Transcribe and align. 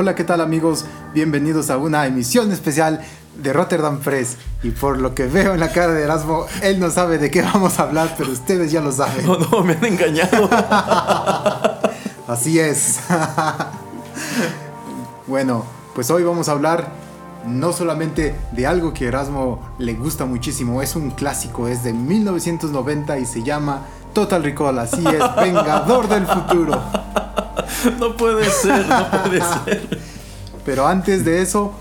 Hola, 0.00 0.14
¿qué 0.14 0.22
tal 0.22 0.40
amigos? 0.40 0.84
Bienvenidos 1.12 1.70
a 1.70 1.76
una 1.76 2.06
emisión 2.06 2.52
especial 2.52 3.00
de 3.42 3.52
Rotterdam 3.52 3.98
Press. 3.98 4.36
Y 4.62 4.70
por 4.70 5.00
lo 5.00 5.12
que 5.12 5.26
veo 5.26 5.54
en 5.54 5.58
la 5.58 5.72
cara 5.72 5.92
de 5.92 6.04
Erasmo, 6.04 6.46
él 6.62 6.78
no 6.78 6.88
sabe 6.88 7.18
de 7.18 7.32
qué 7.32 7.42
vamos 7.42 7.80
a 7.80 7.82
hablar, 7.82 8.14
pero 8.16 8.30
ustedes 8.30 8.70
ya 8.70 8.80
lo 8.80 8.92
saben. 8.92 9.26
No, 9.26 9.36
no, 9.36 9.64
me 9.64 9.72
han 9.72 9.84
engañado. 9.84 10.48
Así 12.28 12.60
es. 12.60 13.00
bueno, 15.26 15.64
pues 15.96 16.08
hoy 16.12 16.22
vamos 16.22 16.48
a 16.48 16.52
hablar 16.52 16.92
no 17.44 17.72
solamente 17.72 18.36
de 18.52 18.68
algo 18.68 18.94
que 18.94 19.08
Erasmo 19.08 19.68
le 19.78 19.94
gusta 19.94 20.26
muchísimo, 20.26 20.80
es 20.80 20.94
un 20.94 21.10
clásico, 21.10 21.66
es 21.66 21.82
de 21.82 21.92
1990 21.92 23.18
y 23.18 23.26
se 23.26 23.42
llama 23.42 23.82
Total 24.12 24.44
Recall, 24.44 24.78
así 24.78 25.04
es, 25.04 25.34
Vengador 25.42 26.06
del 26.06 26.24
Futuro. 26.24 26.80
No 27.98 28.16
puede 28.16 28.48
ser, 28.50 28.86
no 28.86 29.10
puede 29.10 29.40
ser. 29.64 29.98
Pero 30.64 30.86
antes 30.86 31.24
de 31.24 31.42
eso, 31.42 31.72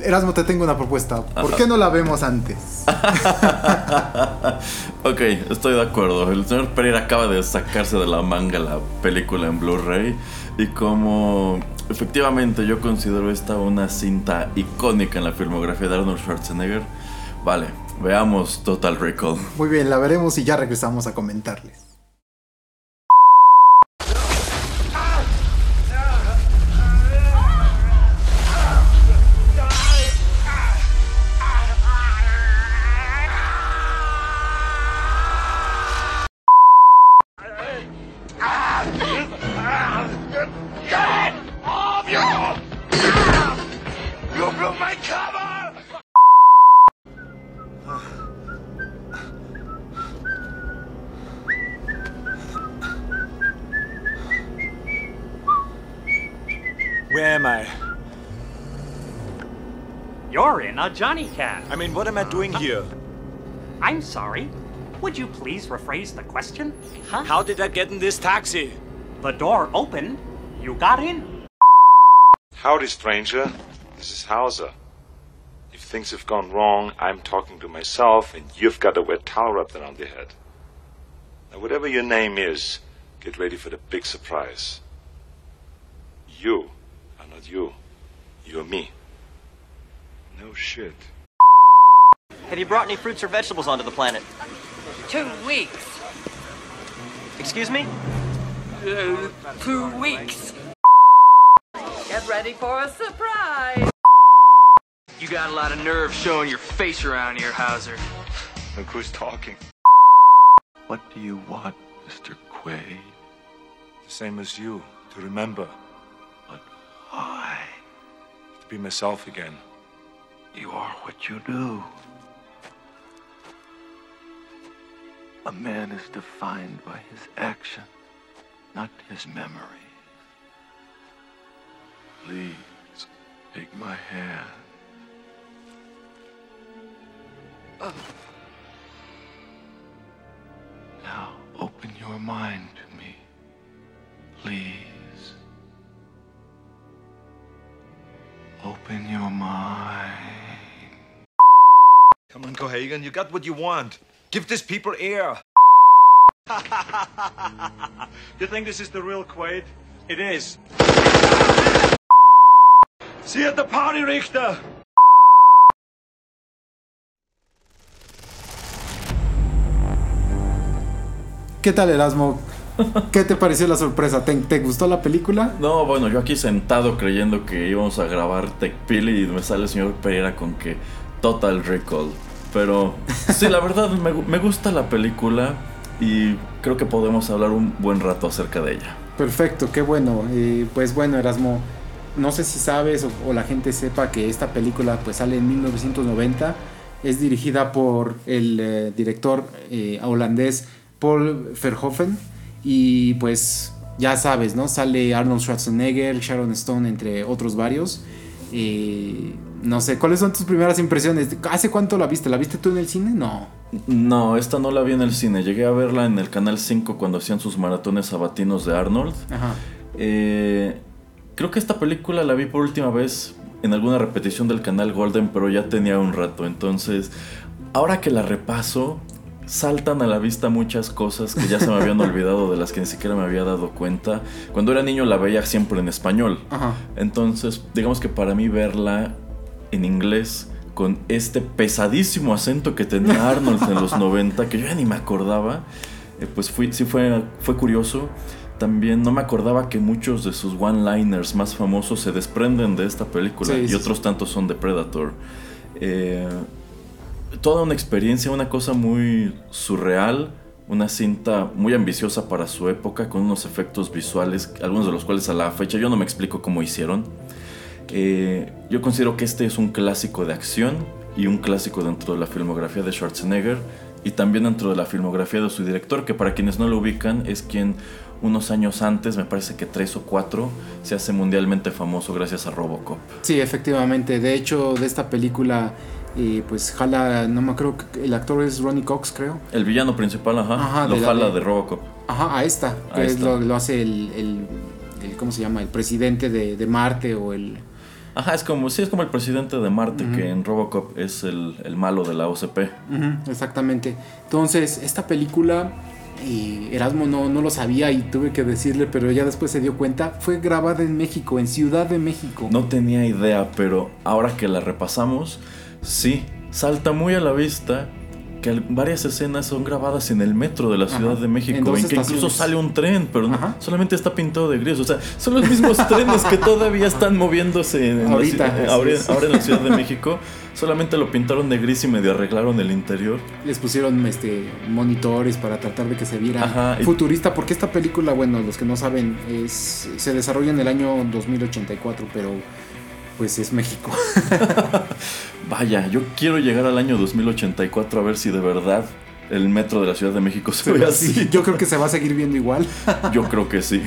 Erasmo, 0.00 0.32
te 0.32 0.44
tengo 0.44 0.64
una 0.64 0.76
propuesta. 0.76 1.22
¿Por 1.22 1.54
qué 1.56 1.66
no 1.66 1.76
la 1.76 1.88
vemos 1.88 2.22
antes? 2.22 2.84
ok, 5.04 5.20
estoy 5.50 5.74
de 5.74 5.82
acuerdo. 5.82 6.30
El 6.30 6.46
señor 6.46 6.68
Pereira 6.68 7.00
acaba 7.00 7.26
de 7.26 7.42
sacarse 7.42 7.96
de 7.96 8.06
la 8.06 8.22
manga 8.22 8.58
la 8.58 8.78
película 9.02 9.48
en 9.48 9.58
Blu-ray. 9.58 10.16
Y 10.56 10.68
como 10.68 11.58
efectivamente 11.88 12.66
yo 12.66 12.80
considero 12.80 13.30
esta 13.30 13.56
una 13.56 13.88
cinta 13.88 14.50
icónica 14.54 15.18
en 15.18 15.24
la 15.24 15.32
filmografía 15.32 15.88
de 15.88 15.96
Arnold 15.96 16.20
Schwarzenegger, 16.20 16.82
vale, 17.44 17.66
veamos 18.02 18.62
Total 18.62 18.96
Recall. 18.96 19.36
Muy 19.56 19.68
bien, 19.68 19.90
la 19.90 19.98
veremos 19.98 20.38
y 20.38 20.44
ya 20.44 20.56
regresamos 20.56 21.06
a 21.06 21.14
comentarles. 21.14 21.87
Johnny 60.98 61.28
Cat. 61.36 61.62
I 61.70 61.76
mean, 61.76 61.94
what 61.94 62.08
am 62.08 62.18
I 62.18 62.24
doing 62.24 62.52
here? 62.52 62.82
I'm 63.80 64.02
sorry. 64.02 64.50
Would 65.00 65.16
you 65.16 65.28
please 65.28 65.68
rephrase 65.68 66.12
the 66.12 66.24
question? 66.24 66.72
Huh? 67.08 67.22
How 67.22 67.40
did 67.40 67.60
I 67.60 67.68
get 67.68 67.92
in 67.92 68.00
this 68.00 68.18
taxi? 68.18 68.72
The 69.22 69.30
door 69.30 69.70
opened. 69.72 70.18
You 70.60 70.74
got 70.74 70.98
in. 70.98 71.46
Howdy, 72.52 72.88
stranger. 72.88 73.48
This 73.96 74.10
is 74.10 74.24
Hauser. 74.24 74.72
If 75.72 75.82
things 75.82 76.10
have 76.10 76.26
gone 76.26 76.50
wrong, 76.50 76.90
I'm 76.98 77.20
talking 77.20 77.60
to 77.60 77.68
myself, 77.68 78.34
and 78.34 78.46
you've 78.56 78.80
got 78.80 78.96
a 78.96 79.02
wet 79.02 79.24
towel 79.24 79.52
wrapped 79.52 79.76
around 79.76 80.00
your 80.00 80.08
head. 80.08 80.34
Now, 81.52 81.60
whatever 81.60 81.86
your 81.86 82.02
name 82.02 82.38
is, 82.38 82.80
get 83.20 83.38
ready 83.38 83.54
for 83.54 83.70
the 83.70 83.78
big 83.88 84.04
surprise. 84.04 84.80
You 86.40 86.72
are 87.20 87.26
not 87.28 87.48
you. 87.48 87.74
You're 88.44 88.64
me. 88.64 88.90
No 90.40 90.54
shit. 90.54 90.94
Have 92.48 92.58
you 92.58 92.66
brought 92.66 92.86
any 92.86 92.96
fruits 92.96 93.22
or 93.24 93.28
vegetables 93.28 93.66
onto 93.66 93.84
the 93.84 93.90
planet? 93.90 94.22
Two 95.08 95.28
weeks. 95.46 96.00
Excuse 97.38 97.70
me? 97.70 97.86
Uh, 98.86 99.28
two 99.60 99.90
weeks. 99.98 100.54
Get 102.08 102.26
ready 102.28 102.52
for 102.52 102.82
a 102.82 102.88
surprise. 102.88 103.90
You 105.20 105.28
got 105.28 105.50
a 105.50 105.52
lot 105.52 105.72
of 105.72 105.82
nerve 105.82 106.14
showing 106.14 106.48
your 106.48 106.58
face 106.58 107.04
around 107.04 107.38
here, 107.38 107.52
Hauser. 107.52 107.96
Look 108.76 108.86
who's 108.86 109.10
talking. 109.10 109.56
What 110.86 111.00
do 111.12 111.20
you 111.20 111.42
want, 111.48 111.74
Mr. 112.06 112.36
Quaid? 112.50 113.00
The 114.04 114.10
same 114.10 114.38
as 114.38 114.58
you, 114.58 114.82
to 115.14 115.20
remember. 115.20 115.68
But 116.48 116.60
why? 117.10 117.58
To 118.60 118.66
be 118.68 118.78
myself 118.78 119.26
again. 119.26 119.54
You 120.58 120.72
are 120.72 120.90
what 121.02 121.28
you 121.28 121.40
do. 121.46 121.84
A 125.46 125.52
man 125.52 125.92
is 125.92 126.08
defined 126.08 126.84
by 126.84 126.98
his 127.10 127.28
action, 127.36 127.84
not 128.74 128.90
his 129.08 129.26
memory. 129.28 129.86
Please, 132.24 133.06
take 133.54 133.72
my 133.78 133.94
hand. 133.94 134.48
Now, 141.04 141.34
open 141.60 141.92
your 142.00 142.18
mind 142.18 142.68
to 142.74 142.96
me. 142.96 143.14
Please. 144.42 145.34
Open 148.64 149.08
your 149.08 149.30
mind. 149.30 150.47
Come 152.30 152.44
on, 152.44 152.54
Cohagen, 152.54 153.02
you 153.02 153.10
got 153.10 153.32
what 153.32 153.46
you 153.46 153.54
want. 153.54 154.00
Give 154.30 154.46
these 154.46 154.60
people 154.60 154.92
air. 155.00 155.40
you 158.38 158.46
think 158.46 158.66
this 158.66 158.80
is 158.80 158.90
the 158.90 159.02
real 159.02 159.24
Quaid? 159.24 159.64
It 160.10 160.20
is. 160.20 160.58
See 163.24 163.40
you 163.40 163.48
at 163.48 163.56
the 163.56 163.64
party, 163.64 164.02
Richter! 164.02 164.58
¿Qué 171.62 171.72
tal, 171.72 171.88
Erasmo? 171.88 172.42
¿Qué 173.10 173.24
te 173.24 173.36
pareció 173.36 173.66
la 173.66 173.76
sorpresa? 173.76 174.26
¿Te, 174.26 174.34
te 174.34 174.58
gustó 174.58 174.86
la 174.86 175.00
película? 175.00 175.54
No, 175.60 175.86
bueno, 175.86 176.08
yo 176.08 176.18
aquí 176.18 176.36
sentado 176.36 176.98
creyendo 176.98 177.46
que 177.46 177.68
íbamos 177.68 177.98
a 177.98 178.04
grabar 178.04 178.50
TechPili 178.50 179.22
y 179.22 179.26
me 179.26 179.42
sale 179.42 179.62
el 179.62 179.68
señor 179.70 179.94
Pereira 179.94 180.36
con 180.36 180.52
que 180.56 180.76
Total 181.20 181.64
Recall. 181.64 182.10
Pero 182.52 182.94
sí, 183.34 183.48
la 183.48 183.60
verdad 183.60 183.90
me, 183.90 184.12
me 184.12 184.38
gusta 184.38 184.72
la 184.72 184.88
película 184.88 185.54
y 186.00 186.34
creo 186.62 186.76
que 186.76 186.86
podemos 186.86 187.28
hablar 187.30 187.50
un 187.50 187.74
buen 187.78 188.00
rato 188.00 188.26
acerca 188.26 188.60
de 188.60 188.74
ella. 188.74 188.96
Perfecto, 189.16 189.70
qué 189.72 189.82
bueno. 189.82 190.22
Pues 190.74 190.94
bueno, 190.94 191.18
Erasmo, 191.18 191.60
no 192.16 192.30
sé 192.32 192.44
si 192.44 192.58
sabes 192.58 193.04
o, 193.04 193.10
o 193.28 193.32
la 193.32 193.42
gente 193.42 193.72
sepa 193.72 194.10
que 194.10 194.28
esta 194.28 194.52
película 194.52 194.98
pues 195.04 195.16
sale 195.16 195.36
en 195.36 195.48
1990. 195.48 196.54
Es 197.02 197.20
dirigida 197.20 197.72
por 197.72 198.16
el 198.26 198.58
eh, 198.60 198.92
director 198.96 199.44
eh, 199.70 200.00
holandés 200.02 200.66
Paul 200.98 201.52
Verhoeven 201.62 202.18
Y 202.64 203.14
pues 203.14 203.72
ya 203.98 204.16
sabes, 204.16 204.56
¿no? 204.56 204.68
Sale 204.68 205.14
Arnold 205.14 205.40
Schwarzenegger, 205.40 206.18
Sharon 206.20 206.52
Stone, 206.52 206.88
entre 206.88 207.24
otros 207.24 207.56
varios. 207.56 208.02
Eh, 208.52 209.34
no 209.62 209.80
sé, 209.80 209.98
¿cuáles 209.98 210.20
son 210.20 210.32
tus 210.32 210.44
primeras 210.44 210.78
impresiones? 210.78 211.36
¿Hace 211.50 211.70
cuánto 211.70 211.98
la 211.98 212.06
viste? 212.06 212.28
¿La 212.28 212.36
viste 212.36 212.58
tú 212.58 212.70
en 212.70 212.78
el 212.78 212.88
cine? 212.88 213.10
No. 213.10 213.48
No, 213.86 214.36
esta 214.36 214.58
no 214.58 214.70
la 214.70 214.82
vi 214.82 214.92
en 214.92 215.02
el 215.02 215.12
cine. 215.12 215.42
Llegué 215.42 215.66
a 215.66 215.70
verla 215.70 216.06
en 216.06 216.18
el 216.18 216.30
Canal 216.30 216.58
5 216.58 216.96
cuando 216.96 217.18
hacían 217.18 217.40
sus 217.40 217.58
maratones 217.58 218.06
sabatinos 218.06 218.64
de 218.64 218.76
Arnold. 218.76 219.14
Ajá. 219.30 219.54
Eh, 219.96 220.80
creo 221.34 221.50
que 221.50 221.58
esta 221.58 221.78
película 221.78 222.22
la 222.24 222.34
vi 222.34 222.46
por 222.46 222.62
última 222.62 222.90
vez 222.90 223.34
en 223.62 223.74
alguna 223.74 223.98
repetición 223.98 224.48
del 224.48 224.62
canal 224.62 224.92
Golden, 224.92 225.28
pero 225.28 225.48
ya 225.48 225.68
tenía 225.68 225.98
un 225.98 226.12
rato. 226.12 226.46
Entonces, 226.46 227.10
ahora 227.72 228.00
que 228.00 228.10
la 228.10 228.22
repaso, 228.22 229.00
saltan 229.46 230.02
a 230.02 230.06
la 230.06 230.18
vista 230.18 230.48
muchas 230.50 230.90
cosas 230.90 231.34
que 231.34 231.48
ya 231.48 231.58
se 231.58 231.66
me 231.66 231.74
habían 231.74 232.00
olvidado, 232.00 232.50
de 232.50 232.56
las 232.56 232.72
que 232.72 232.80
ni 232.80 232.86
siquiera 232.86 233.16
me 233.16 233.22
había 233.22 233.44
dado 233.44 233.70
cuenta. 233.70 234.22
Cuando 234.52 234.72
era 234.72 234.82
niño 234.82 235.04
la 235.04 235.16
veía 235.16 235.44
siempre 235.44 235.80
en 235.80 235.88
español. 235.88 236.38
Ajá. 236.50 236.74
Entonces, 236.96 237.64
digamos 237.74 237.98
que 237.98 238.08
para 238.08 238.34
mí 238.34 238.48
verla 238.48 239.14
en 239.70 239.84
inglés 239.84 240.48
con 240.74 240.98
este 241.08 241.40
pesadísimo 241.40 242.32
acento 242.32 242.74
que 242.74 242.84
tenía 242.84 243.28
Arnold 243.30 243.62
en 243.64 243.74
los 243.74 243.98
90, 243.98 244.48
que 244.48 244.60
yo 244.60 244.66
ya 244.66 244.74
ni 244.74 244.84
me 244.84 244.94
acordaba, 244.94 245.64
eh, 246.20 246.26
pues 246.32 246.50
fui, 246.50 246.72
sí 246.72 246.84
fue, 246.84 247.22
fue 247.40 247.56
curioso. 247.56 248.08
También 248.58 249.02
no 249.02 249.12
me 249.12 249.20
acordaba 249.20 249.68
que 249.68 249.78
muchos 249.78 250.24
de 250.24 250.32
sus 250.32 250.54
one-liners 250.58 251.34
más 251.34 251.54
famosos 251.54 252.00
se 252.00 252.10
desprenden 252.10 252.74
de 252.74 252.86
esta 252.86 253.04
película 253.04 253.54
Sí, 253.54 253.60
y 253.60 253.68
sí, 253.68 253.74
otros 253.74 254.02
tantos 254.02 254.30
son 254.30 254.48
de 254.48 254.54
Predator. 254.54 255.12
Eh, 255.80 256.28
toda 257.40 257.62
una 257.62 257.74
experiencia, 257.74 258.30
una 258.30 258.48
cosa 258.48 258.72
muy 258.72 259.34
surreal, 259.50 260.32
una 260.68 260.88
cinta 260.88 261.50
muy 261.54 261.72
ambiciosa 261.72 262.28
para 262.28 262.46
su 262.46 262.68
época, 262.68 263.08
con 263.08 263.22
unos 263.22 263.44
efectos 263.44 263.92
visuales, 263.92 264.52
algunos 264.62 264.86
de 264.86 264.92
los 264.92 265.04
cuales 265.04 265.28
a 265.28 265.34
la 265.34 265.50
fecha 265.50 265.78
yo 265.78 265.88
no 265.88 265.96
me 265.96 266.04
explico 266.04 266.42
cómo 266.42 266.62
hicieron. 266.62 267.04
Eh, 267.90 268.52
yo 268.70 268.82
considero 268.82 269.16
que 269.16 269.24
este 269.24 269.46
es 269.46 269.58
un 269.58 269.68
clásico 269.68 270.24
de 270.24 270.34
acción 270.34 270.76
y 271.16 271.26
un 271.26 271.38
clásico 271.38 271.82
dentro 271.82 272.14
de 272.14 272.20
la 272.20 272.26
filmografía 272.26 272.82
de 272.82 272.92
Schwarzenegger 272.92 273.58
y 274.04 274.10
también 274.12 274.44
dentro 274.44 274.70
de 274.70 274.76
la 274.76 274.84
filmografía 274.86 275.40
de 275.40 275.50
su 275.50 275.64
director, 275.64 276.04
que 276.04 276.14
para 276.14 276.34
quienes 276.34 276.58
no 276.58 276.68
lo 276.68 276.78
ubican 276.78 277.24
es 277.26 277.42
quien 277.42 277.74
unos 278.20 278.50
años 278.50 278.82
antes, 278.82 279.16
me 279.16 279.24
parece 279.24 279.54
que 279.56 279.64
tres 279.66 279.94
o 279.96 280.02
cuatro, 280.02 280.50
se 280.82 280.94
hace 280.94 281.12
mundialmente 281.12 281.70
famoso 281.70 282.12
gracias 282.14 282.46
a 282.46 282.50
Robocop. 282.50 282.98
Sí, 283.22 283.40
efectivamente. 283.40 284.18
De 284.20 284.34
hecho, 284.34 284.74
de 284.74 284.86
esta 284.86 285.08
película, 285.08 285.72
eh, 286.16 286.42
pues 286.48 286.72
jala, 286.72 287.28
no 287.28 287.42
me 287.42 287.54
creo 287.54 287.76
que 287.76 288.04
el 288.04 288.14
actor 288.14 288.42
es 288.42 288.60
Ronnie 288.60 288.82
Cox, 288.84 289.12
creo. 289.16 289.38
El 289.52 289.64
villano 289.64 289.94
principal, 289.96 290.38
ajá, 290.40 290.54
Ajá, 290.54 290.88
lo 290.88 290.96
de 290.96 291.00
jala 291.02 291.26
de- 291.28 291.32
de 291.34 291.40
Robocop. 291.40 291.80
Ajá, 292.08 292.38
a 292.38 292.44
esta. 292.44 292.76
A 292.90 292.96
Que 292.96 293.04
es 293.06 293.12
esta. 293.12 293.24
lo, 293.24 293.40
lo 293.40 293.54
hace 293.54 293.82
el, 293.82 294.10
el- 294.16 294.46
el- 295.04 295.16
¿cómo 295.16 295.30
se 295.30 295.40
llama? 295.42 295.62
El 295.62 295.68
presidente 295.68 296.28
de, 296.28 296.56
de 296.56 296.66
Marte 296.66 297.14
o 297.14 297.32
el... 297.32 297.58
Ajá, 298.18 298.34
es 298.34 298.42
como, 298.42 298.68
sí, 298.68 298.82
es 298.82 298.88
como 298.88 299.02
el 299.02 299.10
presidente 299.10 299.58
de 299.58 299.70
Marte, 299.70 300.04
que 300.10 300.28
en 300.28 300.42
Robocop 300.44 300.98
es 300.98 301.22
el, 301.22 301.54
el 301.62 301.76
malo 301.76 302.02
de 302.02 302.14
la 302.14 302.26
OCP. 302.26 302.58
Exactamente. 303.28 303.94
Entonces, 304.24 304.80
esta 304.82 305.06
película, 305.06 305.70
eh, 306.26 306.70
Erasmo 306.72 307.06
no, 307.06 307.28
no 307.28 307.42
lo 307.42 307.50
sabía 307.50 307.92
y 307.92 307.98
tuve 307.98 308.32
que 308.32 308.42
decirle, 308.42 308.88
pero 308.90 309.12
ya 309.12 309.24
después 309.24 309.52
se 309.52 309.60
dio 309.60 309.78
cuenta, 309.78 310.16
fue 310.18 310.40
grabada 310.40 310.82
en 310.82 310.96
México, 310.96 311.38
en 311.38 311.46
Ciudad 311.46 311.86
de 311.86 312.00
México. 312.00 312.48
No 312.50 312.64
tenía 312.64 313.06
idea, 313.06 313.52
pero 313.54 313.88
ahora 314.02 314.36
que 314.36 314.48
la 314.48 314.58
repasamos, 314.58 315.38
sí, 315.80 316.24
salta 316.50 316.90
muy 316.90 317.14
a 317.14 317.20
la 317.20 317.30
vista 317.30 317.88
que 318.54 318.62
varias 318.68 319.04
escenas 319.04 319.46
son 319.46 319.64
grabadas 319.64 320.10
en 320.10 320.20
el 320.22 320.34
metro 320.34 320.70
de 320.70 320.78
la 320.78 320.88
Ciudad 320.88 321.12
Ajá, 321.12 321.20
de 321.22 321.28
México, 321.28 321.58
en 321.58 321.66
en, 321.66 321.88
que 321.88 321.94
incluso 321.96 322.00
estaciones. 322.02 322.32
sale 322.32 322.56
un 322.56 322.74
tren, 322.74 323.08
pero 323.12 323.28
no- 323.28 323.54
solamente 323.58 323.94
está 323.94 324.14
pintado 324.14 324.48
de 324.50 324.58
gris. 324.58 324.78
O 324.80 324.84
sea, 324.84 324.98
son 325.18 325.34
los 325.34 325.48
mismos 325.48 325.76
trenes 325.88 326.24
que 326.24 326.36
todavía 326.38 326.86
están 326.86 327.16
moviéndose 327.16 327.90
en 327.90 328.04
la 328.04 328.10
Ahorita, 328.12 328.46
así 328.46 328.70
ahora, 328.72 328.90
es. 328.92 329.08
ahora 329.10 329.26
en 329.26 329.32
la 329.32 329.40
Ciudad 329.40 329.60
de 329.60 329.70
México. 329.76 330.18
Solamente 330.54 330.96
lo 330.96 331.10
pintaron 331.12 331.48
de 331.48 331.58
gris 331.58 331.84
y 331.84 331.88
medio 331.88 332.10
arreglaron 332.10 332.58
el 332.58 332.72
interior. 332.72 333.20
Les 333.46 333.58
pusieron 333.60 334.04
este 334.06 334.42
monitores 334.68 335.36
para 335.36 335.60
tratar 335.60 335.86
de 335.88 335.96
que 335.96 336.04
se 336.04 336.18
viera 336.18 336.42
Ajá, 336.42 336.78
futurista, 336.82 337.32
porque 337.32 337.52
esta 337.52 337.70
película, 337.70 338.12
bueno, 338.12 338.40
los 338.40 338.56
que 338.56 338.64
no 338.64 338.74
saben, 338.76 339.16
es, 339.30 339.88
se 339.96 340.12
desarrolla 340.14 340.50
en 340.50 340.58
el 340.58 340.66
año 340.66 341.04
2084, 341.12 342.08
pero 342.12 342.32
pues 343.18 343.38
es 343.38 343.52
México. 343.52 343.92
Vaya, 345.48 345.86
yo 345.88 346.02
quiero 346.16 346.38
llegar 346.38 346.66
al 346.66 346.76
año 346.76 346.98
2084 346.98 348.00
a 348.00 348.02
ver 348.02 348.16
si 348.18 348.30
de 348.30 348.40
verdad 348.40 348.84
el 349.30 349.48
metro 349.48 349.80
de 349.80 349.86
la 349.86 349.94
Ciudad 349.94 350.12
de 350.12 350.20
México 350.20 350.52
se 350.52 350.72
ve 350.72 350.84
así. 350.84 351.28
Yo 351.30 351.42
creo 351.42 351.56
que 351.56 351.66
se 351.66 351.76
va 351.76 351.86
a 351.86 351.88
seguir 351.88 352.14
viendo 352.14 352.36
igual. 352.36 352.66
Yo 353.12 353.24
creo 353.24 353.48
que 353.48 353.62
sí. 353.62 353.82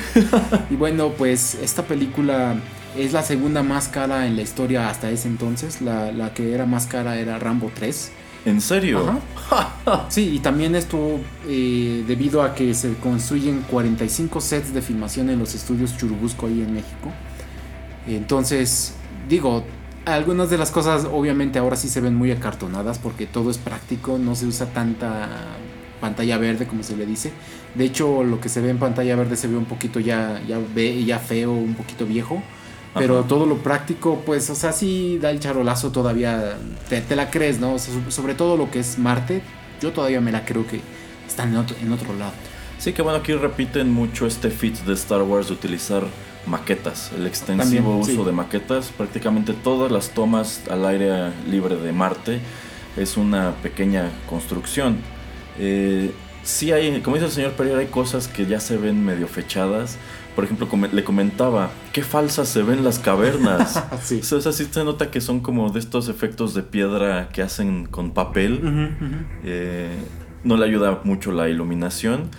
Y 0.69 0.75
bueno, 0.75 1.10
pues 1.18 1.56
esta 1.56 1.84
película 1.84 2.56
es 2.98 3.13
la 3.13 3.24
segunda 3.24 3.63
más 3.63 3.88
cara 3.88 4.28
en 4.28 4.36
la 4.36 4.42
historia 4.42 4.90
hasta 4.90 5.12
ese 5.12 5.28
entonces. 5.28 5.81
La, 5.81 6.12
la 6.12 6.34
que 6.34 6.54
era 6.54 6.66
más 6.66 6.88
cara 6.88 7.18
era 7.18 7.38
Rambo 7.38 7.72
3. 7.74 8.12
¿En 8.46 8.62
serio? 8.62 9.19
Sí, 10.10 10.36
y 10.36 10.40
también 10.40 10.75
esto 10.75 11.19
eh, 11.48 12.04
debido 12.07 12.44
a 12.44 12.54
que 12.54 12.74
se 12.74 12.94
construyen 12.96 13.62
45 13.69 14.40
sets 14.40 14.74
de 14.74 14.81
filmación 14.81 15.30
en 15.30 15.40
los 15.40 15.56
estudios 15.56 15.98
Churubusco 15.98 16.46
ahí 16.46 16.62
en 16.62 16.74
México. 16.74 17.12
Entonces, 18.07 18.94
digo, 19.28 19.66
algunas 20.06 20.50
de 20.50 20.57
las 20.57 20.71
cosas 20.71 21.07
obviamente 21.12 21.59
ahora 21.59 21.75
sí 21.75 21.88
se 21.89 22.01
ven 22.01 22.15
muy 22.15 22.31
acartonadas 22.31 22.98
porque 23.00 23.25
todo 23.27 23.51
es 23.51 23.57
práctico, 23.57 24.18
no 24.18 24.36
se 24.36 24.45
usa 24.45 24.68
tanta 24.74 25.30
pantalla 26.00 26.38
verde 26.38 26.65
como 26.68 26.83
se 26.83 26.98
le 26.98 27.06
dice. 27.06 27.31
De 27.75 27.86
hecho, 27.86 28.24
lo 28.24 28.39
que 28.42 28.50
se 28.50 28.62
ve 28.62 28.69
en 28.71 28.80
pantalla 28.80 29.15
verde 29.15 29.36
se 29.38 29.48
ve 29.48 29.56
un 29.57 29.65
poquito 29.65 30.00
ya, 30.00 30.42
ya, 30.48 30.59
ve, 30.74 31.03
ya 31.06 31.19
feo, 31.19 31.51
un 31.53 31.75
poquito 31.75 32.06
viejo. 32.06 32.42
Pero 32.94 33.19
Ajá. 33.19 33.27
todo 33.27 33.45
lo 33.45 33.57
práctico, 33.59 34.21
pues, 34.25 34.50
o 34.50 34.56
sea, 34.56 34.74
sí 34.74 35.18
da 35.21 35.30
el 35.31 35.39
charolazo 35.39 35.92
todavía, 35.92 36.57
te, 36.89 37.00
te 37.00 37.15
la 37.15 37.30
crees, 37.30 37.59
¿no? 37.59 37.75
O 37.75 37.80
sea, 37.80 37.94
so- 37.94 38.12
sobre 38.12 38.33
todo 38.33 38.57
lo 38.57 38.69
que 38.69 38.80
es 38.80 38.97
Marte, 39.00 39.42
yo 39.81 39.94
todavía 39.94 40.19
me 40.19 40.31
la 40.33 40.44
creo 40.44 40.68
que 40.68 40.81
está 41.25 41.44
en 41.44 41.56
otro, 41.56 41.77
en 41.81 41.94
otro 41.94 42.13
lado. 42.15 42.33
Sí, 42.80 42.92
que 42.92 43.01
bueno, 43.01 43.19
aquí 43.19 43.33
repiten 43.33 43.94
mucho 43.94 44.25
este 44.25 44.50
feat 44.50 44.80
de 44.80 44.94
Star 44.95 45.21
Wars 45.21 45.47
de 45.47 45.54
utilizar 45.54 46.04
maquetas, 46.48 47.12
el 47.16 47.28
extensivo 47.28 47.64
También, 47.64 47.86
uso 47.86 48.24
sí. 48.24 48.26
de 48.26 48.32
maquetas. 48.32 48.90
Prácticamente 48.90 49.54
todas 49.54 49.92
las 49.92 50.10
tomas 50.12 50.62
al 50.70 50.86
aire 50.86 51.32
libre 51.50 51.76
de 51.76 51.92
Marte 51.92 52.40
es 52.98 53.18
una 53.18 53.52
pequeña 53.62 54.10
construcción. 54.30 54.98
Eh, 55.60 56.12
sí 56.44 56.71
hay, 56.71 57.02
como 57.02 57.16
dice 57.16 57.28
el 57.28 57.31
señor 57.31 57.52
Pereira, 57.54 57.80
hay 57.80 57.88
cosas 57.88 58.28
que 58.28 58.45
ya 58.45 58.60
se 58.60 58.78
ven 58.78 59.04
medio 59.04 59.28
fechadas. 59.28 59.98
Por 60.36 60.45
ejemplo, 60.45 60.68
le 60.92 61.04
comentaba, 61.04 61.71
qué 61.92 62.04
falsas 62.04 62.48
se 62.48 62.64
ven 62.64 62.83
las 62.83 63.00
cavernas. 63.00 63.83
Sí. 64.02 64.21
O 64.21 64.42
sea, 64.42 64.52
sí 64.52 64.68
se 64.71 64.83
nota 64.83 65.12
que 65.12 65.21
son 65.21 65.42
como 65.42 65.69
de 65.71 65.80
estos 65.80 66.07
efectos 66.07 66.54
de 66.54 66.64
piedra 66.64 67.30
que 67.30 67.42
hacen 67.42 67.86
con 67.86 68.12
papel. 68.12 68.62
Eh, 69.44 69.90
no 70.44 70.57
le 70.57 70.66
ayuda 70.66 71.02
mucho 71.04 71.31
la 71.31 71.50
iluminación. 71.50 72.30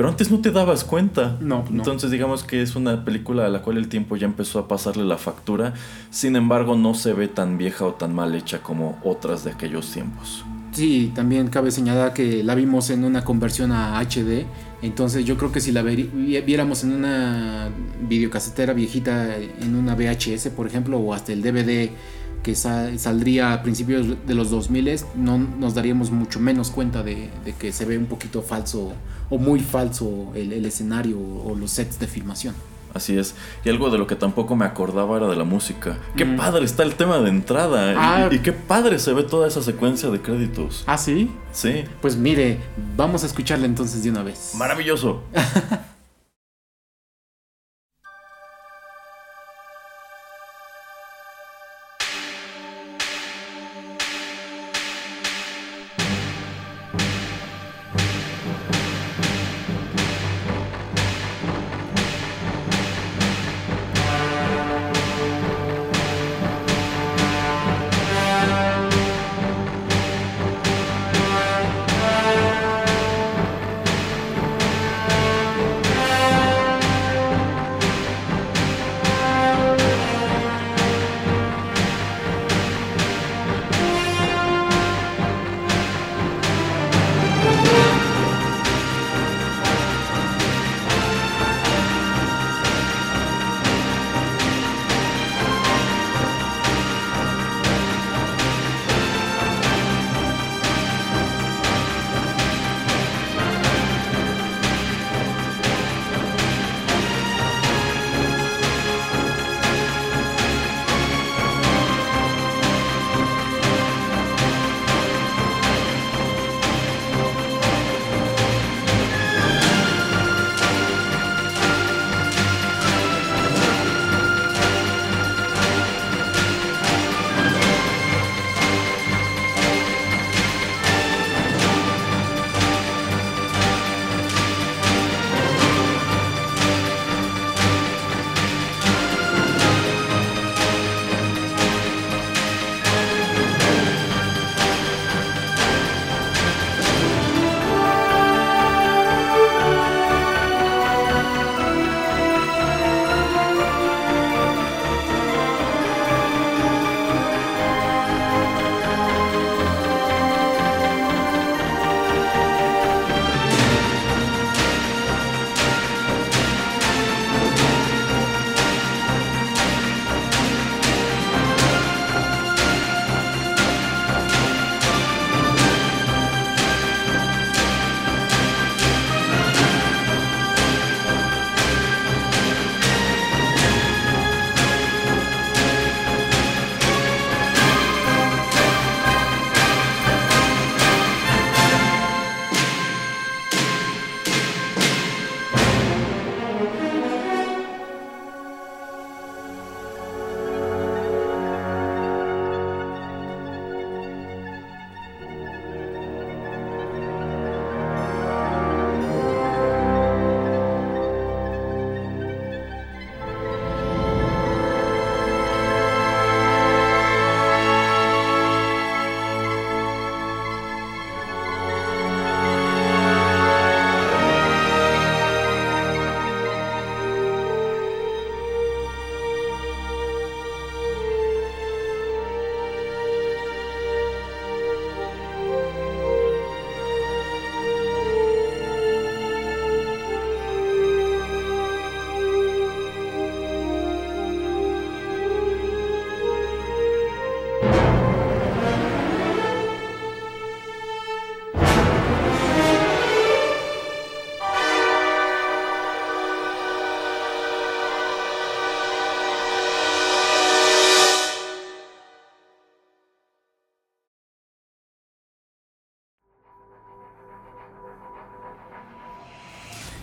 Pero 0.00 0.08
antes 0.08 0.30
no 0.30 0.40
te 0.40 0.50
dabas 0.50 0.82
cuenta. 0.82 1.36
No, 1.42 1.62
no. 1.68 1.76
Entonces 1.76 2.10
digamos 2.10 2.42
que 2.42 2.62
es 2.62 2.74
una 2.74 3.04
película 3.04 3.44
a 3.44 3.48
la 3.50 3.60
cual 3.60 3.76
el 3.76 3.88
tiempo 3.88 4.16
ya 4.16 4.24
empezó 4.24 4.58
a 4.58 4.66
pasarle 4.66 5.04
la 5.04 5.18
factura. 5.18 5.74
Sin 6.08 6.36
embargo, 6.36 6.74
no 6.74 6.94
se 6.94 7.12
ve 7.12 7.28
tan 7.28 7.58
vieja 7.58 7.84
o 7.84 7.92
tan 7.92 8.14
mal 8.14 8.34
hecha 8.34 8.62
como 8.62 8.98
otras 9.04 9.44
de 9.44 9.50
aquellos 9.50 9.92
tiempos. 9.92 10.42
Sí, 10.72 11.12
también 11.14 11.48
cabe 11.48 11.70
señalar 11.70 12.14
que 12.14 12.42
la 12.42 12.54
vimos 12.54 12.88
en 12.88 13.04
una 13.04 13.24
conversión 13.24 13.72
a 13.72 14.00
HD. 14.00 14.46
Entonces 14.80 15.26
yo 15.26 15.36
creo 15.36 15.52
que 15.52 15.60
si 15.60 15.70
la 15.70 15.82
viéramos 15.82 16.82
en 16.82 16.92
una 16.92 17.68
videocasetera 18.00 18.72
viejita, 18.72 19.36
en 19.36 19.74
una 19.74 19.96
VHS 19.96 20.48
por 20.56 20.66
ejemplo, 20.66 20.96
o 20.96 21.12
hasta 21.12 21.34
el 21.34 21.42
DVD 21.42 21.90
que 22.42 22.54
sa- 22.54 22.96
saldría 22.98 23.52
a 23.52 23.62
principios 23.62 24.06
de 24.26 24.34
los 24.34 24.50
2000, 24.50 25.00
no 25.16 25.38
nos 25.38 25.74
daríamos 25.74 26.10
mucho 26.10 26.40
menos 26.40 26.70
cuenta 26.70 27.02
de, 27.02 27.28
de 27.44 27.52
que 27.54 27.72
se 27.72 27.84
ve 27.84 27.98
un 27.98 28.06
poquito 28.06 28.42
falso 28.42 28.92
o 29.28 29.38
muy 29.38 29.60
falso 29.60 30.32
el, 30.34 30.52
el 30.52 30.64
escenario 30.66 31.18
o 31.18 31.54
los 31.54 31.70
sets 31.72 31.98
de 31.98 32.06
filmación. 32.06 32.54
Así 32.92 33.16
es. 33.16 33.36
Y 33.64 33.68
algo 33.68 33.88
de 33.90 33.98
lo 33.98 34.08
que 34.08 34.16
tampoco 34.16 34.56
me 34.56 34.64
acordaba 34.64 35.16
era 35.18 35.28
de 35.28 35.36
la 35.36 35.44
música. 35.44 35.96
Qué 36.16 36.24
Mm. 36.24 36.36
padre 36.36 36.64
está 36.64 36.82
el 36.82 36.94
tema 36.96 37.18
de 37.18 37.28
entrada. 37.28 37.92
y- 37.92 37.96
Ah. 37.96 38.28
Y, 38.32 38.40
qué 38.40 38.52
padre 38.52 38.98
se 38.98 39.12
ve 39.12 39.22
toda 39.22 39.46
esa 39.46 39.62
secuencia 39.62 40.10
de 40.10 40.20
créditos. 40.20 40.82
¿Ah, 40.88 40.98
sí? 40.98 41.30
Sí. 41.52 41.84
Pues 42.02 42.16
mire, 42.16 42.58
vamos 42.96 43.22
a 43.22 43.26
escucharla 43.26 43.66
entonces 43.66 44.02
de 44.02 44.10
una 44.10 44.24
vez. 44.24 44.54
Maravilloso. 44.56 45.22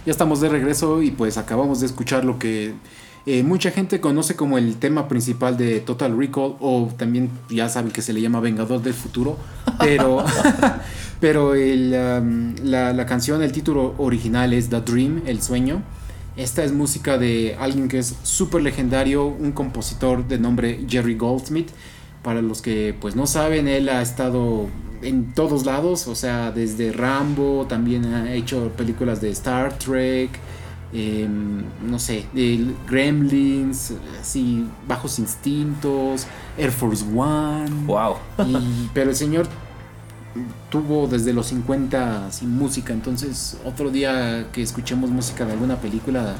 Ya 0.08 0.12
estamos 0.12 0.40
de 0.40 0.48
regreso 0.48 1.04
y 1.04 1.12
pues 1.12 1.38
acabamos 1.38 1.82
de 1.82 1.86
escuchar 1.86 2.24
lo 2.24 2.40
que 2.40 2.74
eh, 3.26 3.44
mucha 3.44 3.72
gente 3.72 4.00
conoce 4.00 4.38
como 4.38 4.58
el 4.58 4.78
tema 4.78 5.10
principal 5.10 5.58
de 5.58 5.82
Total 5.82 6.18
Recall 6.18 6.56
o 6.62 6.90
también 6.96 7.30
ya 7.50 7.68
saben 7.68 7.92
que 7.92 8.02
se 8.02 8.14
le 8.14 8.22
llama 8.22 8.40
Vengador 8.40 8.82
del 8.82 8.94
Futuro, 8.94 9.36
pero, 9.80 10.24
pero 11.20 11.56
el, 11.56 11.94
um, 11.94 12.56
la, 12.64 12.94
la 12.94 13.06
canción, 13.06 13.44
el 13.44 13.52
título 13.52 13.96
original 13.98 14.54
es 14.54 14.70
The 14.70 14.80
Dream, 14.80 15.24
El 15.26 15.42
Sueño. 15.42 15.84
Esta 16.38 16.64
es 16.64 16.72
música 16.72 17.18
de 17.18 17.58
alguien 17.60 17.90
que 17.90 18.00
es 18.00 18.16
súper 18.24 18.62
legendario, 18.62 19.26
un 19.26 19.52
compositor 19.52 20.26
de 20.26 20.40
nombre 20.40 20.86
Jerry 20.88 21.16
Goldsmith. 21.16 21.68
Para 22.27 22.41
los 22.41 22.62
que 22.62 22.93
pues 23.00 23.15
no 23.15 23.25
saben, 23.25 23.69
él 23.69 23.88
ha 23.88 24.01
estado 24.01 24.67
en 25.01 25.31
todos 25.31 25.65
lados, 25.65 26.10
o 26.10 26.13
sea, 26.13 26.51
desde 26.51 26.91
Rambo, 26.91 27.65
también 27.69 28.03
ha 28.13 28.34
hecho 28.34 28.69
películas 28.75 29.22
de 29.22 29.29
Star 29.29 29.77
Trek, 29.77 30.31
eh, 30.91 31.25
no 31.89 32.00
sé, 32.00 32.25
el 32.36 32.75
Gremlins, 32.86 33.93
así, 34.19 34.65
Bajos 34.89 35.19
Instintos, 35.19 36.27
Air 36.57 36.72
Force 36.72 37.05
One. 37.15 37.69
Wow. 37.86 38.15
Y- 38.46 38.89
pero 38.93 39.12
el 39.12 39.15
señor 39.15 39.48
tuvo 40.69 41.07
desde 41.07 41.31
los 41.31 41.48
50 41.48 42.29
sin 42.34 42.51
música, 42.57 42.91
entonces 42.91 43.57
otro 43.63 43.89
día 43.89 44.48
que 44.51 44.62
escuchemos 44.62 45.10
música 45.12 45.46
de 45.46 45.53
alguna 45.53 45.77
película, 45.77 46.36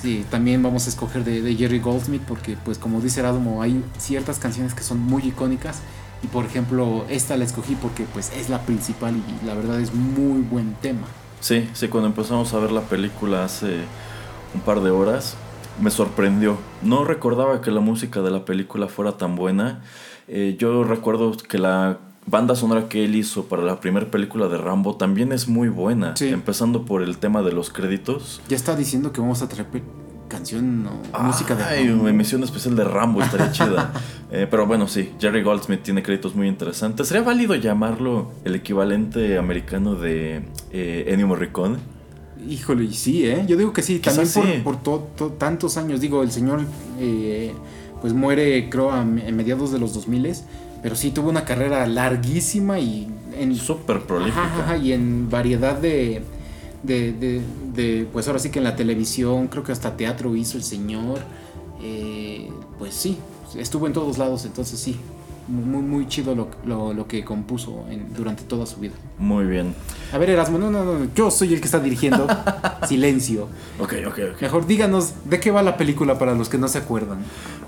sí, 0.00 0.24
también 0.30 0.62
vamos 0.62 0.86
a 0.86 0.90
escoger 0.90 1.24
de, 1.24 1.42
de 1.42 1.54
Jerry 1.54 1.78
Goldsmith, 1.78 2.22
porque 2.26 2.56
pues 2.64 2.78
como 2.78 3.00
dice 3.00 3.20
Erasmo, 3.20 3.62
hay 3.62 3.82
ciertas 3.98 4.38
canciones 4.38 4.74
que 4.74 4.82
son 4.82 4.98
muy 4.98 5.22
icónicas. 5.24 5.80
Y 6.22 6.26
por 6.26 6.44
ejemplo, 6.44 7.04
esta 7.08 7.36
la 7.36 7.44
escogí 7.44 7.76
porque 7.76 8.04
pues 8.12 8.32
es 8.36 8.48
la 8.48 8.62
principal 8.62 9.14
y 9.16 9.46
la 9.46 9.54
verdad 9.54 9.80
es 9.80 9.94
muy 9.94 10.42
buen 10.42 10.74
tema. 10.74 11.06
Sí, 11.40 11.68
sí, 11.72 11.88
cuando 11.88 12.08
empezamos 12.08 12.52
a 12.54 12.58
ver 12.58 12.72
la 12.72 12.80
película 12.80 13.44
hace 13.44 13.82
un 14.54 14.60
par 14.62 14.80
de 14.80 14.90
horas, 14.90 15.36
me 15.80 15.90
sorprendió. 15.90 16.58
No 16.82 17.04
recordaba 17.04 17.60
que 17.60 17.70
la 17.70 17.80
música 17.80 18.20
de 18.22 18.30
la 18.30 18.44
película 18.44 18.88
fuera 18.88 19.12
tan 19.12 19.36
buena. 19.36 19.82
Eh, 20.26 20.56
yo 20.58 20.82
recuerdo 20.82 21.36
que 21.36 21.58
la 21.58 21.98
banda 22.30 22.54
sonora 22.54 22.88
que 22.88 23.04
él 23.04 23.14
hizo 23.14 23.44
para 23.44 23.62
la 23.62 23.80
primera 23.80 24.10
película 24.10 24.48
de 24.48 24.58
Rambo 24.58 24.96
también 24.96 25.32
es 25.32 25.48
muy 25.48 25.68
buena. 25.68 26.16
Sí. 26.16 26.28
Empezando 26.28 26.84
por 26.84 27.02
el 27.02 27.18
tema 27.18 27.42
de 27.42 27.52
los 27.52 27.70
créditos. 27.70 28.40
Ya 28.48 28.56
está 28.56 28.76
diciendo 28.76 29.12
que 29.12 29.20
vamos 29.20 29.42
a 29.42 29.48
traer 29.48 29.66
canción 30.28 30.86
o 30.86 31.22
música 31.22 31.54
de 31.54 31.64
Ay, 31.64 31.88
una 31.88 32.10
emisión 32.10 32.42
especial 32.44 32.76
de 32.76 32.84
Rambo 32.84 33.22
estaría 33.22 33.50
chida. 33.52 33.92
Eh, 34.30 34.46
pero 34.50 34.66
bueno, 34.66 34.86
sí, 34.86 35.10
Jerry 35.18 35.42
Goldsmith 35.42 35.82
tiene 35.82 36.02
créditos 36.02 36.34
muy 36.34 36.48
interesantes. 36.48 37.08
¿Sería 37.08 37.22
válido 37.22 37.54
llamarlo 37.54 38.30
el 38.44 38.54
equivalente 38.54 39.38
americano 39.38 39.94
de 39.94 40.42
eh, 40.70 41.04
Ennio 41.08 41.28
Morricone? 41.28 41.78
Híjole, 42.46 42.84
y 42.84 42.92
sí, 42.94 43.26
¿eh? 43.26 43.44
Yo 43.48 43.56
digo 43.56 43.72
que 43.72 43.82
sí, 43.82 44.00
Quizás 44.00 44.32
también 44.34 44.56
sí. 44.58 44.62
por, 44.62 44.74
por 44.74 44.82
to- 44.82 45.08
to- 45.16 45.32
tantos 45.38 45.76
años. 45.78 46.00
Digo, 46.00 46.22
el 46.22 46.30
señor 46.30 46.60
eh, 47.00 47.52
pues 48.02 48.12
muere, 48.12 48.68
creo, 48.70 48.92
a, 48.92 49.00
en 49.00 49.34
mediados 49.34 49.72
de 49.72 49.78
los 49.78 49.94
2000 49.94 50.26
pero 50.88 50.96
sí 50.96 51.10
tuvo 51.10 51.28
una 51.28 51.44
carrera 51.44 51.86
larguísima 51.86 52.78
y 52.78 53.06
en 53.38 53.54
Súper 53.54 54.00
prolífica. 54.00 54.42
Ajá, 54.42 54.62
ajá, 54.64 54.76
y 54.78 54.94
en 54.94 55.28
variedad 55.28 55.76
de, 55.76 56.22
de, 56.82 57.12
de- 57.12 57.42
de, 57.74 58.08
pues 58.10 58.26
ahora 58.26 58.38
sí 58.38 58.48
que 58.48 58.58
en 58.58 58.64
la 58.64 58.74
televisión, 58.74 59.48
creo 59.48 59.62
que 59.62 59.70
hasta 59.72 59.98
teatro 59.98 60.34
hizo 60.34 60.56
el 60.56 60.62
señor. 60.62 61.18
Eh, 61.82 62.50
pues 62.78 62.94
sí, 62.94 63.18
estuvo 63.58 63.86
en 63.86 63.92
todos 63.92 64.16
lados, 64.16 64.46
entonces 64.46 64.80
sí, 64.80 64.96
muy, 65.46 65.82
muy 65.82 66.08
chido 66.08 66.34
lo, 66.34 66.48
lo- 66.64 66.94
lo 66.94 67.06
que 67.06 67.22
compuso 67.22 67.84
en- 67.90 68.14
durante 68.14 68.44
toda 68.44 68.64
su 68.64 68.80
vida. 68.80 68.94
Muy 69.18 69.44
bien. 69.44 69.74
A 70.10 70.16
ver, 70.16 70.30
Erasmo, 70.30 70.56
no, 70.56 70.70
no, 70.70 70.84
no, 70.84 71.06
yo 71.14 71.30
soy 71.30 71.52
el 71.52 71.60
que 71.60 71.66
está 71.66 71.80
dirigiendo. 71.80 72.26
Silencio. 72.88 73.46
Ok, 73.78 73.92
ok, 74.06 74.18
ok. 74.36 74.40
Mejor 74.40 74.66
díganos 74.66 75.12
de 75.26 75.38
qué 75.38 75.50
va 75.50 75.62
la 75.62 75.76
película 75.76 76.18
para 76.18 76.32
los 76.34 76.48
que 76.48 76.56
no 76.56 76.66
se 76.66 76.78
acuerdan. 76.78 77.18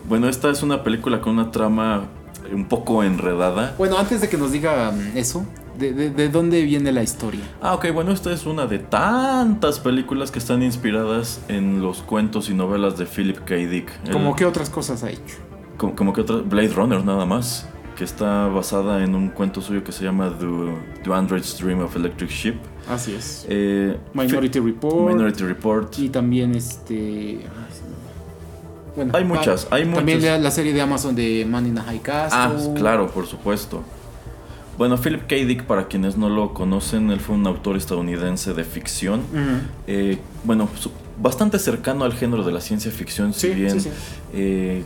Bueno, 0.09 0.27
esta 0.27 0.49
es 0.51 0.63
una 0.63 0.83
película 0.83 1.21
con 1.21 1.35
una 1.35 1.51
trama 1.51 2.09
un 2.53 2.67
poco 2.67 3.03
enredada. 3.03 3.75
Bueno, 3.79 3.99
antes 3.99 4.21
de 4.21 4.29
que 4.29 4.37
nos 4.37 4.53
diga 4.53 4.91
mm, 4.93 5.17
eso, 5.17 5.45
¿de, 5.79 5.93
de, 5.93 6.11
de 6.11 6.29
dónde 6.29 6.63
viene 6.63 6.93
la 6.93 7.03
historia? 7.03 7.43
Ah, 7.61 7.75
ok, 7.75 7.93
bueno, 7.93 8.13
esta 8.13 8.33
es 8.33 8.47
una 8.47 8.67
de 8.67 8.79
tantas 8.79 9.79
películas 9.79 10.31
que 10.31 10.39
están 10.39 10.63
inspiradas 10.63 11.41
en 11.49 11.83
los 11.83 12.03
cuentos 12.03 12.51
y 12.51 12.55
novelas 12.55 12.99
de 12.99 13.07
Philip 13.07 13.39
K. 13.39 13.55
Dick. 13.55 14.11
¿Cómo 14.13 14.35
qué 14.37 14.45
otras 14.47 14.71
cosas 14.71 15.03
ha 15.05 15.11
hecho? 15.11 15.37
como, 15.81 15.97
como 15.97 16.13
que 16.13 16.21
otra 16.21 16.37
Blade 16.37 16.69
Runner 16.69 17.03
nada 17.03 17.25
más, 17.25 17.67
que 17.97 18.05
está 18.05 18.49
basada 18.49 19.03
en 19.03 19.15
un 19.15 19.31
cuento 19.31 19.63
suyo 19.63 19.83
que 19.83 19.93
se 19.93 20.05
llama 20.05 20.31
The, 20.39 20.47
The 21.05 21.13
Android's 21.15 21.59
Dream 21.59 21.81
of 21.81 21.97
Electric 21.97 22.31
Ship. 22.31 22.55
Así 22.89 23.15
es. 23.15 23.47
Eh, 23.49 23.97
Minority 24.13 24.61
Report. 24.61 25.13
Minority 25.13 25.45
Report. 25.45 25.99
Y 25.99 26.09
también 26.11 26.55
este. 26.55 27.41
ay, 27.45 27.75
Bueno, 28.97 29.13
Hay 29.17 29.25
muchas, 29.25 29.67
hay 29.71 29.85
También 29.85 30.19
muchas. 30.19 30.33
la, 30.33 30.39
la 30.39 30.51
serie 30.51 30.73
de 30.73 30.81
Amazon 30.81 31.15
de 31.15 31.47
Man 31.49 31.67
in 31.67 31.79
a 31.79 31.83
High 31.83 32.01
Castle. 32.01 32.39
Ah, 32.41 32.53
claro, 32.77 33.09
por 33.11 33.27
supuesto. 33.27 33.83
Bueno, 34.79 34.97
Philip 34.97 35.27
K. 35.27 35.35
Dick, 35.37 35.65
para 35.65 35.89
quienes 35.89 36.17
no 36.17 36.29
lo 36.31 36.55
conocen, 36.55 37.11
él 37.11 37.21
fue 37.21 37.35
un 37.37 37.47
autor 37.47 37.77
estadounidense 37.77 38.55
de 38.55 38.65
ficción. 38.65 39.21
Eh, 39.87 40.19
bueno, 40.45 40.69
bastante 41.21 41.59
cercano 41.59 42.05
al 42.05 42.15
género 42.15 42.43
de 42.45 42.53
la 42.53 42.61
ciencia 42.63 42.91
ficción, 42.91 43.35
si 43.35 43.49
Sí, 43.49 43.55
bien 43.55 43.81
sí, 43.81 43.91
sí. 43.91 43.97
eh, 44.33 44.85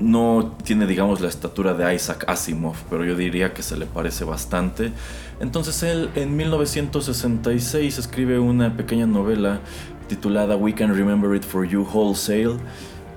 no 0.00 0.56
tiene, 0.64 0.86
digamos, 0.86 1.20
la 1.20 1.28
estatura 1.28 1.74
de 1.74 1.94
Isaac 1.94 2.24
Asimov, 2.26 2.74
pero 2.90 3.04
yo 3.04 3.14
diría 3.16 3.54
que 3.54 3.62
se 3.62 3.76
le 3.76 3.86
parece 3.86 4.24
bastante. 4.24 4.90
Entonces 5.40 5.80
él 5.84 6.10
en 6.16 6.36
1966 6.36 7.98
escribe 7.98 8.38
una 8.38 8.76
pequeña 8.76 9.06
novela 9.06 9.60
titulada 10.08 10.56
We 10.56 10.74
Can 10.74 10.94
Remember 10.94 11.34
It 11.36 11.44
For 11.44 11.66
You 11.66 11.86
Wholesale, 11.90 12.56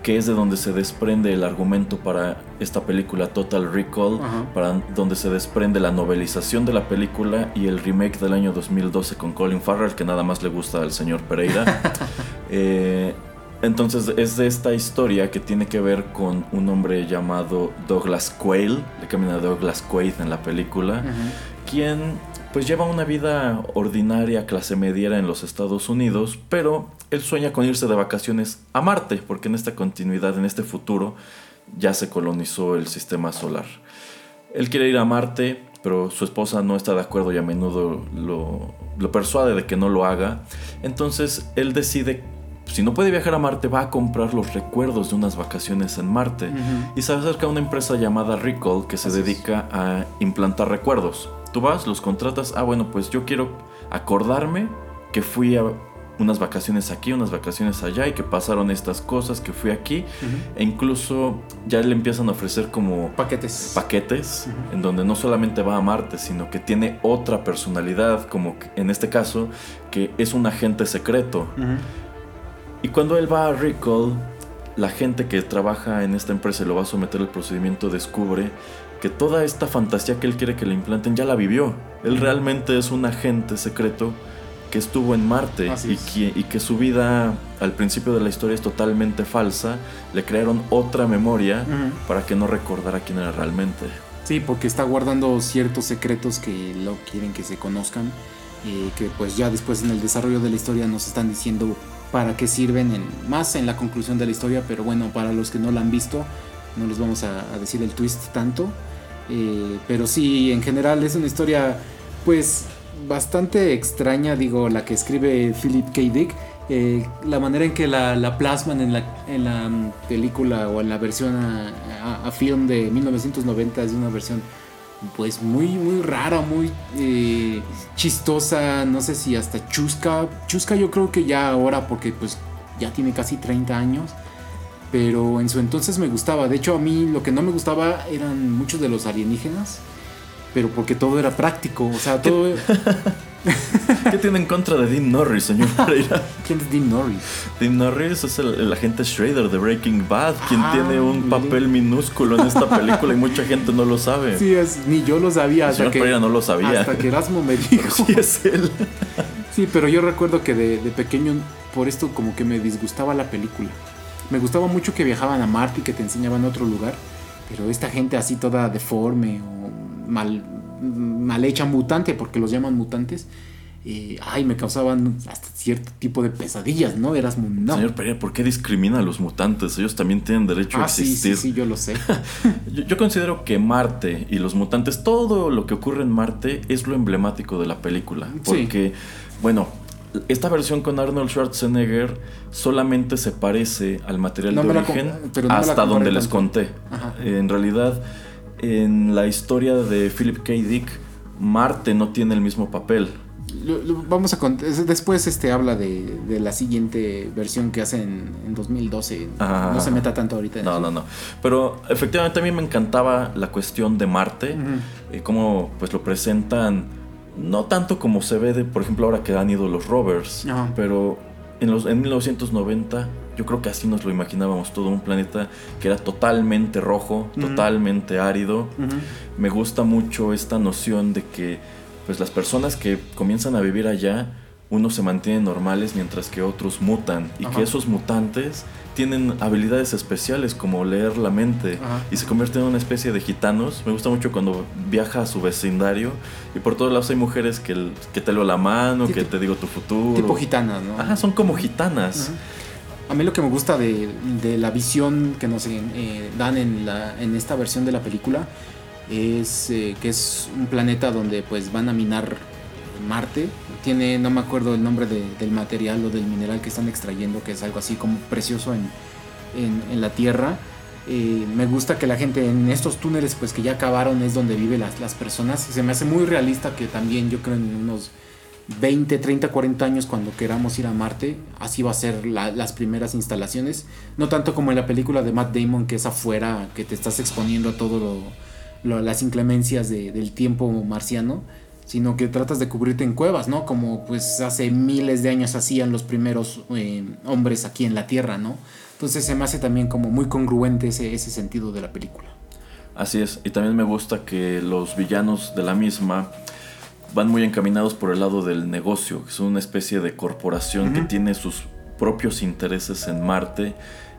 que 0.09 0.17
es 0.17 0.25
de 0.25 0.33
donde 0.33 0.57
se 0.57 0.73
desprende 0.73 1.31
el 1.33 1.43
argumento 1.43 1.97
para 1.97 2.37
esta 2.59 2.81
película 2.81 3.27
Total 3.27 3.71
Recall, 3.71 4.19
Ajá. 4.19 4.43
para 4.55 4.81
donde 4.95 5.15
se 5.15 5.29
desprende 5.29 5.79
la 5.79 5.91
novelización 5.91 6.65
de 6.65 6.73
la 6.73 6.87
película 6.87 7.51
y 7.53 7.67
el 7.67 7.77
remake 7.77 8.17
del 8.17 8.33
año 8.33 8.51
2012 8.51 9.17
con 9.17 9.33
Colin 9.33 9.61
Farrell, 9.61 9.93
que 9.93 10.03
nada 10.03 10.23
más 10.23 10.41
le 10.41 10.49
gusta 10.49 10.81
al 10.81 10.91
señor 10.91 11.21
Pereira. 11.21 11.63
Eh, 12.51 13.13
entonces 13.61 14.11
es 14.17 14.35
de 14.35 14.47
esta 14.47 14.73
historia 14.73 15.29
que 15.29 15.39
tiene 15.39 15.67
que 15.67 15.79
ver 15.79 16.05
con 16.05 16.43
un 16.51 16.67
hombre 16.69 17.05
llamado 17.05 17.71
Douglas 17.87 18.31
Quayle, 18.31 18.79
le 19.01 19.07
cambian 19.07 19.35
a 19.35 19.37
Douglas 19.37 19.83
Quaid 19.83 20.13
en 20.19 20.31
la 20.31 20.41
película, 20.41 21.03
quien 21.69 22.13
pues 22.51 22.65
lleva 22.65 22.85
una 22.85 23.03
vida 23.03 23.61
ordinaria, 23.75 24.47
clase 24.47 24.75
mediera 24.75 25.19
en 25.19 25.27
los 25.27 25.43
Estados 25.43 25.89
Unidos, 25.89 26.39
pero 26.49 26.87
él 27.11 27.21
sueña 27.21 27.53
con 27.53 27.65
irse 27.65 27.87
de 27.87 27.95
vacaciones 27.95 28.63
a 28.73 28.81
Marte, 28.81 29.17
porque 29.17 29.47
en 29.47 29.55
esta 29.55 29.75
continuidad, 29.75 30.37
en 30.37 30.45
este 30.45 30.63
futuro, 30.63 31.15
ya 31.77 31.93
se 31.93 32.09
colonizó 32.09 32.75
el 32.75 32.87
sistema 32.87 33.31
solar. 33.31 33.65
Él 34.53 34.69
quiere 34.69 34.89
ir 34.89 34.97
a 34.97 35.05
Marte, 35.05 35.63
pero 35.83 36.11
su 36.11 36.25
esposa 36.25 36.61
no 36.61 36.75
está 36.75 36.93
de 36.93 37.01
acuerdo 37.01 37.31
y 37.31 37.37
a 37.37 37.41
menudo 37.41 38.05
lo, 38.15 38.73
lo 38.97 39.11
persuade 39.11 39.55
de 39.55 39.65
que 39.65 39.77
no 39.77 39.89
lo 39.89 40.05
haga. 40.05 40.41
Entonces 40.83 41.49
él 41.55 41.73
decide, 41.73 42.23
si 42.65 42.83
no 42.83 42.93
puede 42.93 43.11
viajar 43.11 43.33
a 43.33 43.39
Marte, 43.39 43.67
va 43.67 43.81
a 43.81 43.89
comprar 43.89 44.33
los 44.33 44.53
recuerdos 44.53 45.09
de 45.09 45.15
unas 45.15 45.35
vacaciones 45.35 45.97
en 45.97 46.07
Marte. 46.07 46.51
Y 46.95 47.01
se 47.01 47.13
acerca 47.13 47.45
a 47.45 47.49
una 47.49 47.59
empresa 47.59 47.95
llamada 47.95 48.35
Recall 48.35 48.87
que 48.87 48.97
se 48.97 49.09
dedica 49.09 49.67
a 49.71 50.05
implantar 50.19 50.69
recuerdos. 50.69 51.29
Tú 51.53 51.61
vas, 51.61 51.87
los 51.87 52.01
contratas, 52.01 52.53
ah 52.55 52.63
bueno, 52.63 52.91
pues 52.91 53.09
yo 53.09 53.25
quiero 53.25 53.49
acordarme 53.89 54.67
que 55.11 55.23
fui 55.23 55.55
a 55.55 55.63
unas 56.19 56.37
vacaciones 56.37 56.91
aquí, 56.91 57.13
unas 57.13 57.31
vacaciones 57.31 57.81
allá 57.81 58.07
y 58.07 58.11
que 58.11 58.23
pasaron 58.23 58.69
estas 58.69 59.01
cosas, 59.01 59.41
que 59.41 59.53
fui 59.53 59.71
aquí. 59.71 60.05
E 60.55 60.63
incluso 60.63 61.41
ya 61.67 61.81
le 61.81 61.93
empiezan 61.93 62.27
a 62.29 62.33
ofrecer 62.33 62.69
como 62.69 63.09
Paquetes. 63.15 63.71
paquetes 63.73 64.47
en 64.73 64.81
donde 64.81 65.05
no 65.05 65.15
solamente 65.15 65.61
va 65.61 65.77
a 65.77 65.81
Marte, 65.81 66.17
sino 66.17 66.49
que 66.49 66.59
tiene 66.59 66.99
otra 67.01 67.43
personalidad, 67.43 68.27
como 68.27 68.57
en 68.75 68.89
este 68.89 69.09
caso, 69.09 69.49
que 69.91 70.11
es 70.17 70.33
un 70.33 70.45
agente 70.45 70.85
secreto. 70.85 71.47
Y 72.81 72.89
cuando 72.89 73.17
él 73.17 73.31
va 73.31 73.47
a 73.47 73.53
Recall, 73.53 74.13
la 74.75 74.89
gente 74.89 75.27
que 75.27 75.41
trabaja 75.41 76.03
en 76.03 76.15
esta 76.15 76.31
empresa 76.31 76.63
y 76.63 76.67
lo 76.67 76.75
va 76.75 76.83
a 76.83 76.85
someter 76.85 77.19
al 77.21 77.29
procedimiento 77.29 77.89
descubre 77.89 78.51
que 79.01 79.09
toda 79.09 79.43
esta 79.43 79.67
fantasía 79.67 80.19
que 80.19 80.27
él 80.27 80.35
quiere 80.35 80.55
que 80.55 80.65
le 80.65 80.73
implanten 80.73 81.15
ya 81.15 81.25
la 81.25 81.35
vivió. 81.35 81.73
Él 82.03 82.17
realmente 82.17 82.77
es 82.77 82.91
un 82.91 83.05
agente 83.05 83.57
secreto 83.57 84.13
que 84.69 84.79
estuvo 84.79 85.15
en 85.15 85.27
Marte 85.27 85.71
y 85.85 85.97
que, 85.97 86.33
y 86.39 86.43
que 86.43 86.59
su 86.59 86.77
vida 86.77 87.33
al 87.59 87.71
principio 87.73 88.13
de 88.13 88.21
la 88.21 88.29
historia 88.29 88.55
es 88.55 88.61
totalmente 88.61 89.25
falsa. 89.25 89.77
Le 90.13 90.23
crearon 90.23 90.63
otra 90.69 91.07
memoria 91.07 91.65
para 92.07 92.25
que 92.25 92.35
no 92.35 92.47
recordara 92.47 92.99
quién 92.99 93.19
era 93.19 93.31
realmente. 93.31 93.85
Sí, 94.23 94.39
porque 94.39 94.67
está 94.67 94.83
guardando 94.83 95.41
ciertos 95.41 95.85
secretos 95.85 96.39
que 96.39 96.75
lo 96.75 96.97
quieren 97.09 97.33
que 97.33 97.43
se 97.43 97.57
conozcan. 97.57 98.11
Y 98.65 98.89
que 98.97 99.09
pues 99.17 99.37
ya 99.37 99.49
después 99.49 99.83
en 99.83 99.89
el 99.89 100.01
desarrollo 100.01 100.39
de 100.39 100.49
la 100.49 100.55
historia 100.55 100.85
nos 100.85 101.07
están 101.07 101.29
diciendo 101.29 101.75
para 102.11 102.35
qué 102.35 102.45
sirven 102.47 102.93
en, 102.93 103.05
más 103.29 103.55
en 103.55 103.65
la 103.65 103.77
conclusión 103.77 104.17
de 104.17 104.25
la 104.25 104.31
historia. 104.31 104.63
Pero 104.67 104.83
bueno, 104.83 105.11
para 105.13 105.33
los 105.33 105.49
que 105.49 105.59
no 105.59 105.71
la 105.71 105.81
han 105.81 105.91
visto, 105.91 106.25
no 106.75 106.85
les 106.85 106.99
vamos 106.99 107.23
a, 107.23 107.39
a 107.53 107.57
decir 107.57 107.81
el 107.81 107.91
twist 107.91 108.27
tanto. 108.33 108.69
Eh, 109.29 109.77
pero 109.87 110.07
sí, 110.07 110.51
en 110.51 110.61
general 110.61 111.03
es 111.03 111.15
una 111.15 111.27
historia 111.27 111.77
pues 112.25 112.65
bastante 113.07 113.73
extraña, 113.73 114.35
digo, 114.35 114.69
la 114.69 114.85
que 114.85 114.93
escribe 114.93 115.53
Philip 115.61 115.85
K. 115.87 116.01
Dick. 116.13 116.35
eh, 116.69 117.05
la 117.25 117.39
manera 117.39 117.65
en 117.65 117.73
que 117.73 117.87
la, 117.87 118.15
la 118.15 118.37
plasman 118.37 118.79
en 118.81 118.93
la, 118.93 119.03
en 119.27 119.43
la 119.43 119.67
mm, 119.69 119.91
película 120.07 120.67
o 120.69 120.81
en 120.81 120.89
la 120.89 120.97
versión 120.99 121.35
a, 121.35 122.21
a- 122.25 122.31
film 122.31 122.67
de 122.67 122.91
1990 122.91 123.81
es 123.83 123.91
una 123.93 124.09
versión 124.09 124.41
pues 125.15 125.41
muy 125.41 125.67
muy 125.69 126.01
rara, 126.03 126.41
muy 126.41 126.71
eh, 126.97 127.61
chistosa, 127.95 128.85
no 128.85 129.01
sé 129.01 129.15
si 129.15 129.35
hasta 129.35 129.67
chusca. 129.69 130.27
Chusca 130.47 130.75
yo 130.75 130.91
creo 130.91 131.11
que 131.11 131.25
ya 131.25 131.49
ahora 131.49 131.87
porque 131.87 132.11
pues 132.11 132.37
ya 132.79 132.91
tiene 132.93 133.13
casi 133.13 133.37
30 133.37 133.77
años. 133.77 134.11
Pero 134.91 135.39
en 135.39 135.49
su 135.49 135.59
entonces 135.59 135.99
me 135.99 136.07
gustaba. 136.07 136.47
De 136.47 136.55
hecho, 136.55 136.75
a 136.75 136.79
mí 136.79 137.05
lo 137.05 137.21
que 137.23 137.31
no 137.31 137.41
me 137.43 137.51
gustaba 137.51 138.07
eran 138.11 138.51
muchos 138.51 138.81
de 138.81 138.89
los 138.89 139.05
alienígenas. 139.05 139.79
Pero 140.53 140.69
porque 140.69 140.95
todo 140.95 141.19
era 141.19 141.29
práctico. 141.35 141.87
O 141.87 141.99
sea, 141.99 142.21
todo. 142.21 142.53
¿Qué 144.11 144.17
tiene 144.21 144.39
en 144.39 144.45
contra 144.45 144.75
de 144.77 144.87
Dean 144.87 145.11
Norris, 145.11 145.43
señor 145.45 145.67
Pereira? 145.69 146.21
¿Quién 146.47 146.59
es 146.59 146.69
Dean 146.71 146.89
Norris? 146.89 147.17
Dean 147.59 147.77
Norris 147.77 148.23
es 148.23 148.39
el, 148.39 148.55
el 148.55 148.73
agente 148.73 149.03
Schrader 149.05 149.49
de 149.49 149.57
Breaking 149.57 150.07
Bad, 150.09 150.35
quien 150.47 150.59
Ah, 150.61 150.71
tiene 150.73 150.99
un 150.99 151.25
mire. 151.25 151.29
papel 151.29 151.67
minúsculo 151.67 152.39
en 152.39 152.47
esta 152.47 152.67
película 152.69 153.13
y 153.13 153.17
mucha 153.17 153.45
gente 153.45 153.71
no 153.71 153.85
lo 153.85 153.97
sabe. 153.97 154.37
Sí, 154.37 154.53
es, 154.53 154.79
ni 154.87 155.03
yo 155.03 155.19
lo 155.19 155.31
sabía. 155.31 155.65
El 155.65 155.69
Hasta 155.71 155.77
señor 155.77 155.93
que, 155.93 155.99
Pereira 155.99 156.19
no 156.19 156.29
lo 156.29 156.41
sabía. 156.41 156.81
Hasta 156.81 156.97
que 156.97 157.07
Erasmo 157.07 157.41
me 157.43 157.55
dijo. 157.71 157.89
Sí, 158.05 158.15
es 158.17 158.43
él. 158.45 158.69
Sí, 159.55 159.67
pero 159.71 159.87
yo 159.87 160.01
recuerdo 160.01 160.43
que 160.43 160.53
de, 160.55 160.77
de 160.79 160.89
pequeño, 160.91 161.33
por 161.73 161.87
esto 161.87 162.09
como 162.09 162.35
que 162.35 162.43
me 162.43 162.59
disgustaba 162.59 163.13
la 163.13 163.25
película. 163.29 163.69
Me 164.31 164.39
gustaba 164.39 164.67
mucho 164.67 164.93
que 164.93 165.03
viajaban 165.03 165.41
a 165.41 165.47
Marte 165.47 165.79
y 165.79 165.83
que 165.83 165.93
te 165.93 166.03
enseñaban 166.03 166.43
otro 166.45 166.65
lugar, 166.65 166.93
pero 167.49 167.69
esta 167.69 167.89
gente 167.89 168.15
así 168.17 168.35
toda 168.35 168.69
deforme 168.69 169.41
o 169.41 169.69
mal, 170.09 170.43
mal 170.81 171.45
hecha 171.45 171.65
mutante, 171.65 172.13
porque 172.13 172.39
los 172.39 172.51
llaman 172.51 172.75
mutantes, 172.75 173.27
eh, 173.85 174.19
ay, 174.21 174.43
me 174.43 174.57
causaban 174.57 175.17
hasta 175.27 175.47
cierto 175.53 175.91
tipo 175.99 176.21
de 176.21 176.29
pesadillas, 176.29 176.97
¿no? 176.97 177.15
Erasmo, 177.15 177.47
no. 177.49 177.75
Señor 177.75 177.95
Pereira, 177.95 178.19
¿por 178.19 178.33
qué 178.33 178.43
discrimina 178.43 178.99
a 178.99 179.01
los 179.01 179.21
mutantes? 179.21 179.77
Ellos 179.77 179.95
también 179.95 180.21
tienen 180.21 180.47
derecho 180.47 180.79
a 180.79 180.85
ah, 180.85 180.87
sí, 180.89 181.03
existir. 181.03 181.37
sí, 181.37 181.49
sí, 181.49 181.53
yo 181.53 181.65
lo 181.65 181.77
sé. 181.77 181.93
Yo, 182.73 182.83
yo 182.83 182.97
considero 182.97 183.45
que 183.45 183.57
Marte 183.57 184.27
y 184.29 184.39
los 184.39 184.53
mutantes, 184.53 185.03
todo 185.03 185.49
lo 185.49 185.65
que 185.65 185.73
ocurre 185.75 186.03
en 186.03 186.11
Marte 186.11 186.61
es 186.67 186.87
lo 186.87 186.95
emblemático 186.95 187.59
de 187.59 187.67
la 187.67 187.81
película. 187.81 188.27
Sí. 188.33 188.41
Porque, 188.43 188.93
bueno, 189.41 189.67
esta 190.27 190.49
versión 190.49 190.81
con 190.81 190.99
Arnold 190.99 191.29
Schwarzenegger 191.29 192.19
solamente 192.51 193.15
se 193.17 193.31
parece 193.31 194.01
al 194.05 194.17
material 194.17 194.55
No 194.55 194.63
de 194.63 194.69
origen 194.69 195.13
no 195.43 195.53
hasta 195.53 195.85
donde 195.85 196.11
les 196.11 196.27
conté. 196.27 196.69
Ajá. 196.91 197.13
En 197.23 197.47
realidad, 197.47 198.01
en 198.61 199.15
la 199.15 199.27
historia 199.27 199.75
de 199.75 200.09
Philip 200.09 200.37
K. 200.43 200.53
Dick, 200.53 200.89
Marte 201.39 201.93
no 201.93 202.09
tiene 202.09 202.33
el 202.35 202.41
mismo 202.41 202.69
papel. 202.69 203.09
Lo- 203.65 203.79
lo- 203.79 204.03
vamos 204.07 204.33
a 204.33 204.39
después 204.85 205.25
este 205.25 205.51
habla 205.51 205.75
de, 205.75 206.19
de 206.27 206.39
la 206.39 206.51
siguiente 206.51 207.31
versión 207.35 207.71
que 207.71 207.81
hacen 207.81 208.29
en 208.45 208.53
2012. 208.53 209.27
Ah. 209.39 209.71
no 209.73 209.81
se 209.81 209.89
meta 209.89 210.13
tanto 210.13 210.35
ahorita 210.35 210.59
en 210.59 210.65
No, 210.65 210.71
eso. 210.73 210.81
no, 210.81 210.91
no. 210.91 211.03
Pero 211.41 211.81
efectivamente 211.89 212.39
a 212.39 212.43
mí 212.43 212.51
me 212.51 212.61
encantaba 212.61 213.31
la 213.35 213.47
cuestión 213.51 213.97
de 213.97 214.05
Marte, 214.05 214.55
eh, 215.11 215.21
cómo 215.23 215.71
pues 215.79 215.91
lo 215.93 216.03
presentan, 216.03 216.85
no 217.37 217.65
tanto 217.65 217.97
como 217.97 218.21
se 218.21 218.37
ve 218.37 218.53
de, 218.53 218.65
por 218.65 218.83
ejemplo, 218.83 219.05
ahora 219.07 219.23
que 219.23 219.35
han 219.35 219.49
ido 219.49 219.67
los 219.67 219.87
rovers, 219.87 220.45
Ajá. 220.45 220.71
pero 220.75 221.17
en, 221.59 221.71
los, 221.71 221.85
en 221.85 222.01
1990 222.01 223.07
yo 223.37 223.45
creo 223.45 223.61
que 223.61 223.69
así 223.69 223.87
nos 223.87 224.03
lo 224.03 224.11
imaginábamos, 224.11 224.73
todo 224.73 224.89
un 224.89 224.99
planeta 224.99 225.47
que 225.79 225.87
era 225.87 225.95
totalmente 225.95 226.81
rojo, 226.81 227.29
totalmente 227.39 228.19
árido. 228.19 228.67
Me 229.37 229.47
gusta 229.47 229.83
mucho 229.83 230.33
esta 230.33 230.59
noción 230.59 231.13
de 231.13 231.23
que 231.23 231.59
pues 232.05 232.19
las 232.19 232.31
personas 232.31 232.75
que 232.75 232.99
comienzan 233.15 233.55
a 233.55 233.61
vivir 233.61 233.87
allá, 233.87 234.33
unos 234.69 234.93
se 234.95 235.01
mantienen 235.01 235.43
normales 235.43 235.95
mientras 235.95 236.27
que 236.27 236.41
otros 236.43 236.79
mutan 236.81 237.31
y 237.39 237.45
Ajá. 237.45 237.55
que 237.57 237.63
esos 237.63 237.87
mutantes 237.87 238.65
tienen 238.95 239.33
habilidades 239.39 239.93
especiales 239.93 240.53
como 240.53 240.83
leer 240.85 241.17
la 241.17 241.29
mente 241.31 241.79
Ajá. 241.83 242.01
y 242.11 242.17
se 242.17 242.25
convierten 242.25 242.61
en 242.63 242.67
una 242.67 242.77
especie 242.77 243.11
de 243.11 243.19
gitanos. 243.21 243.81
Me 243.85 243.91
gusta 243.93 244.09
mucho 244.09 244.31
cuando 244.31 244.65
viaja 244.91 245.21
a 245.21 245.25
su 245.25 245.41
vecindario 245.41 246.11
y 246.53 246.59
por 246.59 246.75
todos 246.75 246.91
lados 246.91 247.09
hay 247.09 247.15
mujeres 247.15 247.59
que, 247.59 247.71
el- 247.71 247.93
que 248.13 248.21
te 248.21 248.31
leo 248.33 248.43
la 248.43 248.57
mano, 248.57 249.07
Sí, 249.07 249.13
que 249.13 249.23
te 249.23 249.39
digo 249.39 249.55
tu 249.55 249.67
futuro. 249.67 250.15
Tipo 250.15 250.35
gitanas, 250.35 250.83
¿no? 250.83 250.99
Ajá, 251.01 251.15
son 251.15 251.31
como 251.31 251.55
gitanas. 251.55 252.31
A 253.09 253.15
mí 253.15 253.23
lo 253.23 253.33
que 253.33 253.41
me 253.41 253.49
gusta 253.49 253.75
de, 253.77 254.07
de 254.43 254.57
la 254.59 254.69
visión 254.69 255.35
que 255.39 255.47
nos 255.47 255.65
eh, 255.65 256.29
dan 256.37 256.57
en, 256.57 256.85
la, 256.85 257.19
en 257.19 257.35
esta 257.35 257.55
versión 257.55 257.85
de 257.85 257.91
la 257.91 258.01
película 258.01 258.47
es 259.09 259.71
eh, 259.71 259.95
que 259.99 260.09
es 260.09 260.47
un 260.55 260.67
planeta 260.67 261.11
donde 261.11 261.41
pues 261.41 261.71
van 261.71 261.89
a 261.89 261.93
minar 261.93 262.37
Marte. 263.07 263.47
Tiene, 263.83 264.17
no 264.19 264.29
me 264.29 264.41
acuerdo 264.41 264.75
el 264.75 264.83
nombre 264.83 265.05
de- 265.05 265.23
del 265.39 265.51
material 265.51 266.03
o 266.05 266.09
del 266.09 266.23
mineral 266.23 266.61
que 266.61 266.69
están 266.69 266.87
extrayendo, 266.89 267.43
que 267.43 267.53
es 267.53 267.63
algo 267.63 267.79
así 267.79 267.95
como 267.95 268.17
precioso 268.29 268.73
en, 268.73 268.81
en- 269.57 270.01
la 270.01 270.09
Tierra. 270.11 270.57
Eh, 271.07 271.45
me 271.55 271.65
gusta 271.65 271.97
que 271.97 272.05
la 272.07 272.17
gente 272.17 272.45
en 272.47 272.69
estos 272.69 272.97
túneles 272.97 273.33
pues 273.35 273.51
que 273.53 273.61
ya 273.63 273.73
acabaron 273.73 274.21
es 274.21 274.33
donde 274.35 274.55
viven 274.55 274.81
las, 274.81 274.99
las 274.99 275.15
personas. 275.15 275.59
Se 275.59 275.81
me 275.81 275.91
hace 275.93 276.05
muy 276.05 276.25
realista 276.25 276.75
que 276.75 276.85
también 276.87 277.29
yo 277.29 277.39
creo 277.41 277.55
en 277.55 277.75
unos 277.75 278.11
20, 278.79 279.17
30, 279.17 279.47
40 279.47 279.83
años 279.85 280.05
cuando 280.05 280.31
queramos 280.37 280.77
ir 280.77 280.85
a 280.85 280.91
Marte, 280.91 281.37
así 281.59 281.81
va 281.81 281.89
a 281.91 281.95
ser 281.95 282.25
la- 282.27 282.51
las 282.51 282.73
primeras 282.73 283.15
instalaciones. 283.15 283.85
No 284.17 284.29
tanto 284.29 284.53
como 284.53 284.71
en 284.71 284.75
la 284.77 284.85
película 284.85 285.23
de 285.23 285.31
Matt 285.31 285.55
Damon, 285.55 285.87
que 285.87 285.95
es 285.95 286.05
afuera, 286.05 286.69
que 286.75 286.83
te 286.85 286.93
estás 286.93 287.19
exponiendo 287.19 287.69
a 287.69 287.77
todo 287.77 288.21
lo, 288.83 288.99
las 289.01 289.23
inclemencias 289.23 289.89
de- 289.89 290.11
del 290.11 290.31
tiempo 290.33 290.71
marciano, 290.83 291.41
sino 291.89 292.15
que 292.15 292.27
tratas 292.27 292.59
de 292.59 292.69
cubrirte 292.69 293.03
en 293.03 293.13
cuevas, 293.13 293.47
¿no? 293.47 293.65
Como 293.65 294.05
pues 294.05 294.41
hace 294.41 294.69
miles 294.69 295.23
de 295.23 295.29
años 295.29 295.55
hacían 295.55 295.91
los 295.91 296.03
primeros 296.03 296.61
eh, 296.69 297.03
hombres 297.25 297.65
aquí 297.65 297.83
en 297.83 297.95
la 297.95 298.05
Tierra, 298.05 298.37
¿no? 298.37 298.57
Entonces 298.91 299.25
se 299.25 299.33
me 299.33 299.43
hace 299.43 299.57
también 299.57 299.87
como 299.87 300.11
muy 300.11 300.27
congruente 300.27 300.89
ese, 300.89 301.15
ese 301.15 301.31
sentido 301.31 301.71
de 301.71 301.81
la 301.81 301.91
película. 301.91 302.27
Así 302.93 303.19
es, 303.19 303.39
y 303.43 303.49
también 303.49 303.75
me 303.75 303.81
gusta 303.81 304.23
que 304.23 304.61
los 304.61 304.95
villanos 304.95 305.55
de 305.55 305.63
la 305.63 305.73
misma 305.73 306.29
van 307.15 307.27
muy 307.27 307.43
encaminados 307.43 307.95
por 307.95 308.11
el 308.11 308.19
lado 308.19 308.43
del 308.43 308.69
negocio, 308.69 309.23
que 309.23 309.31
es 309.31 309.39
una 309.39 309.57
especie 309.57 309.99
de 309.99 310.15
corporación 310.15 310.93
que 310.93 311.01
tiene 311.01 311.33
sus 311.33 311.63
propios 311.97 312.43
intereses 312.43 313.07
en 313.07 313.25
Marte 313.25 313.73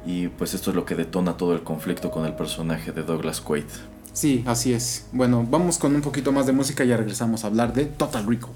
y 0.05 0.27
pues 0.27 0.55
esto 0.55 0.71
es 0.71 0.77
lo 0.77 0.85
que 0.85 0.97
detona 0.97 1.37
todo 1.37 1.55
el 1.55 1.63
conflicto 1.63 2.11
con 2.11 2.27
el 2.27 2.35
personaje 2.35 2.91
de 2.91 3.05
Douglas 3.05 3.41
Quaid. 3.41 3.67
Sí, 4.13 4.45
así 4.47 4.73
es. 4.73 5.07
Bueno, 5.13 5.47
vamos 5.49 5.79
con 5.79 5.95
un 5.95 6.03
poquito 6.03 6.33
más 6.33 6.47
de 6.47 6.53
música 6.53 6.85
y 6.85 6.89
ya 6.89 6.97
regresamos 6.97 7.45
a 7.45 7.49
hablar 7.49 7.73
de 7.73 7.87
Total 7.87 8.27
Recall. 8.27 8.55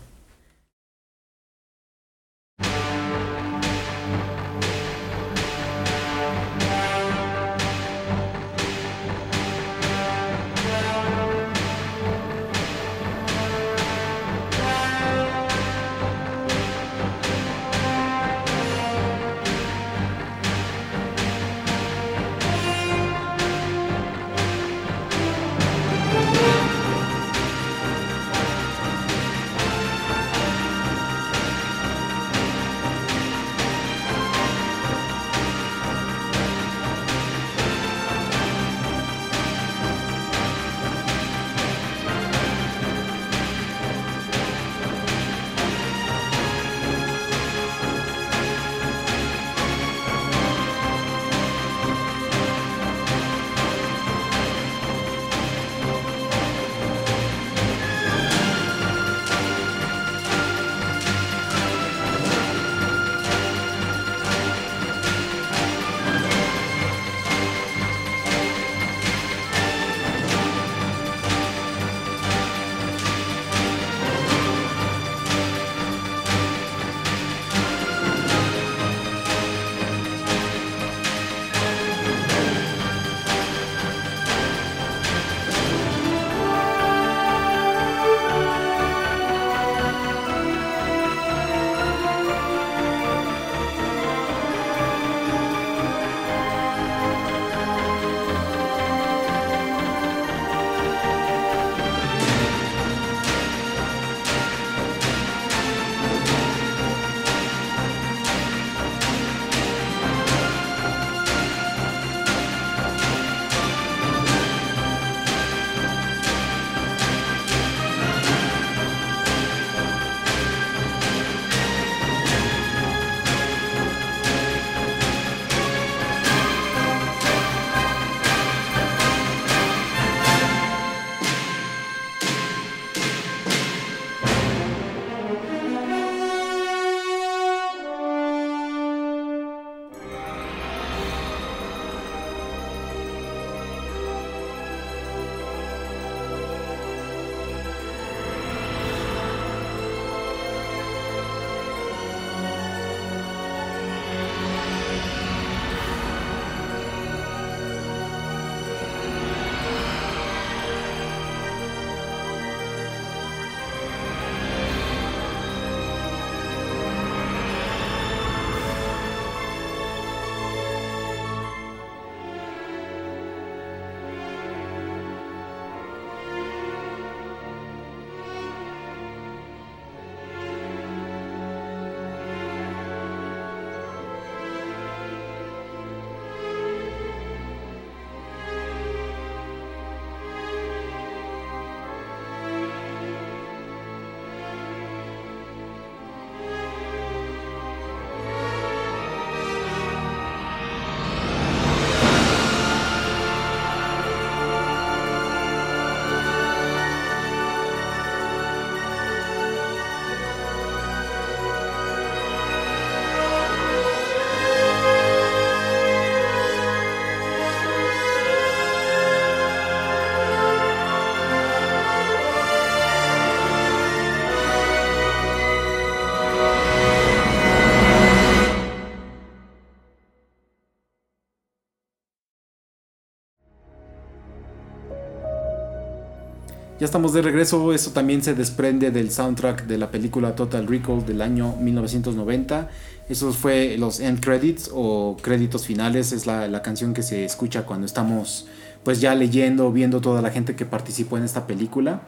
Ya 236.85 236.87
estamos 236.87 237.15
de 237.15 237.23
regreso, 237.23 237.73
eso 237.73 237.93
también 237.93 238.23
se 238.23 238.35
desprende 238.35 238.91
del 238.91 239.11
soundtrack 239.11 239.65
de 239.65 239.79
la 239.79 239.91
película 239.91 240.35
Total 240.35 240.67
Recall 240.67 241.07
del 241.07 241.23
año 241.23 241.57
1990. 241.57 242.69
Esos 243.09 243.39
fue 243.39 243.79
los 243.79 244.01
end 244.01 244.21
credits 244.21 244.71
o 244.71 245.17
créditos 245.23 245.65
finales, 245.65 246.13
es 246.13 246.27
la, 246.27 246.47
la 246.47 246.61
canción 246.61 246.93
que 246.93 247.03
se 247.03 247.25
escucha 247.25 247.65
cuando 247.65 247.87
estamos 247.87 248.49
pues 248.83 249.01
ya 249.01 249.15
leyendo, 249.15 249.73
viendo 249.73 250.03
toda 250.03 250.21
la 250.21 250.29
gente 250.29 250.57
que 250.57 250.67
participó 250.67 251.17
en 251.17 251.25
esta 251.25 251.47
película. 251.47 252.03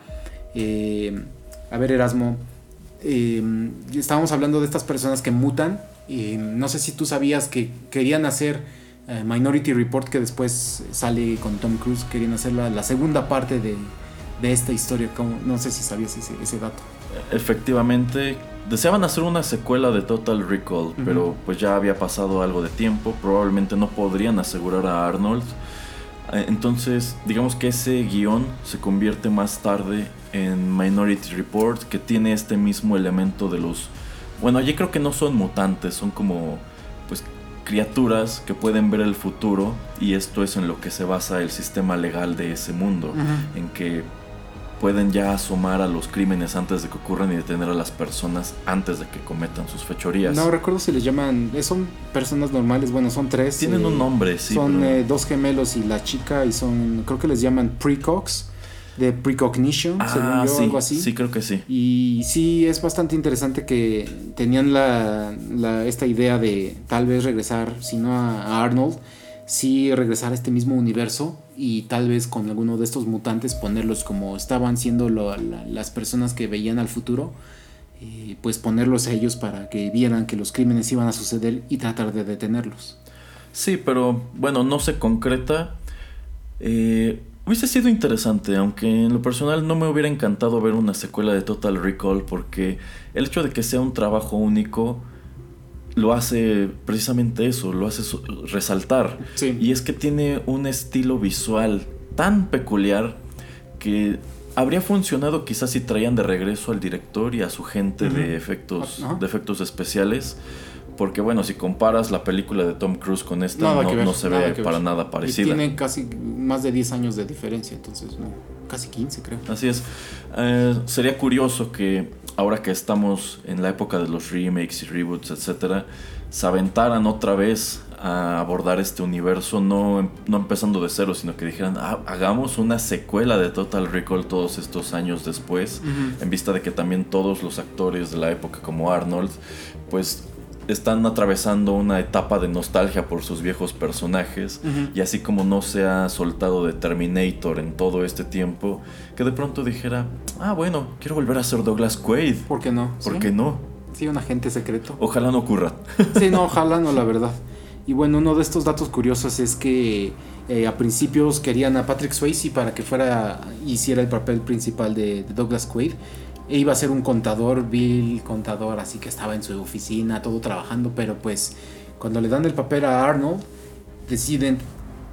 Eh, 0.54 1.24
a 1.70 1.78
ver 1.78 1.92
Erasmo, 1.92 2.36
eh, 3.02 3.42
estábamos 3.94 4.30
hablando 4.32 4.60
de 4.60 4.66
estas 4.66 4.84
personas 4.84 5.22
que 5.22 5.30
mutan. 5.30 5.80
no 6.06 6.68
sé 6.68 6.80
si 6.80 6.92
tú 6.92 7.06
sabías 7.06 7.48
que 7.48 7.70
querían 7.90 8.26
hacer 8.26 8.60
eh, 9.08 9.24
Minority 9.24 9.72
Report, 9.72 10.06
que 10.06 10.20
después 10.20 10.82
sale 10.92 11.36
con 11.36 11.56
Tom 11.56 11.78
Cruise, 11.78 12.04
querían 12.12 12.34
hacer 12.34 12.52
la, 12.52 12.68
la 12.68 12.82
segunda 12.82 13.26
parte 13.26 13.58
de, 13.58 13.74
de 14.40 14.52
esta 14.52 14.72
historia. 14.72 15.08
Como, 15.14 15.38
no 15.44 15.58
sé 15.58 15.70
si 15.70 15.82
sabías 15.82 16.16
ese, 16.16 16.34
ese 16.42 16.58
dato. 16.58 16.82
Efectivamente, 17.32 18.36
deseaban 18.68 19.04
hacer 19.04 19.22
una 19.22 19.42
secuela 19.42 19.90
de 19.90 20.02
Total 20.02 20.46
Recall, 20.46 20.94
pero 21.04 21.34
pues 21.46 21.58
ya 21.58 21.76
había 21.76 21.98
pasado 21.98 22.42
algo 22.42 22.62
de 22.62 22.68
tiempo, 22.68 23.14
probablemente 23.22 23.76
no 23.76 23.88
podrían 23.88 24.38
asegurar 24.38 24.86
a 24.86 25.06
Arnold. 25.06 25.42
Eh, 26.32 26.44
Entonces, 26.48 27.16
digamos 27.24 27.56
que 27.56 27.68
ese 27.68 28.02
guion 28.02 28.46
se 28.64 28.78
convierte 28.78 29.30
más 29.30 29.60
tarde 29.60 30.08
en 30.32 30.76
Minority 30.76 31.30
Report, 31.34 31.82
que 31.84 31.98
tiene 31.98 32.32
este 32.32 32.56
mismo 32.56 32.96
elemento 32.96 33.48
de 33.48 33.58
los... 33.58 33.88
Bueno, 34.42 34.58
allí 34.58 34.74
creo 34.74 34.90
que 34.90 34.98
no 34.98 35.12
son 35.12 35.34
mutantes, 35.34 35.94
son 35.94 36.10
como 36.10 36.58
pues 37.08 37.24
criaturas 37.64 38.42
que 38.46 38.52
pueden 38.52 38.90
ver 38.90 39.00
el 39.00 39.14
futuro 39.14 39.74
y 40.00 40.14
esto 40.14 40.42
es 40.42 40.56
en 40.56 40.68
lo 40.68 40.80
que 40.80 40.90
se 40.90 41.04
basa 41.04 41.40
el 41.40 41.50
sistema 41.50 41.96
legal 41.96 42.36
de 42.36 42.52
ese 42.52 42.72
mundo, 42.72 43.14
en 43.54 43.68
que 43.70 44.02
pueden 44.80 45.10
ya 45.10 45.32
asomar 45.32 45.80
a 45.80 45.86
los 45.88 46.06
crímenes 46.08 46.54
antes 46.56 46.82
de 46.82 46.88
que 46.88 46.98
ocurran 46.98 47.32
y 47.32 47.36
detener 47.36 47.68
a 47.68 47.74
las 47.74 47.90
personas 47.90 48.54
antes 48.66 48.98
de 48.98 49.06
que 49.08 49.20
cometan 49.20 49.68
sus 49.68 49.82
fechorías. 49.84 50.36
No 50.36 50.50
recuerdo 50.50 50.78
si 50.78 50.92
les 50.92 51.02
llaman. 51.02 51.50
eh, 51.54 51.62
Son 51.62 51.86
personas 52.12 52.52
normales, 52.52 52.90
bueno, 52.92 53.10
son 53.10 53.28
tres. 53.28 53.56
Tienen 53.58 53.82
eh, 53.82 53.86
un 53.86 53.98
nombre, 53.98 54.38
sí. 54.38 54.54
Son 54.54 54.80
pero- 54.80 54.84
eh, 54.90 55.04
dos 55.06 55.24
gemelos 55.26 55.76
y 55.76 55.82
la 55.84 56.04
chica, 56.04 56.44
y 56.44 56.52
son. 56.52 57.02
Creo 57.06 57.18
que 57.18 57.26
les 57.28 57.40
llaman 57.40 57.76
precox, 57.78 58.50
de 58.98 59.12
precognition, 59.12 59.98
según 60.10 60.28
ah, 60.28 60.44
yo, 60.46 60.54
sí, 60.56 60.62
algo 60.64 60.78
así. 60.78 61.00
sí, 61.00 61.14
creo 61.14 61.30
que 61.30 61.42
sí. 61.42 61.62
Y 61.68 62.22
sí, 62.24 62.66
es 62.66 62.80
bastante 62.80 63.14
interesante 63.14 63.66
que 63.66 64.08
tenían 64.36 64.72
la, 64.72 65.34
la- 65.54 65.84
esta 65.86 66.06
idea 66.06 66.38
de 66.38 66.76
tal 66.86 67.06
vez 67.06 67.24
regresar, 67.24 67.74
si 67.80 67.96
no 67.98 68.12
a, 68.14 68.42
a 68.42 68.64
Arnold, 68.64 68.96
sí 69.46 69.94
regresar 69.94 70.32
a 70.32 70.34
este 70.34 70.50
mismo 70.50 70.74
universo 70.74 71.38
y 71.56 71.82
tal 71.82 72.08
vez 72.08 72.26
con 72.26 72.48
alguno 72.48 72.76
de 72.76 72.84
estos 72.84 73.06
mutantes 73.06 73.54
ponerlos 73.54 74.04
como 74.04 74.36
estaban 74.36 74.76
siendo 74.76 75.08
lo- 75.08 75.36
la- 75.36 75.64
las 75.66 75.90
personas 75.90 76.34
que 76.34 76.46
veían 76.46 76.78
al 76.78 76.88
futuro, 76.88 77.32
eh, 78.00 78.36
pues 78.42 78.58
ponerlos 78.58 79.06
a 79.06 79.12
ellos 79.12 79.36
para 79.36 79.68
que 79.70 79.90
vieran 79.90 80.26
que 80.26 80.36
los 80.36 80.52
crímenes 80.52 80.90
iban 80.92 81.08
a 81.08 81.12
suceder 81.12 81.62
y 81.68 81.78
tratar 81.78 82.12
de 82.12 82.24
detenerlos. 82.24 82.98
Sí, 83.52 83.76
pero 83.78 84.22
bueno, 84.34 84.64
no 84.64 84.78
se 84.78 84.98
concreta. 84.98 85.76
Eh, 86.60 87.22
hubiese 87.46 87.66
sido 87.66 87.88
interesante, 87.88 88.56
aunque 88.56 88.86
en 89.06 89.12
lo 89.12 89.22
personal 89.22 89.66
no 89.66 89.76
me 89.76 89.86
hubiera 89.88 90.08
encantado 90.08 90.60
ver 90.60 90.74
una 90.74 90.94
secuela 90.94 91.32
de 91.32 91.42
Total 91.42 91.76
Recall 91.82 92.22
porque 92.22 92.78
el 93.14 93.26
hecho 93.26 93.42
de 93.42 93.50
que 93.50 93.62
sea 93.62 93.80
un 93.80 93.94
trabajo 93.94 94.36
único 94.36 95.00
lo 95.96 96.12
hace 96.12 96.68
precisamente 96.84 97.46
eso, 97.46 97.72
lo 97.72 97.88
hace 97.88 98.02
resaltar. 98.44 99.18
Sí. 99.34 99.56
Y 99.60 99.72
es 99.72 99.82
que 99.82 99.92
tiene 99.92 100.42
un 100.46 100.66
estilo 100.66 101.18
visual 101.18 101.82
tan 102.14 102.46
peculiar 102.46 103.16
que 103.78 104.18
habría 104.54 104.80
funcionado 104.80 105.44
quizás 105.44 105.70
si 105.70 105.80
traían 105.80 106.14
de 106.14 106.22
regreso 106.22 106.70
al 106.70 106.80
director 106.80 107.34
y 107.34 107.42
a 107.42 107.50
su 107.50 107.64
gente 107.64 108.08
de 108.10 108.36
efectos, 108.36 109.04
de 109.18 109.26
efectos 109.26 109.60
especiales. 109.60 110.36
Porque 110.98 111.20
bueno, 111.20 111.44
si 111.44 111.54
comparas 111.54 112.10
la 112.10 112.24
película 112.24 112.64
de 112.64 112.72
Tom 112.72 112.94
Cruise 112.94 113.22
con 113.22 113.42
esta, 113.42 113.74
no, 113.74 113.86
ver, 113.86 114.04
no 114.04 114.14
se 114.14 114.30
ve 114.30 114.54
para 114.62 114.78
nada 114.78 115.04
Y 115.08 115.12
parecida. 115.12 115.44
tienen 115.46 115.76
casi 115.76 116.04
más 116.04 116.62
de 116.62 116.72
10 116.72 116.92
años 116.92 117.16
de 117.16 117.26
diferencia, 117.26 117.76
entonces, 117.76 118.18
no, 118.18 118.28
casi 118.68 118.88
15 118.88 119.22
creo. 119.22 119.38
Así 119.48 119.68
es. 119.68 119.82
Eh, 120.36 120.74
sería 120.86 121.16
curioso 121.18 121.72
que 121.72 122.10
ahora 122.36 122.62
que 122.62 122.70
estamos 122.70 123.40
en 123.44 123.62
la 123.62 123.70
época 123.70 123.98
de 123.98 124.08
los 124.08 124.30
remakes 124.30 124.82
y 124.82 124.86
reboots, 124.86 125.30
etcétera, 125.30 125.86
se 126.30 126.46
aventaran 126.46 127.06
otra 127.06 127.34
vez 127.34 127.80
a 127.98 128.40
abordar 128.40 128.78
este 128.78 129.02
universo, 129.02 129.60
no, 129.62 130.00
em- 130.00 130.10
no 130.26 130.36
empezando 130.36 130.82
de 130.82 130.90
cero, 130.90 131.14
sino 131.14 131.34
que 131.34 131.46
dijeran, 131.46 131.76
"Ah, 131.78 132.00
hagamos 132.06 132.58
una 132.58 132.78
secuela 132.78 133.38
de 133.38 133.48
Total 133.48 133.86
Recall 133.90 134.26
todos 134.26 134.58
estos 134.58 134.92
años 134.92 135.24
después, 135.24 135.80
en 136.20 136.28
vista 136.28 136.52
de 136.52 136.60
que 136.60 136.70
también 136.70 137.04
todos 137.06 137.42
los 137.42 137.58
actores 137.58 138.10
de 138.10 138.18
la 138.18 138.30
época 138.30 138.60
como 138.60 138.90
Arnold, 138.92 139.30
pues 139.90 140.24
están 140.68 141.04
atravesando 141.06 141.72
una 141.72 142.00
etapa 142.00 142.38
de 142.38 142.48
nostalgia 142.48 143.06
por 143.08 143.22
sus 143.22 143.42
viejos 143.42 143.72
personajes 143.72 144.60
y 144.94 145.00
así 145.00 145.20
como 145.20 145.44
no 145.44 145.62
se 145.62 145.84
ha 145.84 146.08
soltado 146.08 146.64
de 146.66 146.72
Terminator 146.72 147.58
en 147.58 147.72
todo 147.76 148.04
este 148.04 148.24
tiempo, 148.24 148.80
que 149.16 149.24
de 149.24 149.32
pronto 149.32 149.62
dijera, 149.64 150.06
ah 150.40 150.52
bueno, 150.52 150.88
quiero 151.00 151.14
volver 151.14 151.38
a 151.38 151.44
ser 151.44 151.62
Douglas 151.62 151.96
Quaid. 151.96 152.36
¿Por 152.48 152.60
qué 152.60 152.72
no? 152.72 152.90
¿Por 153.04 153.14
Sí. 153.14 153.18
qué 153.20 153.32
no? 153.32 153.58
Sí, 153.92 154.08
un 154.08 154.18
agente 154.18 154.50
secreto. 154.50 154.96
Ojalá 155.00 155.30
no 155.30 155.38
ocurra. 155.38 155.72
Sí, 156.18 156.28
no, 156.30 156.44
ojalá 156.46 156.80
no, 156.80 156.92
la 156.92 157.04
verdad. 157.04 157.30
Y 157.86 157.92
bueno, 157.92 158.18
uno 158.18 158.34
de 158.34 158.42
estos 158.42 158.64
datos 158.64 158.88
curiosos 158.88 159.38
es 159.38 159.54
que 159.54 160.12
eh, 160.48 160.66
a 160.66 160.76
principios 160.76 161.38
querían 161.40 161.76
a 161.76 161.86
Patrick 161.86 162.12
Swayze 162.12 162.50
para 162.50 162.74
que 162.74 162.82
fuera 162.82 163.40
hiciera 163.64 164.02
el 164.02 164.08
papel 164.08 164.40
principal 164.40 164.94
de, 164.94 165.22
de 165.22 165.32
Douglas 165.34 165.66
Quaid. 165.66 165.92
Iba 166.48 166.72
a 166.72 166.76
ser 166.76 166.90
un 166.90 167.02
contador, 167.02 167.68
Bill 167.68 168.22
contador, 168.22 168.78
así 168.78 168.98
que 168.98 169.08
estaba 169.08 169.34
en 169.34 169.42
su 169.42 169.60
oficina, 169.60 170.22
todo 170.22 170.40
trabajando, 170.40 170.92
pero 170.94 171.16
pues 171.18 171.56
cuando 171.98 172.20
le 172.20 172.28
dan 172.28 172.44
el 172.44 172.54
papel 172.54 172.84
a 172.84 173.04
Arnold, 173.04 173.42
deciden 174.08 174.58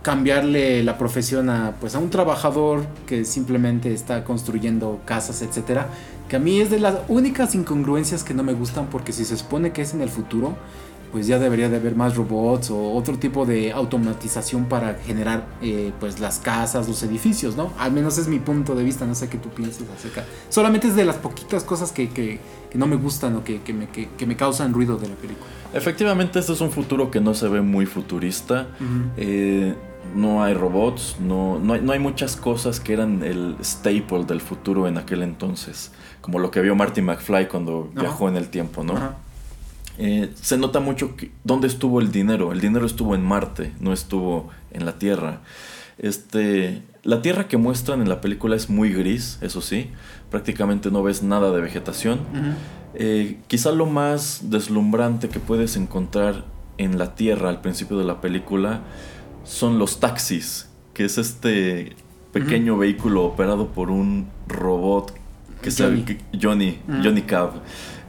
cambiarle 0.04 0.84
la 0.84 0.98
profesión 0.98 1.50
a 1.50 1.76
pues 1.80 1.96
a 1.96 2.00
un 2.00 2.10
trabajador 2.10 2.86
que 3.08 3.26
simplemente 3.26 3.94
está 3.94 4.24
construyendo 4.24 5.02
casas, 5.06 5.42
etcétera, 5.42 5.88
que 6.28 6.36
a 6.36 6.40
mí 6.40 6.60
es 6.60 6.70
de 6.70 6.80
las 6.80 6.98
únicas 7.08 7.56
incongruencias 7.56 8.24
que 8.24 8.34
no 8.34 8.44
me 8.44 8.54
gustan 8.54 8.88
porque 8.88 9.14
si 9.14 9.26
se 9.26 9.38
supone 9.38 9.72
que 9.72 9.82
es 9.82 9.94
en 9.94 10.02
el 10.02 10.10
futuro, 10.10 10.56
pues 11.14 11.28
ya 11.28 11.40
debería 11.40 11.70
de 11.70 11.78
haber 11.78 11.96
más 11.96 12.16
robots 12.18 12.72
o 12.72 12.92
otro 12.94 13.18
tipo 13.18 13.46
de 13.46 13.72
automatización 13.72 14.66
para 14.66 14.96
generar 14.96 15.46
eh, 15.62 15.94
pues 16.00 16.20
las 16.20 16.40
casas, 16.40 16.88
los 16.90 17.02
edificios, 17.04 17.56
¿no? 17.56 17.72
Al 17.80 17.92
menos 17.94 18.18
es 18.18 18.28
mi 18.28 18.40
punto 18.40 18.76
de 18.76 18.84
vista, 18.84 19.06
no 19.06 19.16
sé 19.16 19.30
qué 19.30 19.38
tú 19.38 19.50
piensas 19.50 19.84
acerca. 19.96 20.26
Solamente 20.50 20.88
es 20.88 20.96
de 20.96 21.06
las 21.06 21.16
poquitas 21.18 21.64
cosas 21.64 21.92
que, 21.92 22.10
que- 22.10 22.40
que 22.70 22.78
no 22.80 22.88
me 22.88 22.96
gustan 22.96 23.36
o 23.36 23.44
que, 23.44 23.62
que 23.62 23.72
me, 23.72 23.88
que- 23.88 24.26
me 24.26 24.36
causan 24.36 24.74
ruido 24.74 24.98
de 24.98 25.08
la 25.08 25.14
película. 25.16 25.46
Efectivamente, 25.76 26.40
este 26.40 26.54
es 26.54 26.62
un 26.62 26.72
futuro 26.72 27.12
que 27.12 27.22
no 27.22 27.36
se 27.36 27.48
ve 27.48 27.62
muy 27.62 27.86
futurista. 27.86 28.68
Eh, 29.16 29.76
no 30.16 30.44
hay 30.44 30.54
robots, 30.56 31.18
no, 31.20 31.60
no, 31.60 31.74
hay, 31.74 31.82
no 31.82 31.92
hay 31.92 32.00
muchas 32.00 32.36
cosas 32.36 32.80
que 32.80 32.94
eran 32.94 33.24
el 33.24 33.56
staple 33.62 34.26
del 34.26 34.42
futuro 34.42 34.88
en 34.88 34.98
aquel 34.98 35.22
entonces, 35.24 35.92
como 36.22 36.40
lo 36.40 36.52
que 36.52 36.62
vio 36.62 36.76
Marty 36.76 37.02
McFly 37.02 37.48
cuando 37.48 37.90
Ajá. 37.94 38.02
viajó 38.02 38.28
en 38.30 38.36
el 38.36 38.50
tiempo, 38.50 38.84
¿no? 38.84 38.94
Ajá. 38.98 39.18
Eh, 39.98 40.32
se 40.36 40.58
nota 40.58 40.80
mucho 40.80 41.16
que- 41.16 41.32
dónde 41.44 41.68
estuvo 41.68 42.00
el 42.02 42.12
dinero. 42.12 42.52
El 42.52 42.62
dinero 42.62 42.86
estuvo 42.86 43.14
en 43.16 43.24
Marte, 43.24 43.72
no 43.80 43.94
estuvo 43.94 44.50
en 44.72 44.86
la 44.86 44.98
Tierra. 44.98 45.42
Este, 45.98 46.82
la 47.04 47.22
Tierra 47.22 47.48
que 47.48 47.58
muestran 47.58 48.02
en 48.02 48.10
la 48.10 48.20
película 48.22 48.56
es 48.56 48.70
muy 48.70 48.92
gris, 48.92 49.38
eso 49.42 49.62
sí. 49.62 49.90
Prácticamente 50.32 50.90
no 50.90 51.04
ves 51.04 51.22
nada 51.24 51.52
de 51.52 51.62
vegetación. 51.62 52.20
Eh, 52.96 53.38
quizá 53.48 53.72
lo 53.72 53.86
más 53.86 54.50
deslumbrante 54.50 55.30
que 55.30 55.40
puedes 55.40 55.76
encontrar 55.78 56.46
en 56.78 56.98
la 56.98 57.16
Tierra 57.16 57.50
al 57.50 57.62
principio 57.62 57.98
de 57.98 58.04
la 58.06 58.20
película 58.22 58.82
son 59.44 59.78
los 59.78 60.00
taxis, 60.00 60.70
que 60.94 61.06
es 61.06 61.18
este 61.20 61.96
pequeño 62.32 62.78
vehículo 62.78 63.24
operado 63.26 63.68
por 63.68 63.92
un 63.92 64.28
robot 64.48 65.14
que 65.62 65.70
se- 65.72 65.84
Johnny. 65.86 66.02
que- 66.04 66.20
Johnny. 66.42 66.80
Johnny 67.04 67.22
Cab, 67.22 67.52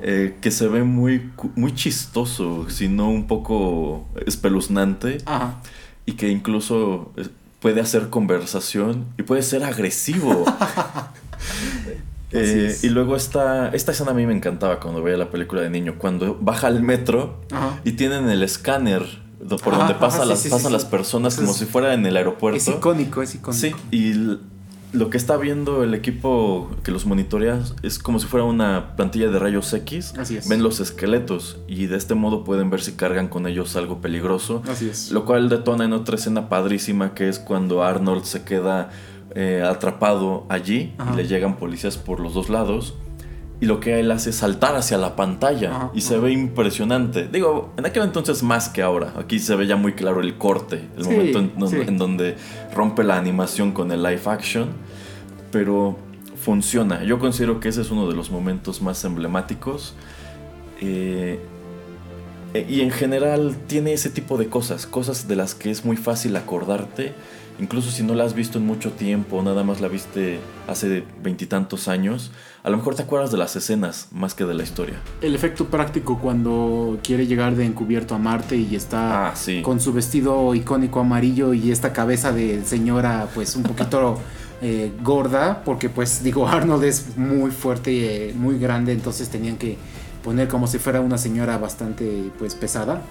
eh, 0.02 0.36
que 0.40 0.50
se 0.50 0.68
ve 0.68 0.82
muy, 0.82 1.30
muy 1.56 1.74
chistoso, 1.74 2.68
si 2.70 2.88
no 2.88 3.08
un 3.08 3.26
poco 3.26 4.08
espeluznante, 4.26 5.18
Ajá. 5.26 5.60
y 6.06 6.12
que 6.12 6.28
incluso 6.28 7.12
eh, 7.16 7.28
puede 7.60 7.80
hacer 7.80 8.10
conversación 8.10 9.06
y 9.18 9.22
puede 9.22 9.42
ser 9.42 9.64
agresivo. 9.64 10.44
Eh, 12.36 12.76
y 12.82 12.88
luego 12.88 13.14
esta, 13.14 13.68
esta 13.68 13.92
escena 13.92 14.10
a 14.10 14.14
mí 14.14 14.26
me 14.26 14.34
encantaba 14.34 14.80
cuando 14.80 15.00
veía 15.04 15.16
la 15.16 15.30
película 15.30 15.62
de 15.62 15.70
niño, 15.70 15.94
cuando 15.98 16.36
baja 16.40 16.66
al 16.66 16.82
metro 16.82 17.40
Ajá. 17.52 17.78
y 17.84 17.92
tienen 17.92 18.28
el 18.28 18.42
escáner 18.42 19.02
por 19.62 19.74
Ajá, 19.74 19.84
donde 19.84 19.94
pasa 19.94 20.22
sí, 20.22 20.28
las, 20.28 20.40
sí, 20.40 20.48
pasan 20.48 20.68
sí. 20.68 20.72
las 20.72 20.84
personas 20.84 21.36
como 21.36 21.52
si 21.52 21.64
fuera 21.66 21.94
en 21.94 22.04
el 22.06 22.16
aeropuerto. 22.16 22.56
Es 22.56 22.66
icónico, 22.66 23.22
es 23.22 23.36
icónico. 23.36 23.52
Sí, 23.52 23.74
y 23.92 24.38
lo 24.94 25.10
que 25.10 25.16
está 25.16 25.36
viendo 25.36 25.82
el 25.82 25.92
equipo 25.92 26.70
que 26.84 26.92
los 26.92 27.04
monitorea 27.04 27.60
es 27.82 27.98
como 27.98 28.20
si 28.20 28.26
fuera 28.26 28.46
una 28.46 28.94
plantilla 28.96 29.28
de 29.28 29.38
rayos 29.38 29.72
X. 29.72 30.14
Así 30.16 30.36
es. 30.36 30.48
Ven 30.48 30.62
los 30.62 30.80
esqueletos 30.80 31.58
y 31.66 31.86
de 31.86 31.96
este 31.96 32.14
modo 32.14 32.44
pueden 32.44 32.70
ver 32.70 32.80
si 32.80 32.92
cargan 32.92 33.28
con 33.28 33.46
ellos 33.46 33.74
algo 33.76 34.00
peligroso. 34.00 34.62
Así 34.68 34.88
es. 34.88 35.10
Lo 35.10 35.24
cual 35.24 35.48
detona 35.48 35.84
en 35.84 35.92
otra 35.92 36.14
escena 36.14 36.48
padrísima 36.48 37.14
que 37.14 37.28
es 37.28 37.38
cuando 37.38 37.82
Arnold 37.82 38.24
se 38.24 38.44
queda 38.44 38.90
eh, 39.34 39.62
atrapado 39.66 40.46
allí 40.48 40.94
Ajá. 40.96 41.12
y 41.12 41.16
le 41.16 41.26
llegan 41.26 41.56
policías 41.56 41.98
por 41.98 42.20
los 42.20 42.34
dos 42.34 42.48
lados. 42.48 42.94
Y 43.64 43.66
lo 43.66 43.80
que 43.80 43.98
él 43.98 44.10
hace 44.10 44.28
es 44.28 44.36
saltar 44.36 44.76
hacia 44.76 44.98
la 44.98 45.16
pantalla 45.16 45.74
Ajá, 45.74 45.90
y 45.94 46.02
se 46.02 46.18
ve 46.18 46.32
impresionante. 46.32 47.28
Digo, 47.28 47.72
en 47.78 47.86
aquel 47.86 48.02
entonces 48.02 48.42
más 48.42 48.68
que 48.68 48.82
ahora. 48.82 49.14
Aquí 49.16 49.38
se 49.38 49.56
ve 49.56 49.66
ya 49.66 49.74
muy 49.74 49.94
claro 49.94 50.20
el 50.20 50.36
corte, 50.36 50.86
el 50.98 51.04
Sí, 51.04 51.10
momento 51.10 51.38
en, 51.38 51.68
sí. 51.70 51.76
en 51.86 51.96
donde 51.96 52.36
rompe 52.74 53.04
la 53.04 53.16
animación 53.16 53.72
con 53.72 53.90
el 53.90 54.02
live 54.02 54.20
action. 54.26 54.68
Pero 55.50 55.96
funciona. 56.36 57.04
Yo 57.04 57.18
considero 57.18 57.58
que 57.58 57.70
ese 57.70 57.80
es 57.80 57.90
uno 57.90 58.06
de 58.06 58.14
los 58.14 58.30
momentos 58.30 58.82
más 58.82 59.02
emblemáticos. 59.06 59.94
Eh, 60.82 61.40
eh, 62.52 62.66
y 62.68 62.82
en 62.82 62.90
general 62.90 63.56
tiene 63.66 63.94
ese 63.94 64.10
tipo 64.10 64.36
de 64.36 64.48
cosas, 64.48 64.86
cosas 64.86 65.26
de 65.26 65.36
las 65.36 65.54
que 65.54 65.70
es 65.70 65.86
muy 65.86 65.96
fácil 65.96 66.36
acordarte, 66.36 67.14
incluso 67.58 67.90
si 67.90 68.02
no 68.02 68.14
la 68.14 68.24
has 68.24 68.34
visto 68.34 68.58
en 68.58 68.66
mucho 68.66 68.90
tiempo, 68.92 69.42
nada 69.42 69.64
más 69.64 69.80
la 69.80 69.88
viste 69.88 70.38
hace 70.68 71.04
veintitantos 71.22 71.88
años, 71.88 72.30
a 72.64 72.70
lo 72.70 72.76
mejor 72.78 72.94
te 72.96 73.02
acuerdas 73.02 73.30
de 73.30 73.36
las 73.36 73.54
escenas 73.56 74.08
más 74.10 74.34
que 74.34 74.44
de 74.44 74.54
la 74.54 74.62
historia. 74.64 74.96
El 75.20 75.34
efecto 75.34 75.66
práctico 75.66 76.18
cuando 76.18 76.98
quiere 77.04 77.26
llegar 77.26 77.54
de 77.54 77.64
encubierto 77.66 78.14
a 78.14 78.18
Marte 78.18 78.56
y 78.56 78.74
está 78.74 79.28
Ah, 79.28 79.36
sí. 79.36 79.60
con 79.62 79.78
su 79.80 79.92
vestido 79.92 80.52
icónico 80.54 80.98
amarillo 81.00 81.52
y 81.54 81.70
esta 81.70 81.92
cabeza 81.92 82.32
de 82.32 82.64
señora 82.64 83.28
pues 83.34 83.54
un 83.54 83.62
poquito 83.64 84.18
eh, 84.62 84.92
gorda, 85.02 85.62
porque 85.64 85.88
pues 85.90 86.22
digo 86.24 86.48
Arnold 86.48 86.84
es 86.84 87.16
muy 87.18 87.50
fuerte 87.50 87.92
y 87.92 88.04
eh, 88.04 88.34
muy 88.36 88.58
grande, 88.58 88.92
entonces 88.92 89.28
tenían 89.28 89.56
que 89.56 89.76
poner 90.24 90.48
como 90.48 90.66
si 90.66 90.78
fuera 90.78 91.02
una 91.02 91.18
señora 91.18 91.58
bastante 91.58 92.30
pues 92.38 92.54
pesada. 92.54 93.02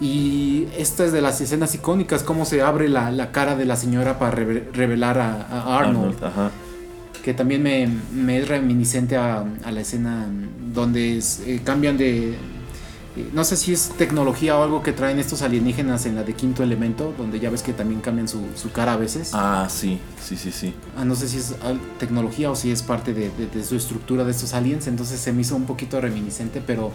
Y 0.00 0.66
esta 0.76 1.04
es 1.04 1.12
de 1.12 1.20
las 1.20 1.40
escenas 1.40 1.74
icónicas, 1.74 2.22
cómo 2.24 2.44
se 2.44 2.62
abre 2.62 2.88
la, 2.88 3.10
la 3.12 3.30
cara 3.30 3.54
de 3.54 3.64
la 3.64 3.76
señora 3.76 4.18
para 4.18 4.32
reve- 4.34 4.64
revelar 4.72 5.18
a, 5.18 5.42
a 5.46 5.78
Arnold 5.78 6.24
ajá. 6.24 6.50
Que 7.22 7.34
también 7.34 7.62
me, 7.62 7.88
me 8.12 8.38
es 8.38 8.48
reminiscente 8.48 9.16
a, 9.16 9.44
a 9.64 9.72
la 9.72 9.80
escena 9.80 10.26
donde 10.74 11.18
es- 11.18 11.40
eh, 11.46 11.60
cambian 11.64 11.96
de... 11.96 12.30
eh, 13.16 13.28
no 13.32 13.44
sé 13.44 13.56
si 13.56 13.72
es 13.72 13.90
tecnología 13.96 14.58
o 14.58 14.62
algo 14.64 14.82
que 14.82 14.92
traen 14.92 15.18
estos 15.18 15.42
alienígenas 15.42 16.04
en 16.06 16.16
la 16.16 16.22
de 16.24 16.34
quinto 16.34 16.62
elemento, 16.62 17.14
donde 17.16 17.38
ya 17.40 17.48
ves 17.50 17.62
que 17.62 17.72
también 17.72 18.00
cambian 18.00 18.28
su, 18.28 18.42
su 18.56 18.72
cara 18.72 18.94
a 18.94 18.96
veces. 18.96 19.30
Ah, 19.32 19.68
sí, 19.70 19.98
sí, 20.22 20.36
sí, 20.36 20.50
sí. 20.52 20.74
Ah, 20.96 21.04
no 21.04 21.14
sé 21.14 21.28
si 21.28 21.38
es 21.38 21.54
tecnología 21.98 22.50
o 22.50 22.56
si 22.56 22.70
es 22.70 22.82
parte 22.82 23.14
de, 23.14 23.30
de- 23.30 23.46
de 23.46 23.64
su 23.64 23.76
estructura 23.76 24.24
de 24.24 24.32
estos 24.32 24.52
aliens, 24.54 24.86
entonces 24.86 25.20
se 25.20 25.32
me 25.32 25.42
hizo 25.42 25.54
un 25.56 25.64
poquito 25.64 26.00
reminiscente, 26.00 26.60
pero 26.66 26.92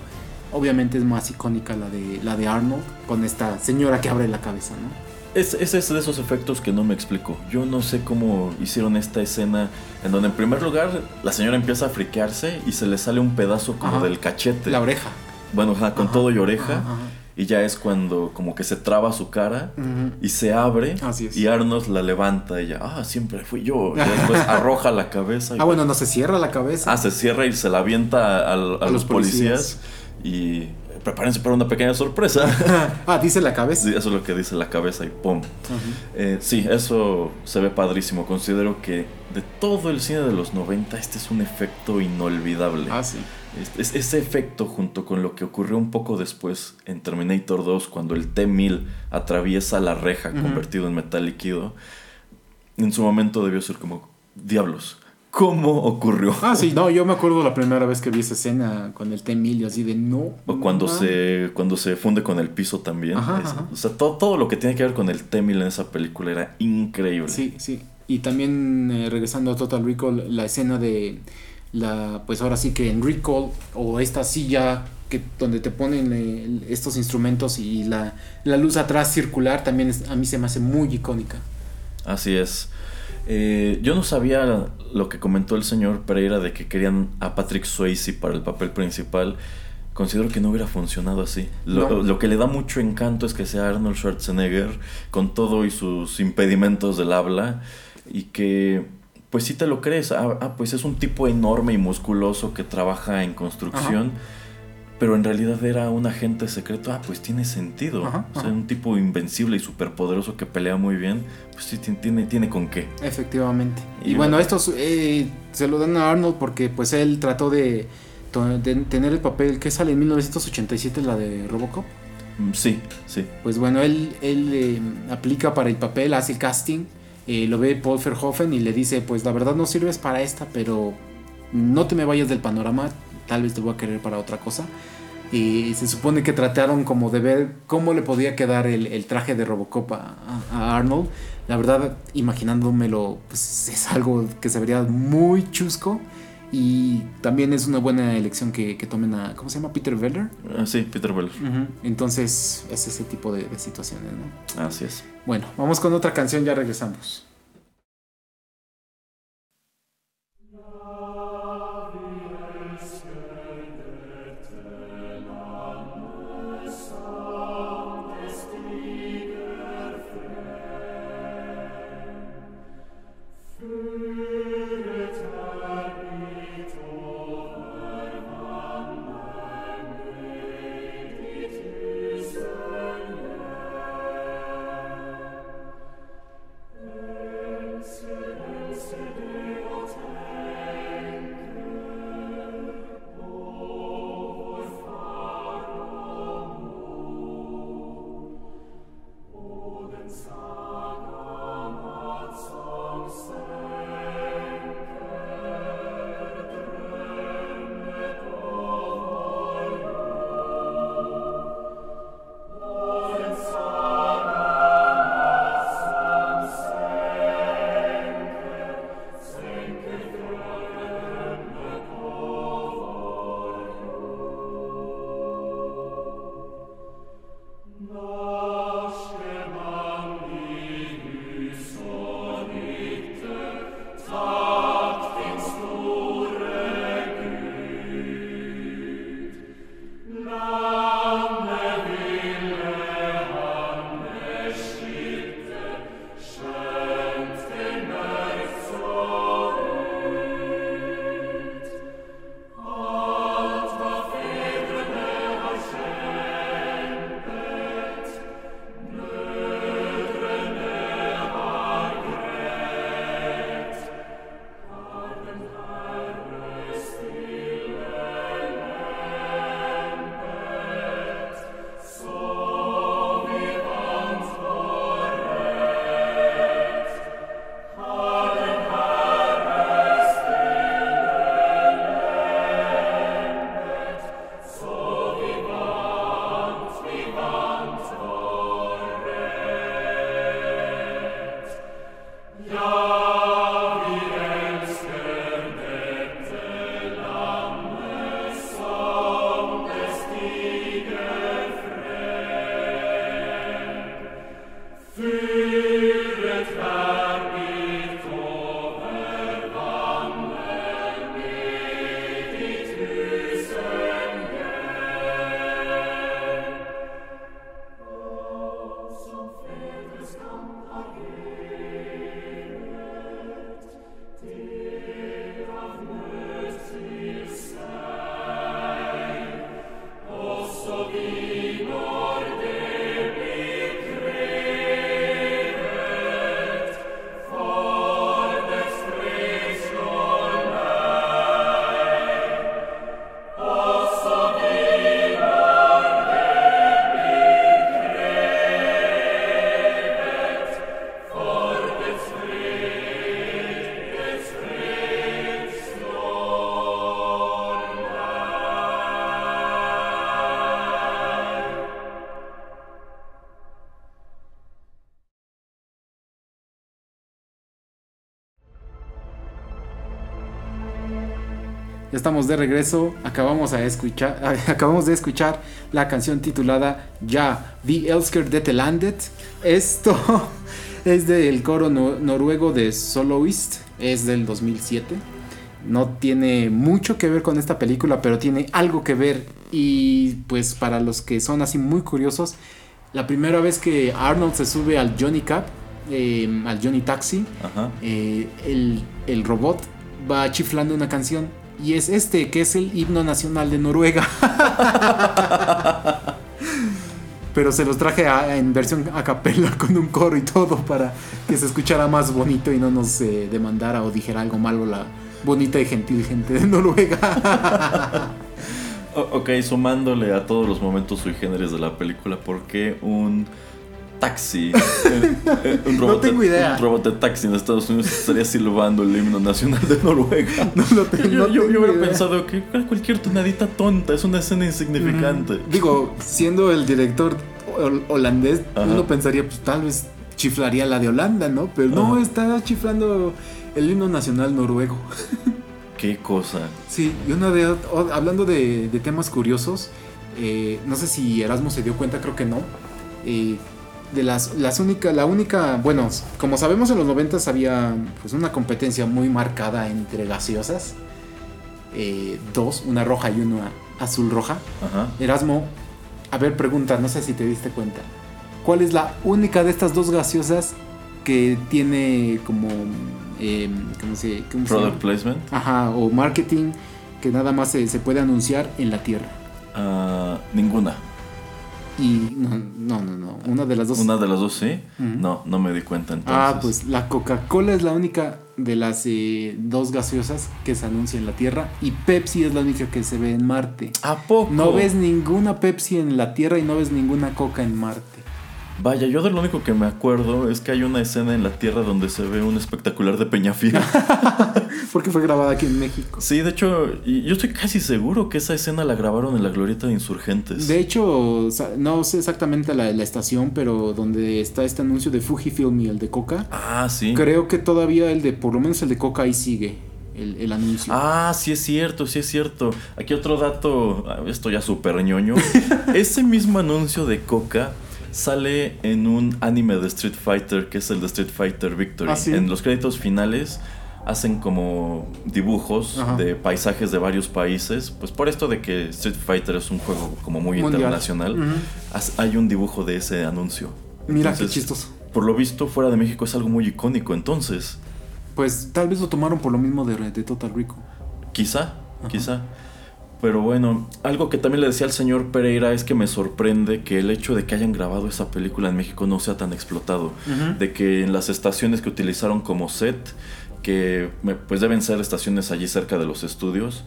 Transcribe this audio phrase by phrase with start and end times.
[0.52, 4.42] obviamente es más icónica la de, la de Arnold con esta señora que abre la
[4.42, 5.09] cabeza, ¿no?
[5.36, 7.38] Es, ese es de esos efectos que no me explico.
[7.52, 9.70] Yo no sé cómo hicieron esta escena
[10.04, 10.90] en donde en primer lugar
[11.24, 14.06] la señora empieza a friquearse y se le sale un pedazo como Ajá.
[14.06, 14.70] del cachete.
[14.72, 15.10] La oreja.
[15.54, 16.82] Bueno, ajá, con Ajá, todo y oreja.
[17.36, 19.72] Y ya es cuando como que se traba su cara
[20.22, 20.96] y se abre.
[21.02, 21.38] Así es.
[21.38, 23.94] Y Arnold la levanta y ya, ah, siempre fui yo.
[23.96, 25.56] Y después arroja la cabeza.
[25.56, 26.92] Y Ah, bueno, no se cierra la cabeza.
[26.92, 29.78] Ah, se cierra y se la avienta al- a, A los los policías.
[30.24, 30.70] Y
[31.04, 32.46] prepárense para una pequeña sorpresa.
[33.08, 33.84] ah, dice la cabeza.
[33.84, 35.42] Sí, eso es lo que dice la cabeza y ¡pum!
[36.16, 38.26] Eh, sí, eso se ve padrísimo.
[38.26, 42.88] Considero que de todo el cine de los 90 este es un efecto inolvidable.
[42.92, 43.18] Ah, sí.
[43.60, 47.88] Es- es- ese efecto junto con lo que ocurrió un poco después en Terminator 2
[47.88, 51.74] cuando el T-1000 atraviesa la reja convertido en metal líquido,
[52.78, 55.00] en su momento debió ser como, diablos,
[55.32, 56.36] ¿cómo ocurrió?
[56.42, 59.22] Ah, sí, no, yo me acuerdo la primera vez que vi esa escena con el
[59.22, 60.34] T-1000 y así de no.
[60.46, 60.92] O cuando no.
[60.92, 63.18] se, cuando se funde con el piso también.
[63.18, 63.68] Ajá, Es- ajá.
[63.72, 66.32] O sea, todo, todo lo que tiene que ver con el T-1000 en esa película
[66.32, 67.30] era increíble.
[67.30, 67.82] Sí, sí.
[68.08, 71.20] Y también eh, regresando a Total Recall, la escena de
[71.74, 76.60] la, pues ahora sí que en Recall, o esta silla que donde te ponen eh,
[76.70, 80.60] estos instrumentos y la, la luz atrás circular, también es- a mí se me hace
[80.60, 81.38] muy icónica.
[82.06, 82.70] Así es.
[83.32, 87.64] Eh, yo no sabía lo que comentó el señor Pereira de que querían a Patrick
[87.64, 89.36] Swayze para el papel principal.
[89.94, 91.48] Considero que no hubiera funcionado así.
[91.64, 92.04] Lo, No.
[92.04, 94.72] lo que le da mucho encanto es que sea Arnold Schwarzenegger
[95.12, 97.62] con todo y sus impedimentos del habla
[98.12, 98.88] y que
[99.30, 100.12] pues sí te lo crees.
[100.12, 104.12] Ah, ah, pues es un tipo enorme y musculoso que trabaja en construcción.
[105.00, 106.92] Pero en realidad era un agente secreto.
[106.92, 108.06] Ah, pues tiene sentido.
[108.06, 108.52] Ajá, o sea, ajá.
[108.52, 111.24] un tipo invencible y superpoderoso que pelea muy bien.
[111.54, 112.88] Pues sí, ti- tiene, tiene con qué.
[113.02, 113.82] Efectivamente.
[114.04, 114.40] Y Y, bueno, bueno.
[114.40, 117.88] estos eh, se lo dan a Arnold porque pues él trató de
[118.90, 121.86] tener el papel que sale en 1987, la de Robocop.
[122.38, 123.26] Mm, Sí, sí.
[123.44, 124.82] Pues bueno, él, él eh,
[125.12, 126.86] aplica para el papel, hace el casting,
[127.28, 130.46] eh, lo ve Paul Verhoeven y le dice, pues la verdad no sirves para esta,
[130.54, 130.94] pero
[131.54, 132.90] no te me vayas del panorama,
[133.30, 134.66] tal vez te voy a querer para otra cosa.
[135.32, 139.36] Y se supone que trataron como de ver cómo le podía quedar el, el traje
[139.36, 140.16] de Robocop a,
[140.52, 141.08] a Arnold.
[141.48, 146.02] La verdad, imaginándomelo, pues es algo que se vería muy chusco.
[146.52, 149.72] Y también es una buena elección que, que tomen a, ¿cómo se llama?
[149.72, 150.30] Peter Weller.
[150.58, 151.32] Ah, sí, Peter Weller.
[151.84, 154.64] Entonces es ese tipo de, de situaciones, ¿no?
[154.64, 155.04] Así es.
[155.28, 157.28] Bueno, vamos con otra canción, ya regresamos.
[371.92, 372.94] Ya estamos de regreso.
[373.04, 378.96] Acabamos, a escuchar, acabamos de escuchar la canción titulada Ya, The Elsker det Landet.
[379.44, 379.98] Esto
[380.86, 383.56] es del coro no- noruego de Soloist.
[383.80, 384.96] Es del 2007.
[385.68, 389.26] No tiene mucho que ver con esta película, pero tiene algo que ver.
[389.52, 392.36] Y pues para los que son así muy curiosos,
[392.94, 395.46] la primera vez que Arnold se sube al Johnny Cab,
[395.92, 397.72] eh, al Johnny Taxi, Ajá.
[397.82, 399.60] eh, el, el robot
[400.10, 401.28] va chiflando una canción
[401.64, 404.08] y es este que es el himno nacional de Noruega.
[407.34, 410.94] Pero se los traje a- en versión a capella con un coro y todo para
[411.28, 414.86] que se escuchara más bonito y no nos eh, demandara o dijera algo malo la
[415.24, 417.00] bonita y gentil gente de Noruega.
[418.96, 423.28] O- ok, sumándole a todos los momentos sui generis de la película, ¿por qué un
[424.00, 424.52] taxi?
[425.66, 426.56] un No tengo de, idea.
[426.58, 430.52] Un robot de taxi en Estados Unidos estaría silbando el himno nacional de Noruega.
[430.56, 431.88] No lo tengo- yo, no yo- yo hubiera idea.
[431.90, 435.40] pensado que cualquier tonadita tonta es una escena insignificante.
[435.52, 437.18] Digo, siendo el director
[437.58, 438.66] hol- holandés, Ajá.
[438.66, 439.86] uno pensaría, pues tal vez
[440.16, 441.50] chiflaría la de Holanda, ¿no?
[441.56, 442.02] Pero no, Ajá.
[442.02, 443.14] está chiflando
[443.56, 444.78] el himno nacional noruego.
[445.78, 446.40] Qué cosa.
[446.70, 447.56] Sí, y una de,
[447.94, 449.70] hablando de, de temas curiosos,
[450.18, 452.42] eh, no sé si Erasmo se dio cuenta, creo que no.
[453.06, 453.38] eh,
[453.94, 458.32] de las, las única, la única, bueno, como sabemos en los 90 había pues una
[458.32, 460.76] competencia muy marcada entre gaseosas.
[461.76, 464.38] eh, dos, una roja y una azul roja.
[464.66, 464.88] Ajá.
[465.00, 465.46] Erasmo,
[466.12, 467.82] a ver, pregunta, no sé si te diste cuenta.
[468.46, 470.54] ¿Cuál es la única de estas dos gaseosas
[471.04, 472.48] que tiene como...
[473.20, 475.18] eh, ¿Cómo se, cómo Product placement.
[475.32, 476.52] Ajá, o marketing
[477.02, 479.08] que nada más se, se puede anunciar en la Tierra.
[479.56, 480.76] Ah, ninguna.
[481.80, 483.20] Y no, no, no, no.
[483.26, 483.80] Una de las dos.
[483.80, 484.60] Una de las dos sí.
[484.78, 486.16] No, no me di cuenta entonces.
[486.16, 491.00] ah, pues la Coca-Cola es la única de las eh, dos gaseosas que se anuncia
[491.00, 491.50] en la Tierra.
[491.62, 493.72] Y Pepsi es la única que se ve en Marte.
[493.82, 494.32] ¿A poco?
[494.34, 497.99] No ves ninguna Pepsi en la Tierra y no ves ninguna Coca en Marte.
[498.62, 501.32] Vaya, yo de lo único que me acuerdo es que hay una escena en la
[501.40, 503.58] Tierra donde se ve un espectacular de Peñafiel.
[504.74, 506.02] Porque fue grabada aquí en México.
[506.02, 509.68] sí, de hecho, yo estoy casi seguro que esa escena la grabaron en la glorieta
[509.68, 510.48] de Insurgentes.
[510.48, 515.60] De hecho, no sé exactamente la, la estación, pero donde está este anuncio de Fujifilm
[515.62, 516.28] y el de Coca.
[516.30, 516.94] Ah, sí.
[516.94, 519.58] Creo que todavía el de, por lo menos el de Coca ahí sigue
[519.96, 520.74] el, el anuncio.
[520.76, 522.52] Ah, sí es cierto, sí es cierto.
[522.76, 525.16] Aquí otro dato, ah, esto ya súper ñoño.
[525.74, 527.54] Ese mismo anuncio de Coca
[527.92, 531.92] sale en un anime de Street Fighter que es el de Street Fighter Victory.
[531.92, 532.14] Ah, ¿sí?
[532.14, 533.40] En los créditos finales
[533.86, 535.96] hacen como dibujos Ajá.
[535.96, 537.72] de paisajes de varios países.
[537.72, 540.62] Pues por esto de que Street Fighter es un juego como muy Mundial.
[540.62, 541.18] internacional,
[541.98, 543.50] hay un dibujo de ese anuncio.
[543.88, 544.68] Mira qué chistoso.
[544.94, 547.58] Por lo visto, fuera de México es algo muy icónico, entonces.
[548.16, 550.58] Pues tal vez lo tomaron por lo mismo de, de Total Rico.
[551.14, 551.54] Quizá,
[551.88, 552.22] quizá.
[553.02, 556.80] Pero bueno, algo que también le decía al señor Pereira es que me sorprende que
[556.80, 559.94] el hecho de que hayan grabado esa película en México no sea tan explotado.
[560.38, 562.78] De que en las estaciones que utilizaron como set,
[563.42, 563.90] que
[564.28, 566.66] pues deben ser estaciones allí cerca de los estudios,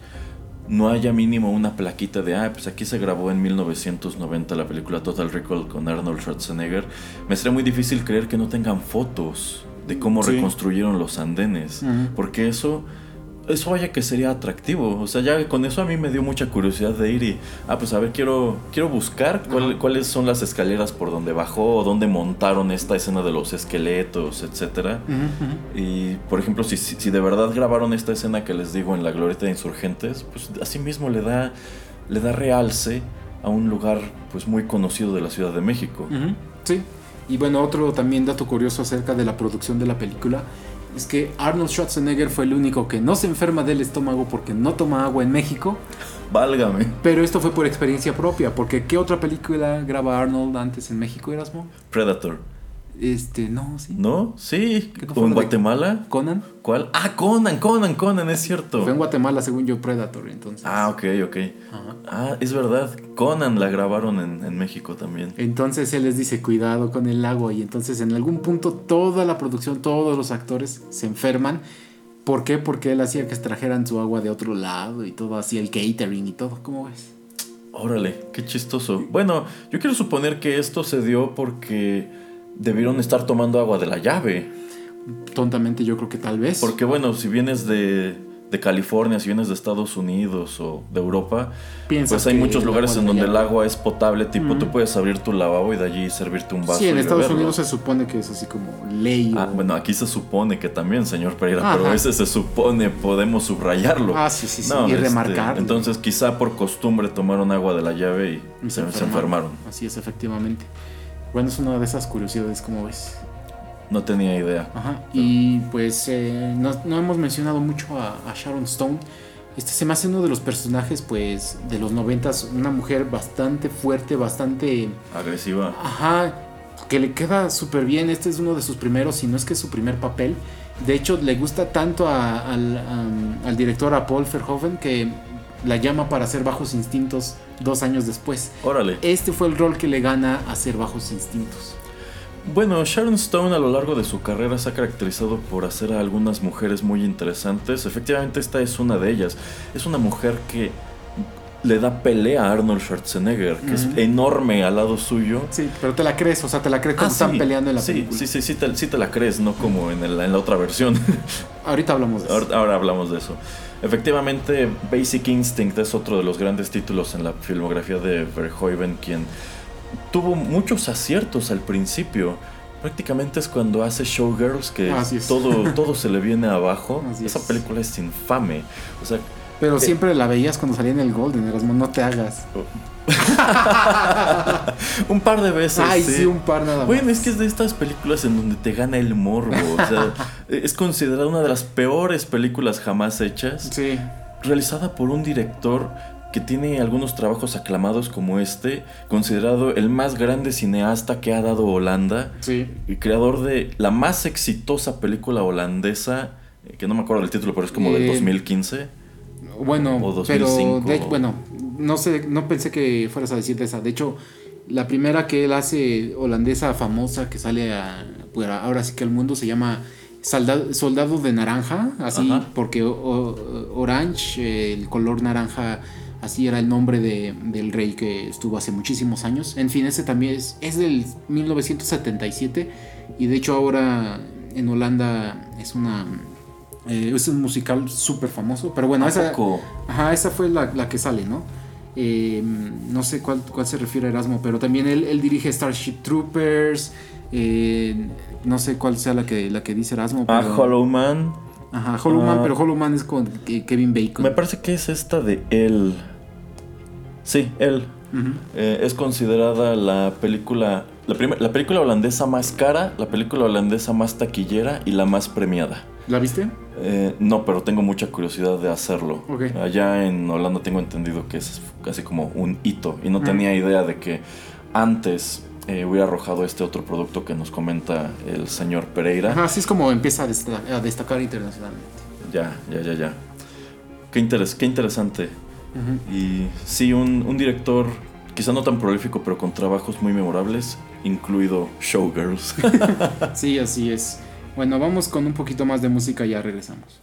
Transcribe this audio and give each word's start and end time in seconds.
no 0.67 0.89
haya 0.89 1.13
mínimo 1.13 1.51
una 1.51 1.75
plaquita 1.75 2.21
de, 2.23 2.35
ah, 2.35 2.49
pues 2.51 2.65
aquí 2.67 2.85
se 2.85 2.97
grabó 2.97 3.29
en 3.29 3.41
1990 3.41 4.55
la 4.55 4.67
película 4.67 5.03
Total 5.03 5.29
Recall 5.29 5.67
con 5.67 5.87
Arnold 5.87 6.19
Schwarzenegger. 6.21 6.85
Me 7.29 7.35
sería 7.35 7.51
muy 7.51 7.63
difícil 7.63 8.03
creer 8.03 8.27
que 8.27 8.37
no 8.39 8.47
tengan 8.47 8.81
fotos 8.81 9.65
de 9.87 9.99
cómo 9.99 10.23
Sí. 10.23 10.31
reconstruyeron 10.31 10.97
los 10.97 11.19
andenes. 11.19 11.83
Porque 12.15 12.47
eso 12.47 12.85
eso 13.47 13.71
vaya 13.71 13.91
que 13.91 14.01
sería 14.01 14.31
atractivo. 14.31 14.99
O 15.01 15.07
sea, 15.07 15.21
ya 15.21 15.47
con 15.49 15.65
eso 15.65 15.81
a 15.81 15.85
mí 15.85 15.97
me 15.97 16.09
dio 16.09 16.23
mucha 16.23 16.47
curiosidad 16.47 16.91
de 16.91 17.11
ir 17.11 17.23
y, 17.23 17.37
ah, 17.67 17.77
pues 17.77 17.93
a 17.93 17.99
ver, 17.99 18.11
quiero, 18.11 18.57
quiero 18.71 18.87
buscar 18.89 19.43
cuál- 19.49 19.77
cuáles 19.77 20.07
son 20.07 20.25
las 20.25 20.41
escaleras 20.41 20.91
por 20.91 21.11
donde 21.11 21.33
bajó, 21.33 21.75
o 21.77 21.83
dónde 21.83 22.07
montaron 22.07 22.71
esta 22.71 22.95
escena 22.95 23.21
de 23.21 23.31
los 23.31 23.51
esqueletos, 23.53 24.43
etcétera. 24.43 24.99
Y, 25.75 26.15
por 26.29 26.39
ejemplo, 26.39 26.63
si, 26.63 26.77
si, 26.77 26.95
si 26.97 27.09
de 27.09 27.19
verdad 27.19 27.51
grabaron 27.53 27.93
esta 27.93 28.11
escena 28.13 28.43
que 28.43 28.53
les 28.53 28.73
digo 28.73 28.95
en 28.95 29.03
la 29.03 29.11
glorieta 29.11 29.45
de 29.45 29.51
insurgentes, 29.51 30.23
pues 30.31 30.49
así 30.61 30.79
mismo 30.79 31.09
le 31.09 31.21
da, 31.21 31.51
le 32.09 32.19
da 32.19 32.31
realce 32.31 33.01
a 33.43 33.49
un 33.49 33.69
lugar 33.69 33.99
pues 34.31 34.47
muy 34.47 34.63
conocido 34.63 35.13
de 35.13 35.21
la 35.21 35.29
Ciudad 35.29 35.51
de 35.51 35.61
México. 35.61 36.07
Sí. 36.63 36.81
Y 37.29 37.37
bueno, 37.37 37.61
otro 37.61 37.93
también 37.93 38.25
dato 38.25 38.45
curioso 38.45 38.81
acerca 38.81 39.13
de 39.13 39.23
la 39.25 39.37
producción 39.37 39.79
de 39.79 39.85
la 39.85 39.97
película 39.97 40.43
es 40.95 41.05
que 41.05 41.31
Arnold 41.37 41.69
Schwarzenegger 41.69 42.29
fue 42.29 42.45
el 42.45 42.53
único 42.53 42.87
que 42.87 43.01
no 43.01 43.15
se 43.15 43.27
enferma 43.27 43.63
del 43.63 43.81
estómago 43.81 44.27
porque 44.29 44.53
no 44.53 44.73
toma 44.73 45.05
agua 45.05 45.23
en 45.23 45.31
México, 45.31 45.77
Válgame. 46.31 46.87
pero 47.01 47.23
esto 47.23 47.39
fue 47.39 47.51
por 47.51 47.65
experiencia 47.65 48.13
propia, 48.15 48.53
porque 48.55 48.85
¿qué 48.85 48.97
otra 48.97 49.19
película 49.19 49.81
graba 49.81 50.21
Arnold 50.21 50.57
antes 50.57 50.89
en 50.91 50.99
México, 50.99 51.31
Erasmo? 51.33 51.67
Predator. 51.89 52.37
Este, 52.99 53.49
no, 53.49 53.77
sí. 53.79 53.95
¿No? 53.97 54.33
Sí. 54.37 54.91
¿Qué 54.97 55.05
no 55.05 55.13
¿O 55.13 55.25
en 55.25 55.33
Guatemala? 55.33 56.05
Conan. 56.09 56.43
¿Cuál? 56.61 56.89
Ah, 56.93 57.15
Conan, 57.15 57.59
Conan, 57.59 57.95
Conan, 57.95 58.29
es 58.29 58.39
cierto. 58.41 58.83
Fue 58.83 58.91
en 58.91 58.97
Guatemala, 58.97 59.41
según 59.41 59.65
yo, 59.65 59.81
Predator, 59.81 60.29
entonces. 60.29 60.65
Ah, 60.65 60.89
ok, 60.89 61.03
ok. 61.25 61.37
Ajá. 61.71 61.95
Ah, 62.07 62.37
es 62.39 62.53
verdad. 62.53 62.95
Conan 63.15 63.59
la 63.59 63.69
grabaron 63.69 64.19
en, 64.19 64.45
en 64.45 64.57
México 64.57 64.95
también. 64.95 65.33
Entonces 65.37 65.93
él 65.93 66.03
les 66.03 66.17
dice 66.17 66.41
cuidado 66.41 66.91
con 66.91 67.07
el 67.07 67.25
agua 67.25 67.51
y 67.51 67.61
entonces 67.61 67.99
en 68.01 68.13
algún 68.13 68.39
punto 68.39 68.73
toda 68.73 69.25
la 69.25 69.37
producción, 69.37 69.81
todos 69.81 70.15
los 70.15 70.31
actores 70.31 70.83
se 70.89 71.07
enferman. 71.07 71.61
¿Por 72.23 72.43
qué? 72.43 72.57
Porque 72.57 72.93
él 72.93 73.01
hacía 73.01 73.27
que 73.27 73.33
extrajeran 73.33 73.85
su 73.85 73.99
agua 73.99 74.21
de 74.21 74.29
otro 74.29 74.55
lado 74.55 75.03
y 75.03 75.11
todo 75.11 75.37
hacía 75.37 75.59
el 75.59 75.69
catering 75.69 76.27
y 76.27 76.31
todo. 76.31 76.59
¿Cómo 76.63 76.85
ves? 76.85 77.13
Órale, 77.73 78.27
qué 78.31 78.45
chistoso. 78.45 79.03
Bueno, 79.09 79.45
yo 79.71 79.79
quiero 79.79 79.95
suponer 79.95 80.39
que 80.39 80.59
esto 80.59 80.83
se 80.83 81.01
dio 81.01 81.33
porque 81.35 82.07
debieron 82.55 82.99
estar 82.99 83.25
tomando 83.25 83.59
agua 83.59 83.77
de 83.77 83.85
la 83.87 83.97
llave. 83.97 84.49
Tontamente 85.33 85.83
yo 85.83 85.97
creo 85.97 86.09
que 86.09 86.17
tal 86.17 86.39
vez. 86.39 86.59
Porque 86.61 86.85
bueno, 86.85 87.13
si 87.13 87.27
vienes 87.27 87.65
de, 87.67 88.15
de 88.49 88.59
California, 88.61 89.19
si 89.19 89.27
vienes 89.27 89.49
de 89.49 89.53
Estados 89.53 89.97
Unidos 89.97 90.59
o 90.61 90.83
de 90.93 90.99
Europa, 91.01 91.51
Piensas 91.89 92.23
pues 92.23 92.27
hay 92.33 92.39
muchos 92.39 92.63
lugares 92.63 92.95
en 92.95 93.05
donde 93.05 93.23
el 93.23 93.35
agua 93.35 93.65
es 93.65 93.75
potable, 93.75 94.23
tipo 94.25 94.55
tú 94.57 94.69
puedes 94.71 94.95
abrir 94.95 95.17
tu 95.17 95.33
lavabo 95.33 95.73
y 95.73 95.77
de 95.77 95.85
allí 95.85 96.09
servirte 96.09 96.55
un 96.55 96.61
vaso. 96.65 96.79
Sí, 96.79 96.87
en 96.87 96.97
Estados 96.99 97.19
beberlo. 97.23 97.35
Unidos 97.37 97.55
se 97.57 97.65
supone 97.65 98.05
que 98.05 98.19
es 98.19 98.29
así 98.29 98.45
como 98.45 98.71
ley. 98.89 99.33
Ah, 99.37 99.49
o- 99.51 99.55
bueno, 99.55 99.73
aquí 99.73 99.93
se 99.93 100.07
supone 100.07 100.57
que 100.57 100.69
también, 100.69 101.05
señor 101.05 101.33
Pereira, 101.35 101.61
Ajá. 101.67 101.77
pero 101.81 101.93
ese 101.93 102.13
se 102.13 102.25
supone, 102.25 102.89
podemos 102.89 103.43
subrayarlo. 103.43 104.13
Ah, 104.15 104.29
sí, 104.29 104.47
sí, 104.47 104.63
sí, 104.63 104.69
No, 104.69 104.87
y 104.87 104.91
este, 104.93 105.03
remarcarlo. 105.03 105.59
Entonces, 105.59 105.97
quizá 105.97 106.37
por 106.37 106.55
costumbre 106.55 107.09
tomaron 107.09 107.51
agua 107.51 107.73
de 107.73 107.81
la 107.81 107.91
llave 107.91 108.41
y, 108.63 108.65
y 108.67 108.69
se, 108.69 108.89
se 108.93 109.03
enfermaron. 109.03 109.51
Así 109.67 109.85
es, 109.85 109.97
efectivamente. 109.97 110.63
Bueno, 111.33 111.49
es 111.49 111.59
una 111.59 111.77
de 111.79 111.85
esas 111.85 112.07
curiosidades, 112.07 112.61
como 112.61 112.85
ves. 112.85 113.15
No 113.89 114.03
tenía 114.03 114.35
idea. 114.37 114.69
Ajá. 114.73 115.01
Y 115.13 115.59
pues 115.71 116.07
eh, 116.07 116.53
no, 116.57 116.71
no 116.85 116.97
hemos 116.99 117.17
mencionado 117.17 117.59
mucho 117.59 117.99
a, 117.99 118.15
a 118.29 118.33
Sharon 118.35 118.63
Stone. 118.63 118.97
Este 119.57 119.71
se 119.71 119.85
me 119.85 119.93
hace 119.93 120.07
uno 120.07 120.21
de 120.21 120.29
los 120.29 120.39
personajes, 120.39 121.01
pues, 121.03 121.57
de 121.69 121.77
los 121.77 121.91
noventas, 121.91 122.49
una 122.55 122.71
mujer 122.71 123.05
bastante 123.05 123.69
fuerte, 123.69 124.15
bastante, 124.15 124.89
Agresiva. 125.13 125.75
ajá, 125.79 126.33
que 126.89 126.99
le 126.99 127.13
queda 127.13 127.49
súper 127.51 127.85
bien. 127.85 128.09
Este 128.09 128.29
es 128.29 128.39
uno 128.39 128.55
de 128.55 128.63
sus 128.63 128.77
primeros, 128.77 129.17
si 129.17 129.27
no 129.27 129.37
es 129.37 129.45
que 129.45 129.53
es 129.53 129.59
su 129.59 129.69
primer 129.69 129.95
papel. 129.97 130.35
De 130.87 130.95
hecho, 130.95 131.17
le 131.21 131.35
gusta 131.35 131.71
tanto 131.71 132.07
a- 132.07 132.51
al, 132.51 132.81
al 133.45 133.55
director, 133.55 133.93
a 133.93 134.07
Paul 134.07 134.25
Verhoeven, 134.31 134.77
que 134.77 135.07
la 135.65 135.77
llama 135.77 136.09
para 136.09 136.25
hacer 136.25 136.43
Bajos 136.43 136.73
Instintos 136.73 137.35
dos 137.59 137.83
años 137.83 138.05
después. 138.07 138.51
Órale. 138.63 138.97
Este 139.01 139.31
fue 139.31 139.47
el 139.47 139.57
rol 139.57 139.77
que 139.77 139.87
le 139.87 140.01
gana 140.01 140.41
a 140.47 140.51
hacer 140.53 140.75
Bajos 140.77 141.11
Instintos. 141.11 141.75
Bueno, 142.53 142.83
Sharon 142.83 143.13
Stone 143.13 143.55
a 143.55 143.59
lo 143.59 143.71
largo 143.71 143.95
de 143.95 144.03
su 144.03 144.21
carrera 144.21 144.57
se 144.57 144.67
ha 144.67 144.73
caracterizado 144.73 145.37
por 145.49 145.63
hacer 145.63 145.93
a 145.93 145.99
algunas 146.01 146.41
mujeres 146.43 146.83
muy 146.83 147.03
interesantes. 147.05 147.85
Efectivamente, 147.85 148.39
esta 148.41 148.59
es 148.61 148.79
una 148.79 148.97
de 148.97 149.11
ellas. 149.11 149.37
Es 149.73 149.85
una 149.85 149.97
mujer 149.97 150.37
que 150.51 150.69
le 151.63 151.79
da 151.79 152.03
pelea 152.03 152.43
a 152.43 152.51
Arnold 152.51 152.81
Schwarzenegger, 152.81 153.55
que 153.55 153.75
es 153.75 153.87
enorme 153.95 154.65
al 154.65 154.75
lado 154.75 154.97
suyo. 154.97 155.43
Sí, 155.51 155.69
pero 155.79 155.93
te 155.93 156.03
la 156.03 156.17
crees, 156.17 156.43
o 156.43 156.49
sea, 156.49 156.61
te 156.61 156.69
la 156.69 156.81
crees 156.81 156.97
cuando 156.97 157.13
Ah, 157.13 157.15
están 157.15 157.31
sí. 157.31 157.37
peleando 157.37 157.69
en 157.69 157.77
la 157.77 157.81
sí, 157.81 157.93
película. 157.93 158.19
Sí, 158.19 158.27
sí, 158.27 158.41
sí 158.41 158.55
te, 158.55 158.75
sí 158.75 158.87
te 158.87 158.97
la 158.97 159.09
crees, 159.09 159.39
no 159.39 159.53
como 159.53 159.89
en, 159.89 160.03
el- 160.03 160.19
en 160.19 160.33
la 160.33 160.37
otra 160.37 160.57
versión. 160.57 160.99
Ahorita 161.65 161.93
hablamos 161.93 162.23
de 162.23 162.27
eso. 162.27 162.35
ahora, 162.35 162.57
ahora 162.57 162.75
hablamos 162.75 163.09
de 163.11 163.19
eso. 163.19 163.37
Efectivamente, 163.83 164.69
Basic 164.89 165.27
Instinct 165.27 165.77
es 165.77 165.93
otro 165.93 166.17
de 166.17 166.23
los 166.23 166.37
grandes 166.37 166.71
títulos 166.71 167.15
en 167.15 167.23
la 167.25 167.33
filmografía 167.33 167.97
de 167.97 168.23
Verhoeven, 168.23 168.97
quien 169.01 169.25
tuvo 170.11 170.35
muchos 170.35 170.87
aciertos 170.87 171.51
al 171.51 171.59
principio. 171.59 172.37
Prácticamente 172.81 173.41
es 173.41 173.49
cuando 173.49 173.83
hace 173.83 174.05
Showgirls 174.05 174.71
que 174.71 174.93
todo, 175.27 175.73
todo 175.73 175.95
se 175.95 176.09
le 176.09 176.21
viene 176.21 176.47
abajo. 176.47 177.03
Así 177.11 177.25
Esa 177.25 177.39
es. 177.39 177.45
película 177.45 177.81
es 177.81 177.97
infame. 177.97 178.63
O 179.01 179.05
sea, 179.05 179.19
Pero 179.59 179.75
eh, 179.75 179.81
siempre 179.81 180.15
la 180.15 180.27
veías 180.27 180.57
cuando 180.57 180.77
salía 180.77 180.93
en 180.93 181.01
el 181.01 181.11
Golden, 181.11 181.45
Erasmo, 181.47 181.73
no 181.73 181.89
te 181.89 182.01
hagas. 182.01 182.45
un 185.09 185.19
par 185.21 185.41
de 185.41 185.51
veces. 185.51 185.83
Ay, 185.87 186.03
sí, 186.03 186.25
un 186.25 186.39
par 186.39 186.63
nada 186.63 186.79
más. 186.79 186.87
Bueno, 186.87 187.09
es 187.09 187.19
que 187.19 187.29
es 187.29 187.37
de 187.37 187.45
estas 187.45 187.73
películas 187.73 188.25
en 188.25 188.35
donde 188.37 188.55
te 188.55 188.71
gana 188.73 188.97
el 188.97 189.15
morbo. 189.15 189.55
O 189.73 189.77
sea, 189.87 190.13
es 190.49 190.73
considerada 190.73 191.27
una 191.27 191.41
de 191.41 191.49
las 191.49 191.63
peores 191.63 192.25
películas 192.25 192.79
jamás 192.79 193.21
hechas. 193.21 193.69
Sí. 193.71 193.99
Realizada 194.43 194.95
por 194.95 195.09
un 195.09 195.23
director 195.23 195.89
que 196.31 196.39
tiene 196.39 196.81
algunos 196.81 197.15
trabajos 197.15 197.55
aclamados 197.55 198.09
como 198.09 198.39
este, 198.39 198.83
considerado 199.07 199.75
el 199.75 199.89
más 199.89 200.15
grande 200.17 200.51
cineasta 200.51 201.21
que 201.21 201.31
ha 201.33 201.41
dado 201.43 201.67
Holanda, 201.67 202.31
Sí. 202.39 202.67
y 202.87 202.95
creador 202.95 203.43
de 203.43 203.69
la 203.77 203.91
más 203.91 204.25
exitosa 204.25 204.99
película 204.99 205.43
holandesa, 205.43 206.31
eh, 206.67 206.75
que 206.77 206.87
no 206.87 206.95
me 206.95 207.01
acuerdo 207.01 207.21
del 207.21 207.29
título, 207.29 207.53
pero 207.53 207.67
es 207.67 207.71
como 207.71 207.91
del 207.91 208.03
Eh, 208.03 208.07
2015. 208.07 208.87
Bueno, 209.63 209.97
O 209.97 210.23
pero 210.25 210.47
2005. 210.47 210.81
de 210.89 210.95
hecho, 210.95 211.07
bueno, 211.07 211.33
no 211.77 211.97
sé, 211.97 212.25
no 212.27 212.47
pensé 212.47 212.71
que 212.71 213.09
fueras 213.11 213.31
a 213.31 213.35
decir 213.35 213.55
de 213.55 213.65
esa. 213.65 213.81
De 213.81 213.89
hecho, 213.89 214.15
la 214.67 214.87
primera 214.87 215.27
que 215.27 215.45
él 215.45 215.53
hace 215.53 216.15
holandesa 216.15 216.73
famosa 216.73 217.29
que 217.29 217.37
sale 217.39 217.73
a, 217.73 218.05
pues, 218.33 218.47
ahora 218.47 218.83
sí 218.83 218.93
que 218.95 219.03
al 219.03 219.09
mundo 219.09 219.35
se 219.35 219.45
llama 219.47 219.81
Soldado, 220.21 220.73
Soldado 220.73 221.17
de 221.17 221.33
Naranja, 221.33 221.91
así 221.99 222.31
Ajá. 222.31 222.47
porque 222.55 222.81
o- 222.83 222.91
o- 222.91 223.79
Orange, 223.79 224.73
el 224.73 224.87
color 224.87 225.21
naranja, 225.21 225.81
así 226.21 226.47
era 226.47 226.59
el 226.59 226.69
nombre 226.69 226.99
de- 227.01 227.33
del 227.43 227.73
rey 227.73 227.93
que 227.93 228.29
estuvo 228.29 228.57
hace 228.57 228.71
muchísimos 228.71 229.25
años. 229.25 229.57
En 229.57 229.69
fin, 229.69 229.85
ese 229.85 230.03
también 230.03 230.35
es, 230.35 230.55
es 230.61 230.77
del 230.77 231.03
1977 231.27 232.69
y 233.19 233.25
de 233.27 233.35
hecho 233.35 233.53
ahora 233.53 234.19
en 234.55 234.69
Holanda 234.69 235.51
es 235.59 235.75
una 235.75 236.05
eh, 236.87 237.13
es 237.15 237.27
un 237.29 237.41
musical 237.41 237.87
súper 237.89 238.27
famoso, 238.29 238.73
pero 238.75 238.87
bueno, 238.89 239.05
¿A 239.05 239.09
esa, 239.09 239.31
ajá, 239.87 240.11
esa 240.13 240.29
fue 240.31 240.49
la, 240.49 240.73
la 240.73 240.89
que 240.89 240.97
sale, 240.97 241.23
¿no? 241.25 241.41
Eh, 241.95 242.41
no 242.89 243.03
sé 243.03 243.21
cuál, 243.21 243.41
cuál 243.41 243.67
se 243.67 243.77
refiere 243.77 244.07
a 244.07 244.09
Erasmo, 244.09 244.39
pero 244.41 244.57
también 244.59 244.87
él, 244.87 245.03
él 245.03 245.21
dirige 245.21 245.51
Starship 245.53 246.01
Troopers, 246.01 246.91
eh, 247.31 248.07
no 248.43 248.57
sé 248.59 248.77
cuál 248.77 248.97
sea 248.97 249.13
la 249.13 249.25
que, 249.25 249.49
la 249.51 249.61
que 249.63 249.75
dice 249.75 249.93
Erasmo. 249.95 250.25
Ah, 250.27 250.39
pero- 250.41 250.55
Hollow 250.61 250.85
Man. 250.85 251.33
Ajá, 251.71 251.99
Hollow 252.03 252.21
Man, 252.21 252.37
Ah. 252.39 252.41
pero 252.43 252.55
Hollow 252.57 252.75
Man 252.75 252.93
es 252.93 253.03
con 253.03 253.27
Ke- 253.45 253.65
Kevin 253.65 253.93
Bacon. 253.93 254.23
Me 254.23 254.31
parece 254.31 254.59
que 254.61 254.73
es 254.73 254.89
esta 254.89 255.21
de 255.21 255.43
él. 255.49 255.93
Sí, 257.23 257.51
él. 257.59 257.85
Eh, 258.55 258.79
es 258.83 258.93
considerada 258.93 259.75
la 259.75 260.13
película, 260.21 260.85
la, 261.07 261.15
la 261.39 261.51
película 261.51 261.81
holandesa 261.81 262.27
más 262.27 262.51
cara, 262.51 262.93
la 262.99 263.07
película 263.07 263.45
holandesa 263.45 263.91
más 263.91 264.19
taquillera 264.19 264.81
y 264.85 264.91
la 264.91 265.05
más 265.07 265.29
premiada. 265.29 265.83
¿La 266.07 266.19
viste? 266.19 266.47
Eh, 266.77 267.15
no, 267.19 267.45
pero 267.45 267.61
tengo 267.61 267.81
mucha 267.81 268.07
curiosidad 268.07 268.57
de 268.57 268.69
hacerlo. 268.69 269.23
Ok. 269.29 269.55
Allá 269.61 270.05
en 270.07 270.29
Holanda 270.29 270.61
tengo 270.61 270.79
entendido 270.79 271.27
que 271.27 271.37
es 271.37 271.61
casi 271.83 272.01
como 272.01 272.31
un 272.35 272.57
hito 272.63 272.99
y 273.03 273.09
no 273.09 273.19
Mm. 273.19 273.23
tenía 273.23 273.53
idea 273.55 273.83
de 273.83 273.97
que 273.97 274.21
antes 274.73 275.43
eh, 275.67 275.85
hubiera 275.85 276.05
arrojado 276.07 276.43
este 276.43 276.63
otro 276.63 276.83
producto 276.83 277.23
que 277.23 277.35
nos 277.35 277.49
comenta 277.51 278.11
el 278.27 278.47
señor 278.49 278.85
Pereira. 278.87 279.31
Ajá, 279.31 279.45
así 279.45 279.59
es 279.61 279.67
como 279.67 279.91
empieza 279.91 280.23
a, 280.23 280.27
desta- 280.27 280.59
a 280.75 280.79
destacar 280.81 281.21
internacionalmente. 281.21 281.85
Ya, 282.33 282.53
ya, 282.69 282.81
ya, 282.81 282.93
ya. 282.93 283.13
Qué, 284.11 284.19
interes- 284.19 284.55
qué 284.55 284.65
interesante. 284.65 285.29
Y 286.11 286.47
sí, 286.65 286.91
un, 286.93 287.23
un 287.25 287.37
director 287.37 287.85
quizá 288.35 288.51
no 288.51 288.61
tan 288.63 288.77
prolífico, 288.79 289.21
pero 289.23 289.37
con 289.37 289.53
trabajos 289.53 290.01
muy 290.01 290.11
memorables, 290.11 290.77
incluido 291.03 291.69
Showgirls. 291.79 292.55
Sí, 293.33 293.57
así 293.59 293.91
es. 293.91 294.19
Bueno, 294.55 294.79
vamos 294.79 295.07
con 295.07 295.25
un 295.25 295.33
poquito 295.33 295.65
más 295.65 295.81
de 295.81 295.89
música 295.89 296.25
y 296.25 296.29
ya 296.29 296.41
regresamos. 296.41 297.02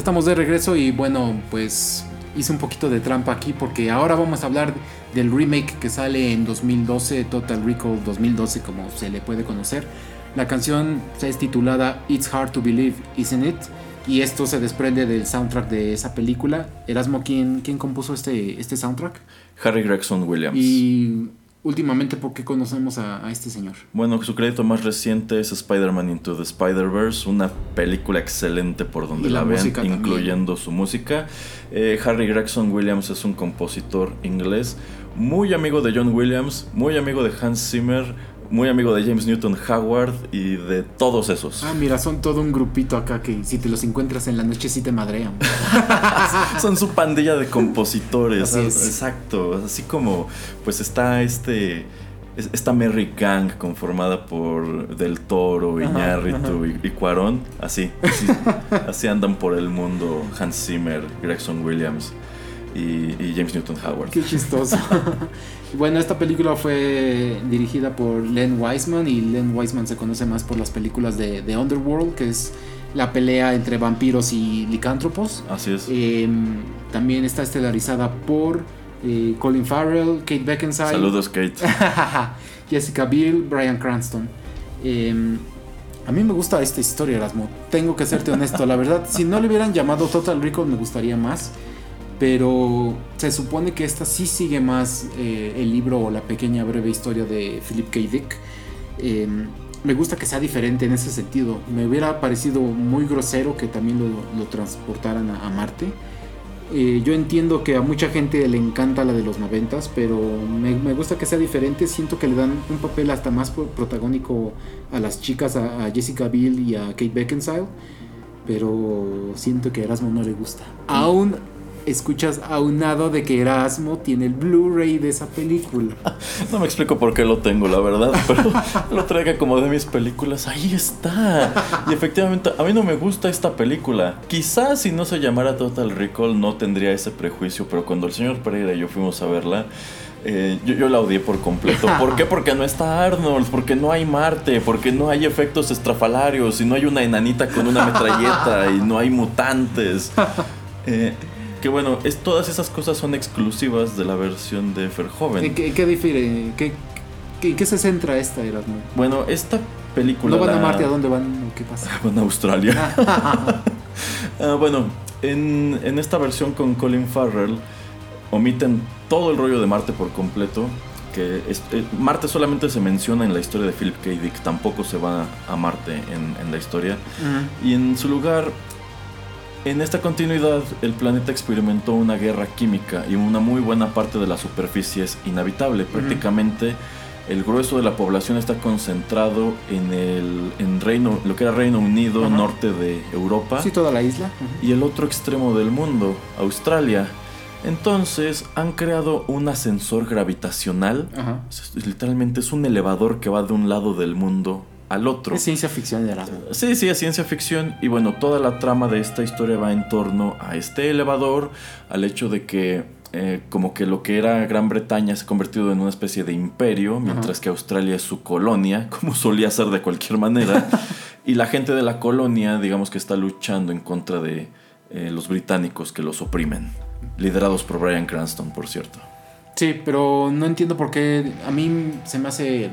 Ya 0.00 0.02
estamos 0.02 0.24
de 0.24 0.34
regreso 0.34 0.76
y 0.76 0.92
bueno, 0.92 1.38
pues 1.50 2.06
hice 2.34 2.52
un 2.52 2.58
poquito 2.58 2.88
de 2.88 3.00
trampa 3.00 3.32
aquí 3.32 3.52
porque 3.52 3.90
ahora 3.90 4.14
vamos 4.14 4.42
a 4.42 4.46
hablar 4.46 4.72
del 5.14 5.30
remake 5.30 5.78
que 5.78 5.90
sale 5.90 6.32
en 6.32 6.46
2012, 6.46 7.24
Total 7.24 7.62
Recall 7.62 8.02
2012 8.02 8.62
como 8.62 8.88
se 8.88 9.10
le 9.10 9.20
puede 9.20 9.44
conocer. 9.44 9.86
La 10.36 10.48
canción 10.48 11.02
es 11.20 11.36
titulada 11.36 12.02
It's 12.08 12.32
Hard 12.32 12.52
to 12.52 12.62
Believe, 12.62 12.94
Isn't 13.18 13.44
It? 13.44 13.56
Y 14.06 14.22
esto 14.22 14.46
se 14.46 14.58
desprende 14.58 15.04
del 15.04 15.26
soundtrack 15.26 15.68
de 15.68 15.92
esa 15.92 16.14
película. 16.14 16.66
Erasmo, 16.86 17.20
¿quién, 17.22 17.60
quién 17.60 17.76
compuso 17.76 18.14
este, 18.14 18.58
este 18.58 18.78
soundtrack? 18.78 19.20
Harry 19.62 19.82
Gregson 19.82 20.26
Williams. 20.26 20.56
Y 20.56 21.28
últimamente, 21.62 22.16
¿por 22.16 22.32
qué 22.32 22.44
conocemos 22.44 22.98
a, 22.98 23.24
a 23.24 23.30
este 23.30 23.50
señor? 23.50 23.74
Bueno, 23.92 24.22
su 24.22 24.34
crédito 24.34 24.64
más 24.64 24.84
reciente 24.84 25.38
es 25.40 25.52
Spider-Man 25.52 26.10
Into 26.10 26.34
the 26.36 26.42
Spider-Verse, 26.42 27.28
una 27.28 27.50
película 27.74 28.18
excelente 28.18 28.84
por 28.84 29.08
donde 29.08 29.28
Y 29.28 29.32
la 29.32 29.40
también. 29.40 29.74
incluyendo 29.84 30.56
su 30.56 30.70
música. 30.70 31.26
Eh, 31.70 31.98
Harry 32.04 32.26
Gregson 32.26 32.72
Williams 32.72 33.10
es 33.10 33.24
un 33.24 33.34
compositor 33.34 34.12
inglés, 34.22 34.76
muy 35.16 35.52
amigo 35.52 35.82
de 35.82 35.92
John 35.94 36.14
Williams, 36.14 36.68
muy 36.72 36.96
amigo 36.96 37.22
de 37.22 37.32
Hans 37.40 37.70
Zimmer, 37.70 38.14
muy 38.50 38.68
amigo 38.68 38.92
de 38.94 39.04
James 39.04 39.26
Newton 39.26 39.56
Howard 39.68 40.12
y 40.32 40.56
de 40.56 40.82
todos 40.82 41.28
esos. 41.28 41.62
Ah, 41.62 41.72
mira, 41.78 41.98
son 41.98 42.20
todo 42.20 42.40
un 42.40 42.50
grupito 42.52 42.96
acá 42.96 43.22
que 43.22 43.44
si 43.44 43.58
te 43.58 43.68
los 43.68 43.84
encuentras 43.84 44.26
en 44.26 44.36
la 44.36 44.42
noche 44.42 44.68
sí 44.68 44.82
te 44.82 44.90
madrean. 44.92 45.32
Son 46.60 46.76
su 46.76 46.88
pandilla 46.90 47.36
de 47.36 47.46
compositores. 47.46 48.42
Así 48.54 48.60
es. 48.66 48.86
Exacto. 48.86 49.60
Así 49.64 49.82
como 49.84 50.26
pues 50.64 50.80
está 50.80 51.22
este 51.22 51.86
es- 52.36 52.50
esta 52.52 52.72
Merry 52.72 53.12
Gang 53.16 53.52
conformada 53.56 54.26
por 54.26 54.96
Del 54.96 55.20
Toro, 55.20 55.80
Iñárritu 55.80 56.66
y, 56.66 56.80
y 56.82 56.90
Cuarón. 56.90 57.40
Así, 57.60 57.90
así, 58.02 58.26
así 58.88 59.06
andan 59.06 59.36
por 59.36 59.56
el 59.56 59.68
mundo 59.68 60.24
Hans 60.38 60.66
Zimmer, 60.66 61.02
Gregson 61.22 61.64
Williams 61.64 62.12
y, 62.74 62.80
y 63.22 63.32
James 63.36 63.54
Newton 63.54 63.76
Howard. 63.84 64.10
Qué 64.10 64.22
chistoso. 64.24 64.76
bueno, 65.76 65.98
esta 65.98 66.18
película 66.18 66.56
fue 66.56 67.40
dirigida 67.48 67.94
por 67.94 68.22
Len 68.22 68.60
Wiseman 68.60 69.06
y 69.06 69.20
Len 69.20 69.56
Wiseman 69.56 69.86
se 69.86 69.96
conoce 69.96 70.26
más 70.26 70.42
por 70.44 70.58
las 70.58 70.70
películas 70.70 71.16
de, 71.16 71.42
de 71.42 71.56
Underworld, 71.56 72.14
que 72.14 72.28
es 72.28 72.52
la 72.94 73.12
pelea 73.12 73.54
entre 73.54 73.78
vampiros 73.78 74.32
y 74.32 74.66
licántropos. 74.66 75.44
Así 75.48 75.72
es. 75.72 75.86
Eh, 75.88 76.28
también 76.90 77.24
está 77.24 77.42
estelarizada 77.42 78.10
por 78.10 78.64
eh, 79.04 79.34
Colin 79.38 79.64
Farrell, 79.64 80.20
Kate 80.20 80.42
Beckinsale, 80.44 80.92
Saludos, 80.92 81.28
Kate. 81.28 81.54
Jessica 82.70 83.04
Biel, 83.04 83.42
Brian 83.42 83.78
Cranston. 83.78 84.28
Eh, 84.82 85.14
a 86.06 86.12
mí 86.12 86.24
me 86.24 86.32
gusta 86.32 86.60
esta 86.62 86.80
historia, 86.80 87.16
Erasmo. 87.18 87.48
Tengo 87.70 87.94
que 87.94 88.06
serte 88.06 88.32
honesto. 88.32 88.66
La 88.66 88.76
verdad, 88.76 89.06
si 89.08 89.24
no 89.24 89.40
le 89.40 89.46
hubieran 89.48 89.72
llamado 89.72 90.06
Total 90.06 90.40
Recall, 90.40 90.66
me 90.66 90.76
gustaría 90.76 91.16
más. 91.16 91.52
Pero 92.20 92.94
se 93.16 93.32
supone 93.32 93.72
que 93.72 93.82
esta 93.84 94.04
sí 94.04 94.26
sigue 94.26 94.60
más 94.60 95.06
eh, 95.16 95.54
el 95.56 95.72
libro 95.72 95.98
o 95.98 96.10
la 96.10 96.20
pequeña 96.20 96.62
breve 96.64 96.90
historia 96.90 97.24
de 97.24 97.62
Philip 97.66 97.88
K. 97.88 98.00
Dick. 98.00 98.36
Eh, 98.98 99.26
me 99.84 99.94
gusta 99.94 100.16
que 100.16 100.26
sea 100.26 100.38
diferente 100.38 100.84
en 100.84 100.92
ese 100.92 101.10
sentido. 101.10 101.60
Me 101.74 101.86
hubiera 101.86 102.20
parecido 102.20 102.60
muy 102.60 103.06
grosero 103.06 103.56
que 103.56 103.66
también 103.66 103.98
lo, 103.98 104.44
transportaran 104.44 105.30
a, 105.30 105.48
Marte. 105.48 105.86
Eh, 106.74 107.00
yo 107.02 107.14
entiendo 107.14 107.64
que 107.64 107.76
a 107.76 107.80
mucha 107.80 108.10
gente 108.10 108.46
le 108.46 108.58
encanta 108.58 109.02
la 109.02 109.14
de 109.14 109.24
los 109.24 109.38
noventas, 109.38 109.90
pero 109.92 110.20
me, 110.20 110.92
gusta 110.92 111.16
que 111.16 111.24
sea 111.24 111.38
diferente. 111.38 111.86
Siento 111.86 112.18
que 112.18 112.28
le 112.28 112.34
dan 112.34 112.52
un 112.68 112.76
papel 112.76 113.10
hasta 113.10 113.30
más 113.30 113.50
pro- 113.50 113.68
protagónico 113.68 114.52
a 114.92 115.00
las 115.00 115.22
chicas, 115.22 115.56
a, 115.56 115.90
Jessica 115.90 116.28
Biel 116.28 116.68
y 116.68 116.74
a 116.74 116.88
Kate 116.88 117.12
Beckinsale. 117.14 117.64
Pero 118.46 119.32
siento 119.36 119.72
que 119.72 119.80
a 119.80 119.84
Erasmo 119.84 120.10
no 120.10 120.22
le 120.22 120.32
gusta. 120.32 120.64
Aún 120.86 121.36
escuchas 121.86 122.40
aunado 122.48 123.10
de 123.10 123.22
que 123.22 123.40
Erasmo 123.40 123.98
tiene 123.98 124.26
el 124.26 124.34
Blu-ray 124.34 124.98
de 124.98 125.08
esa 125.08 125.26
película. 125.26 125.94
No 126.50 126.58
me 126.58 126.64
explico 126.66 126.98
por 126.98 127.14
qué 127.14 127.24
lo 127.24 127.38
tengo, 127.38 127.68
la 127.68 127.78
verdad, 127.80 128.12
pero 128.26 128.52
lo 128.90 129.04
traiga 129.04 129.36
como 129.38 129.60
de 129.60 129.68
mis 129.68 129.84
películas. 129.84 130.48
Ahí 130.48 130.74
está. 130.74 131.52
Y 131.88 131.92
efectivamente, 131.92 132.50
a 132.58 132.62
mí 132.64 132.72
no 132.72 132.82
me 132.82 132.96
gusta 132.96 133.28
esta 133.28 133.56
película. 133.56 134.16
Quizás 134.26 134.80
si 134.80 134.90
no 134.90 135.04
se 135.04 135.18
llamara 135.18 135.56
Total 135.56 135.90
Recall 135.90 136.40
no 136.40 136.54
tendría 136.54 136.92
ese 136.92 137.10
prejuicio, 137.10 137.66
pero 137.68 137.84
cuando 137.84 138.06
el 138.06 138.12
señor 138.12 138.38
Pereira 138.38 138.74
y 138.74 138.78
yo 138.78 138.88
fuimos 138.88 139.22
a 139.22 139.26
verla, 139.26 139.66
eh, 140.24 140.58
yo, 140.66 140.74
yo 140.74 140.88
la 140.88 141.00
odié 141.00 141.20
por 141.20 141.40
completo. 141.40 141.88
¿Por 141.98 142.16
qué? 142.16 142.26
Porque 142.26 142.54
no 142.54 142.64
está 142.64 143.04
Arnold, 143.04 143.46
porque 143.50 143.74
no 143.74 143.90
hay 143.92 144.04
Marte, 144.04 144.60
porque 144.60 144.92
no 144.92 145.08
hay 145.08 145.24
efectos 145.24 145.70
estrafalarios 145.70 146.60
y 146.60 146.66
no 146.66 146.74
hay 146.74 146.84
una 146.84 147.02
enanita 147.02 147.48
con 147.48 147.66
una 147.66 147.86
metralleta 147.86 148.70
y 148.70 148.78
no 148.78 148.98
hay 148.98 149.10
mutantes. 149.10 150.12
Eh, 150.86 151.14
que 151.60 151.68
bueno, 151.68 151.98
es, 152.04 152.16
todas 152.18 152.48
esas 152.48 152.70
cosas 152.70 152.96
son 152.98 153.14
exclusivas 153.14 153.96
de 153.96 154.04
la 154.04 154.14
versión 154.14 154.74
de 154.74 154.88
Verhoeven. 154.88 155.44
¿En 155.44 155.54
qué, 155.54 155.72
qué 155.72 155.86
difiere? 155.86 156.52
¿Qué, 156.56 156.72
qué, 157.40 157.54
qué 157.56 157.66
se 157.66 157.78
centra 157.78 158.16
esta, 158.18 158.42
Erasmo? 158.42 158.76
Bueno, 158.96 159.24
esta 159.28 159.58
película. 159.94 160.36
¿No 160.36 160.42
van 160.44 160.56
a 160.56 160.60
Marte? 160.60 160.84
¿A 160.84 160.88
dónde 160.88 161.08
van? 161.08 161.22
¿O 161.50 161.54
¿Qué 161.54 161.64
pasa? 161.64 161.90
Van 162.04 162.18
a 162.18 162.22
Australia. 162.22 162.94
Ah, 164.42 164.54
bueno, 164.58 164.86
en, 165.20 165.78
en 165.84 165.98
esta 165.98 166.16
versión 166.16 166.52
con 166.52 166.74
Colin 166.74 167.06
Farrell 167.06 167.58
omiten 168.30 168.80
todo 169.10 169.30
el 169.30 169.36
rollo 169.36 169.60
de 169.60 169.66
Marte 169.66 169.92
por 169.92 170.08
completo. 170.12 170.64
Que 171.14 171.42
es- 171.48 171.60
eh, 171.72 171.84
Marte 171.98 172.26
solamente 172.28 172.70
se 172.70 172.80
menciona 172.80 173.24
en 173.26 173.34
la 173.34 173.40
historia 173.40 173.66
de 173.66 173.72
Philip 173.74 173.96
K. 174.02 174.10
Dick, 174.10 174.40
tampoco 174.42 174.84
se 174.84 174.96
va 174.96 175.26
a 175.48 175.56
Marte 175.56 175.96
en, 175.96 176.36
en 176.40 176.50
la 176.50 176.56
historia. 176.56 176.96
Y 177.62 177.74
en 177.74 177.98
su 177.98 178.08
lugar, 178.08 178.46
en 179.64 179.80
esta 179.82 180.00
continuidad, 180.00 180.62
el 180.82 180.92
planeta 180.92 181.30
experimentó 181.30 181.92
una 181.92 182.16
guerra 182.16 182.46
química 182.46 183.04
y 183.08 183.14
una 183.14 183.40
muy 183.40 183.60
buena 183.60 183.88
parte 183.94 184.18
de 184.18 184.26
la 184.26 184.36
superficie 184.38 185.04
es 185.04 185.18
inhabitable. 185.26 185.84
Prácticamente 185.84 186.74
el 187.28 187.44
grueso 187.44 187.76
de 187.76 187.82
la 187.82 187.96
población 187.96 188.38
está 188.38 188.54
concentrado 188.54 189.52
en 189.70 189.92
el 189.92 190.52
en 190.58 190.80
Reino, 190.80 191.18
lo 191.24 191.36
que 191.36 191.44
era 191.44 191.52
Reino 191.52 191.78
Unido, 191.78 192.28
norte 192.30 192.72
de 192.72 193.02
Europa, 193.12 193.62
Sí, 193.62 193.70
toda 193.70 193.92
la 193.92 194.02
isla. 194.02 194.30
Y 194.62 194.72
el 194.72 194.82
otro 194.82 195.06
extremo 195.06 195.54
del 195.56 195.70
mundo, 195.70 196.16
Australia. 196.38 197.06
Entonces 197.62 198.46
han 198.54 198.72
creado 198.72 199.24
un 199.28 199.46
ascensor 199.48 200.06
gravitacional. 200.08 201.08
Es- 201.50 201.86
Literalmente 201.86 202.40
es 202.40 202.52
un 202.52 202.64
elevador 202.64 203.20
que 203.20 203.28
va 203.28 203.42
de 203.42 203.52
un 203.52 203.68
lado 203.68 203.92
del 203.94 204.14
mundo 204.14 204.64
al 204.90 205.06
otro. 205.06 205.36
Es 205.36 205.42
ciencia 205.42 205.68
ficción 205.68 206.04
de 206.04 206.12
Erasmo. 206.12 206.40
Sí, 206.50 206.74
sí, 206.74 206.88
es 206.88 206.98
ciencia 206.98 207.24
ficción. 207.24 207.76
Y 207.80 207.88
bueno, 207.88 208.16
toda 208.20 208.40
la 208.40 208.58
trama 208.58 208.88
de 208.88 209.00
esta 209.00 209.22
historia 209.22 209.56
va 209.56 209.72
en 209.72 209.88
torno 209.88 210.36
a 210.40 210.56
este 210.56 210.90
elevador, 210.90 211.52
al 211.88 212.04
hecho 212.04 212.28
de 212.28 212.44
que 212.44 212.84
eh, 213.12 213.40
como 213.48 213.72
que 213.72 213.86
lo 213.86 214.02
que 214.02 214.18
era 214.18 214.44
Gran 214.46 214.68
Bretaña 214.68 215.14
se 215.14 215.24
ha 215.24 215.26
convertido 215.26 215.70
en 215.70 215.80
una 215.80 215.90
especie 215.90 216.24
de 216.24 216.32
imperio, 216.32 216.98
mientras 216.98 217.38
que 217.38 217.48
Australia 217.48 217.94
es 217.94 218.02
su 218.02 218.24
colonia, 218.24 218.88
como 219.00 219.14
solía 219.14 219.50
ser 219.52 219.66
de 219.66 219.80
cualquier 219.80 220.18
manera. 220.18 220.68
y 221.24 221.34
la 221.34 221.46
gente 221.46 221.72
de 221.72 221.82
la 221.82 222.00
colonia, 222.00 222.58
digamos 222.58 222.90
que 222.90 222.98
está 222.98 223.14
luchando 223.14 223.70
en 223.70 223.78
contra 223.78 224.20
de 224.20 224.48
eh, 224.90 225.10
los 225.12 225.28
británicos 225.28 225.92
que 225.92 226.02
los 226.02 226.20
oprimen. 226.20 226.72
Liderados 227.16 227.62
por 227.62 227.78
Brian 227.78 228.06
Cranston, 228.06 228.50
por 228.50 228.66
cierto. 228.66 228.98
Sí, 229.54 229.80
pero 229.84 230.30
no 230.32 230.46
entiendo 230.46 230.76
por 230.76 230.90
qué. 230.90 231.32
A 231.46 231.52
mí 231.52 231.92
se 232.04 232.18
me 232.18 232.28
hace 232.28 232.70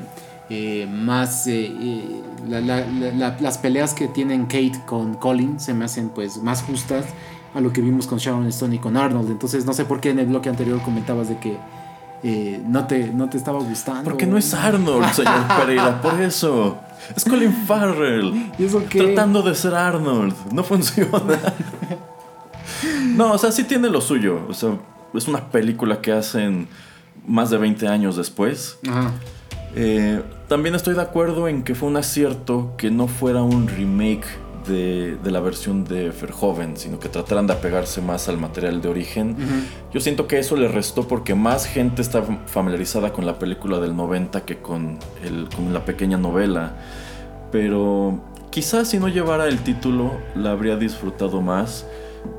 eh, 0.50 0.88
más. 0.92 1.48
eh, 1.48 1.66
eh, 1.80 2.22
la- 2.48 2.62
la- 2.62 2.86
la- 2.86 3.12
la- 3.14 3.38
las 3.40 3.58
peleas 3.58 3.94
que 3.94 4.08
tienen 4.08 4.46
Kate 4.46 4.80
con 4.86 5.16
Colin 5.16 5.60
se 5.60 5.74
me 5.74 5.86
hacen 5.86 6.10
pues 6.10 6.38
más 6.42 6.62
justas 6.64 7.06
a 7.54 7.60
lo 7.62 7.74
que 7.74 7.82
vimos 7.82 8.08
con 8.08 8.18
Sharon 8.20 8.46
Stone 8.48 8.76
y 8.76 8.80
con 8.80 8.96
Arnold. 8.98 9.30
Entonces 9.32 9.66
no 9.66 9.74
sé 9.74 9.86
por 9.86 10.00
qué 10.00 10.12
en 10.12 10.20
el 10.20 10.28
bloque 10.28 10.50
anterior 10.50 10.82
comentabas 10.82 11.30
de 11.30 11.38
que 11.40 11.58
eh, 12.24 12.62
no, 12.68 12.88
te, 12.88 13.10
no 13.10 13.30
te 13.30 13.38
estaba 13.38 13.60
gustando. 13.60 14.04
Porque 14.04 14.26
no 14.26 14.38
es 14.38 14.54
Arnold, 14.54 15.12
señor 15.14 15.48
Pereira, 15.60 16.02
por 16.02 16.20
eso. 16.22 16.78
Es 17.16 17.24
Colin 17.24 17.54
Farrell. 17.54 18.52
¿Y 18.58 18.66
eso 18.66 18.84
qué? 18.90 19.00
Tratando 19.14 19.42
de 19.42 19.54
ser 19.56 19.76
Arnold. 19.76 20.34
No 20.52 20.64
funciona. 20.64 21.22
No, 23.16 23.32
o 23.34 23.38
sea, 23.38 23.52
sí 23.52 23.64
tiene 23.64 23.90
lo 23.90 24.02
suyo. 24.02 24.42
O 24.50 24.54
sea, 24.54 24.78
es 25.14 25.28
una 25.28 25.50
película 25.50 26.02
que 26.02 26.12
hacen 26.12 26.68
más 27.26 27.50
de 27.50 27.58
20 27.58 27.88
años 27.88 28.16
después. 28.18 28.78
Ajá. 28.88 29.12
Eh, 29.80 30.22
también 30.48 30.74
estoy 30.74 30.96
de 30.96 31.02
acuerdo 31.02 31.48
en 31.48 31.64
que 31.64 31.76
fue 31.76 31.88
un 31.88 31.98
acierto 31.98 32.74
que 32.78 32.90
no 32.90 33.08
fuera 33.08 33.44
un 33.44 33.68
remake 33.68 34.26
de, 34.68 35.18
de 35.24 35.32
la 35.32 35.40
versión 35.40 35.86
de 35.86 36.10
Verhoeven, 36.10 36.78
sino 36.78 37.00
que 37.00 37.10
trataran 37.10 37.46
de 37.46 37.54
apegarse 37.54 38.02
más 38.02 38.28
al 38.28 38.38
material 38.38 38.82
de 38.82 38.90
origen. 38.90 39.36
Yo 39.94 40.00
siento 40.00 40.28
que 40.28 40.40
eso 40.40 40.56
le 40.56 40.68
restó 40.68 41.08
porque 41.08 41.36
más 41.36 41.68
gente 41.68 42.02
está 42.02 42.24
familiarizada 42.48 43.14
con 43.14 43.28
la 43.28 43.38
película 43.38 43.80
del 43.80 43.96
90 43.96 44.46
que 44.46 44.58
con, 44.58 44.98
el, 45.24 45.48
con 45.56 45.72
la 45.74 45.86
pequeña 45.86 46.18
novela. 46.18 46.74
Pero 47.52 48.20
quizás 48.50 48.90
si 48.90 48.98
no 48.98 49.10
llevara 49.10 49.48
el 49.48 49.60
título 49.60 50.12
la 50.36 50.52
habría 50.52 50.76
disfrutado 50.76 51.42
más. 51.42 51.86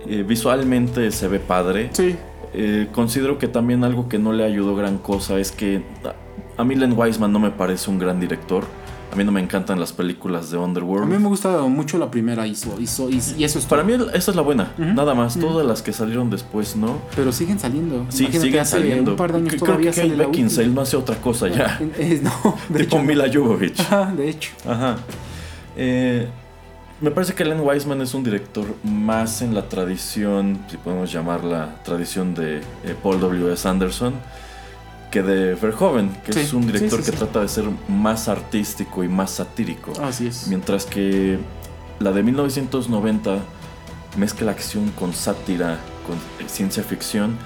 Eh, 0.08 0.24
visualmente 0.26 1.12
se 1.12 1.28
ve 1.28 1.38
padre. 1.38 1.90
Sí. 1.92 2.16
Eh, 2.52 2.88
considero 2.92 3.38
que 3.38 3.46
también 3.46 3.84
algo 3.84 4.08
que 4.08 4.18
no 4.18 4.32
le 4.32 4.42
ayudó 4.42 4.74
gran 4.74 4.98
cosa 4.98 5.38
es 5.38 5.52
que 5.52 5.82
a- 6.58 6.62
a 6.62 6.64
mí 6.64 6.74
Len 6.74 6.92
Wiseman 6.96 7.32
no 7.32 7.38
me 7.38 7.50
parece 7.50 7.90
un 7.90 7.98
gran 7.98 8.18
director. 8.20 8.64
A 9.10 9.16
mí 9.16 9.24
no 9.24 9.32
me 9.32 9.40
encantan 9.40 9.80
las 9.80 9.94
películas 9.94 10.50
de 10.50 10.58
A 10.58 10.60
Underworld. 10.60 11.08
mí 11.10 11.16
me 11.16 11.28
gusta 11.28 11.62
mucho 11.62 11.96
la 11.96 12.10
primera 12.10 12.46
hizo, 12.46 12.78
hizo, 12.78 13.08
y, 13.08 13.22
y 13.38 13.44
eso 13.44 13.58
es 13.58 13.64
Para 13.64 13.82
todo. 13.82 13.96
mí 13.98 14.04
esa 14.12 14.30
es 14.32 14.36
la 14.36 14.42
buena, 14.42 14.72
nada 14.76 15.14
más. 15.14 15.38
Todas 15.38 15.66
las 15.66 15.80
que 15.80 15.94
salieron 15.94 16.28
después, 16.28 16.76
¿no? 16.76 16.98
Pero 17.16 17.32
siguen 17.32 17.58
saliendo. 17.58 18.04
Sí, 18.10 18.24
Imagínate, 18.24 18.46
siguen 18.46 18.60
hace 18.60 18.70
saliendo. 18.72 19.12
Un 19.12 19.16
par 19.16 19.32
de 19.32 19.38
años 19.38 19.48
Creo 19.54 19.64
todavía 19.64 19.92
que 19.92 20.02
Kate 20.02 20.14
Beckinsale 20.14 20.68
no 20.68 20.82
hace 20.82 20.98
otra 20.98 21.16
cosa 21.16 21.48
ya. 21.48 21.78
Eh, 21.98 22.20
no, 22.22 22.54
de 22.68 22.80
tipo 22.84 22.96
hecho. 22.96 23.04
Mila 23.06 23.24
Jovovich. 23.32 23.80
Ajá, 23.80 24.12
de 24.14 24.28
hecho. 24.28 24.50
Ajá. 24.68 24.96
Eh, 25.76 26.28
me 27.00 27.10
parece 27.10 27.32
que 27.34 27.44
Len 27.46 27.60
Wiseman 27.60 28.02
es 28.02 28.12
un 28.12 28.22
director 28.24 28.66
más 28.84 29.40
en 29.40 29.54
la 29.54 29.68
tradición, 29.70 30.58
si 30.68 30.76
podemos 30.76 31.10
llamarla 31.10 31.76
tradición 31.82 32.34
de 32.34 32.58
eh, 32.58 32.94
Paul 33.02 33.20
W.S. 33.20 33.66
Anderson, 33.66 34.14
que 35.10 35.22
de 35.22 35.54
Verhoeven, 35.54 36.10
que 36.24 36.32
Sí, 36.32 36.40
es 36.40 36.52
un 36.52 36.66
director 36.66 37.00
sí, 37.00 37.06
que 37.06 37.12
sí. 37.12 37.18
trata 37.18 37.40
de 37.40 37.48
ser 37.48 37.64
más 37.88 38.28
artístico 38.28 39.02
y 39.04 39.08
más 39.08 39.30
satírico. 39.30 39.92
Así 40.02 40.26
es. 40.26 40.46
Mientras 40.48 40.84
que 40.84 41.38
la 41.98 42.12
de 42.12 42.22
1990 42.22 43.38
mezcla 44.16 44.50
acción 44.50 44.90
con 44.98 45.12
sátira, 45.14 45.78
con 46.06 46.48
ciencia 46.48 46.82
ficción. 46.82 47.36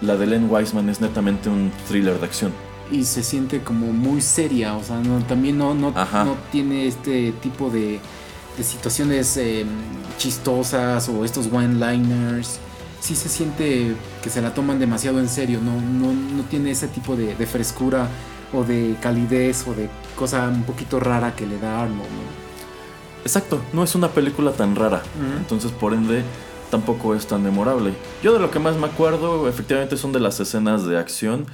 La 0.00 0.16
de 0.16 0.26
Len 0.26 0.50
Wiseman 0.50 0.88
es 0.88 1.00
netamente 1.00 1.48
un 1.48 1.70
thriller 1.88 2.18
de 2.18 2.26
acción. 2.26 2.52
Y 2.90 3.04
se 3.04 3.22
siente 3.22 3.60
como 3.60 3.92
muy 3.92 4.20
seria, 4.20 4.74
o 4.76 4.82
sea, 4.82 4.98
no, 4.98 5.18
también 5.24 5.58
no, 5.58 5.74
no, 5.74 5.92
no 5.92 6.36
tiene 6.50 6.86
este 6.86 7.32
tipo 7.32 7.70
de, 7.70 8.00
de 8.56 8.64
situaciones 8.64 9.36
eh, 9.36 9.64
chistosas 10.18 11.08
o 11.08 11.24
estos 11.24 11.46
one-liners. 11.52 12.58
Sí 13.00 13.16
se 13.16 13.28
siente 13.28 13.94
que 14.22 14.30
se 14.30 14.42
la 14.42 14.54
toman 14.54 14.78
demasiado 14.78 15.18
en 15.20 15.28
serio, 15.28 15.60
no, 15.62 15.80
no, 15.80 16.12
no 16.12 16.42
tiene 16.44 16.70
ese 16.70 16.86
tipo 16.88 17.16
de, 17.16 17.34
de 17.34 17.46
frescura 17.46 18.08
o 18.52 18.64
de 18.64 18.96
calidez 19.00 19.66
o 19.66 19.74
de 19.74 19.88
cosa 20.16 20.48
un 20.48 20.64
poquito 20.64 21.00
rara 21.00 21.34
que 21.34 21.46
le 21.46 21.58
da 21.58 21.82
Arnold. 21.82 22.00
¿no? 22.00 22.50
Exacto, 23.24 23.60
no 23.72 23.84
es 23.84 23.94
una 23.94 24.08
película 24.08 24.52
tan 24.52 24.76
rara. 24.76 25.02
Entonces, 25.38 25.72
por 25.72 25.92
ende, 25.92 26.22
tampoco 26.70 27.14
es 27.14 27.26
tan 27.26 27.42
memorable. 27.42 27.92
Yo 28.22 28.32
de 28.32 28.38
lo 28.38 28.50
que 28.50 28.58
más 28.58 28.76
me 28.76 28.86
acuerdo, 28.86 29.48
efectivamente, 29.48 29.96
son 29.96 30.12
de 30.12 30.20
las 30.20 30.40
escenas 30.40 30.86
de 30.86 30.98
acción. 30.98 31.46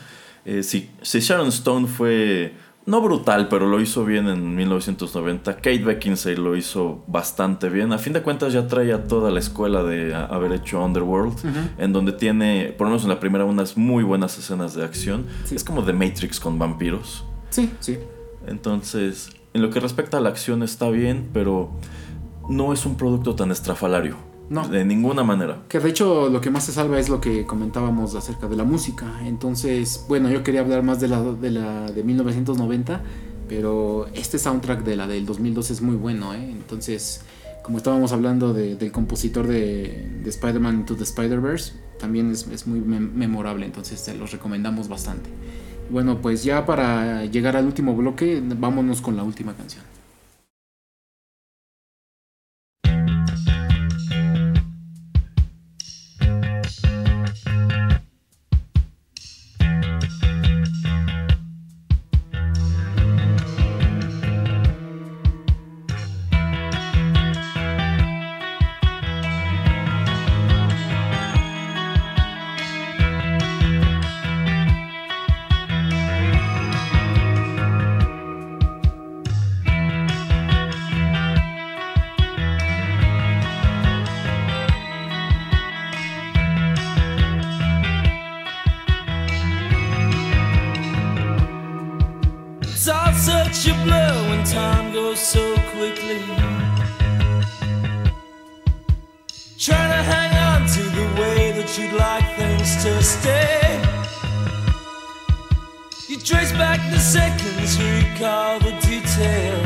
Eh, 0.44 0.62
si, 0.62 0.90
si 1.02 1.20
Sharon 1.20 1.48
Stone 1.48 1.88
fue, 1.88 2.54
no 2.86 3.00
brutal, 3.00 3.48
pero 3.48 3.66
lo 3.66 3.80
hizo 3.80 4.04
bien 4.04 4.28
en 4.28 4.54
1990, 4.54 5.56
Kate 5.56 5.84
Beckinsale 5.84 6.36
lo 6.36 6.56
hizo 6.56 7.02
bastante 7.08 7.68
bien. 7.68 7.92
A 7.92 7.98
fin 7.98 8.12
de 8.12 8.22
cuentas, 8.22 8.52
ya 8.52 8.68
trae 8.68 8.92
a 8.92 9.08
toda 9.08 9.32
la 9.32 9.40
escuela 9.40 9.82
de 9.82 10.14
haber 10.14 10.52
hecho 10.52 10.82
Underworld, 10.84 11.36
en 11.78 11.92
donde 11.92 12.12
tiene, 12.12 12.74
por 12.78 12.86
lo 12.86 12.92
menos 12.92 13.02
en 13.02 13.10
la 13.10 13.18
primera, 13.18 13.44
unas 13.44 13.76
muy 13.76 14.04
buenas 14.04 14.38
escenas 14.38 14.74
de 14.74 14.84
acción. 14.84 15.26
Sí. 15.44 15.56
Es 15.56 15.64
como 15.64 15.82
The 15.84 15.92
Matrix 15.92 16.38
con 16.38 16.58
vampiros. 16.58 17.24
Sí, 17.50 17.72
sí. 17.80 17.98
Entonces, 18.46 19.30
en 19.52 19.62
lo 19.62 19.70
que 19.70 19.80
respecta 19.80 20.18
a 20.18 20.20
la 20.20 20.28
acción 20.28 20.62
está 20.62 20.88
bien, 20.88 21.28
pero 21.32 21.70
no 22.48 22.72
es 22.72 22.86
un 22.86 22.96
producto 22.96 23.34
tan 23.34 23.50
estrafalario. 23.50 24.16
No. 24.48 24.68
De 24.68 24.84
ninguna 24.84 25.24
manera. 25.24 25.62
Que 25.68 25.80
de 25.80 25.88
hecho 25.88 26.28
lo 26.28 26.40
que 26.40 26.50
más 26.50 26.64
se 26.64 26.72
salva 26.72 26.98
es 27.00 27.08
lo 27.08 27.20
que 27.20 27.44
comentábamos 27.46 28.14
acerca 28.14 28.46
de 28.46 28.56
la 28.56 28.64
música. 28.64 29.06
Entonces, 29.24 30.04
bueno, 30.08 30.30
yo 30.30 30.42
quería 30.44 30.60
hablar 30.60 30.82
más 30.84 31.00
de 31.00 31.08
la 31.08 31.20
de, 31.20 31.50
la, 31.50 31.86
de 31.90 32.02
1990, 32.04 33.00
pero 33.48 34.06
este 34.14 34.38
soundtrack 34.38 34.84
de 34.84 34.96
la 34.96 35.06
del 35.08 35.26
2002 35.26 35.70
es 35.72 35.82
muy 35.82 35.96
bueno. 35.96 36.32
¿eh? 36.34 36.48
Entonces, 36.50 37.22
como 37.64 37.78
estábamos 37.78 38.12
hablando 38.12 38.52
de- 38.52 38.76
del 38.76 38.92
compositor 38.92 39.48
de, 39.48 40.08
de 40.22 40.30
Spider-Man 40.30 40.76
Into 40.76 40.94
the 40.94 41.02
Spider-Verse, 41.02 41.72
también 41.98 42.30
es, 42.30 42.46
es 42.48 42.66
muy 42.68 42.78
mem- 42.80 43.12
memorable, 43.14 43.66
entonces 43.66 43.98
se 43.98 44.14
los 44.14 44.30
recomendamos 44.30 44.88
bastante. 44.88 45.28
Bueno, 45.90 46.18
pues 46.20 46.44
ya 46.44 46.66
para 46.66 47.24
llegar 47.24 47.56
al 47.56 47.64
último 47.66 47.96
bloque, 47.96 48.40
vámonos 48.58 49.00
con 49.00 49.16
la 49.16 49.22
última 49.24 49.54
canción. 49.54 49.82
Quickly. 95.76 96.20
Trying 99.58 99.92
to 99.96 100.02
hang 100.12 100.32
on 100.48 100.66
to 100.74 100.82
the 100.98 101.20
way 101.20 101.52
that 101.52 101.68
you'd 101.76 101.92
like 101.92 102.26
things 102.36 102.82
to 102.82 103.02
stay. 103.02 103.60
You 106.08 106.18
trace 106.18 106.52
back 106.52 106.80
the 106.90 106.98
seconds, 106.98 107.78
recall 107.78 108.58
the 108.60 108.72
details. 108.80 109.65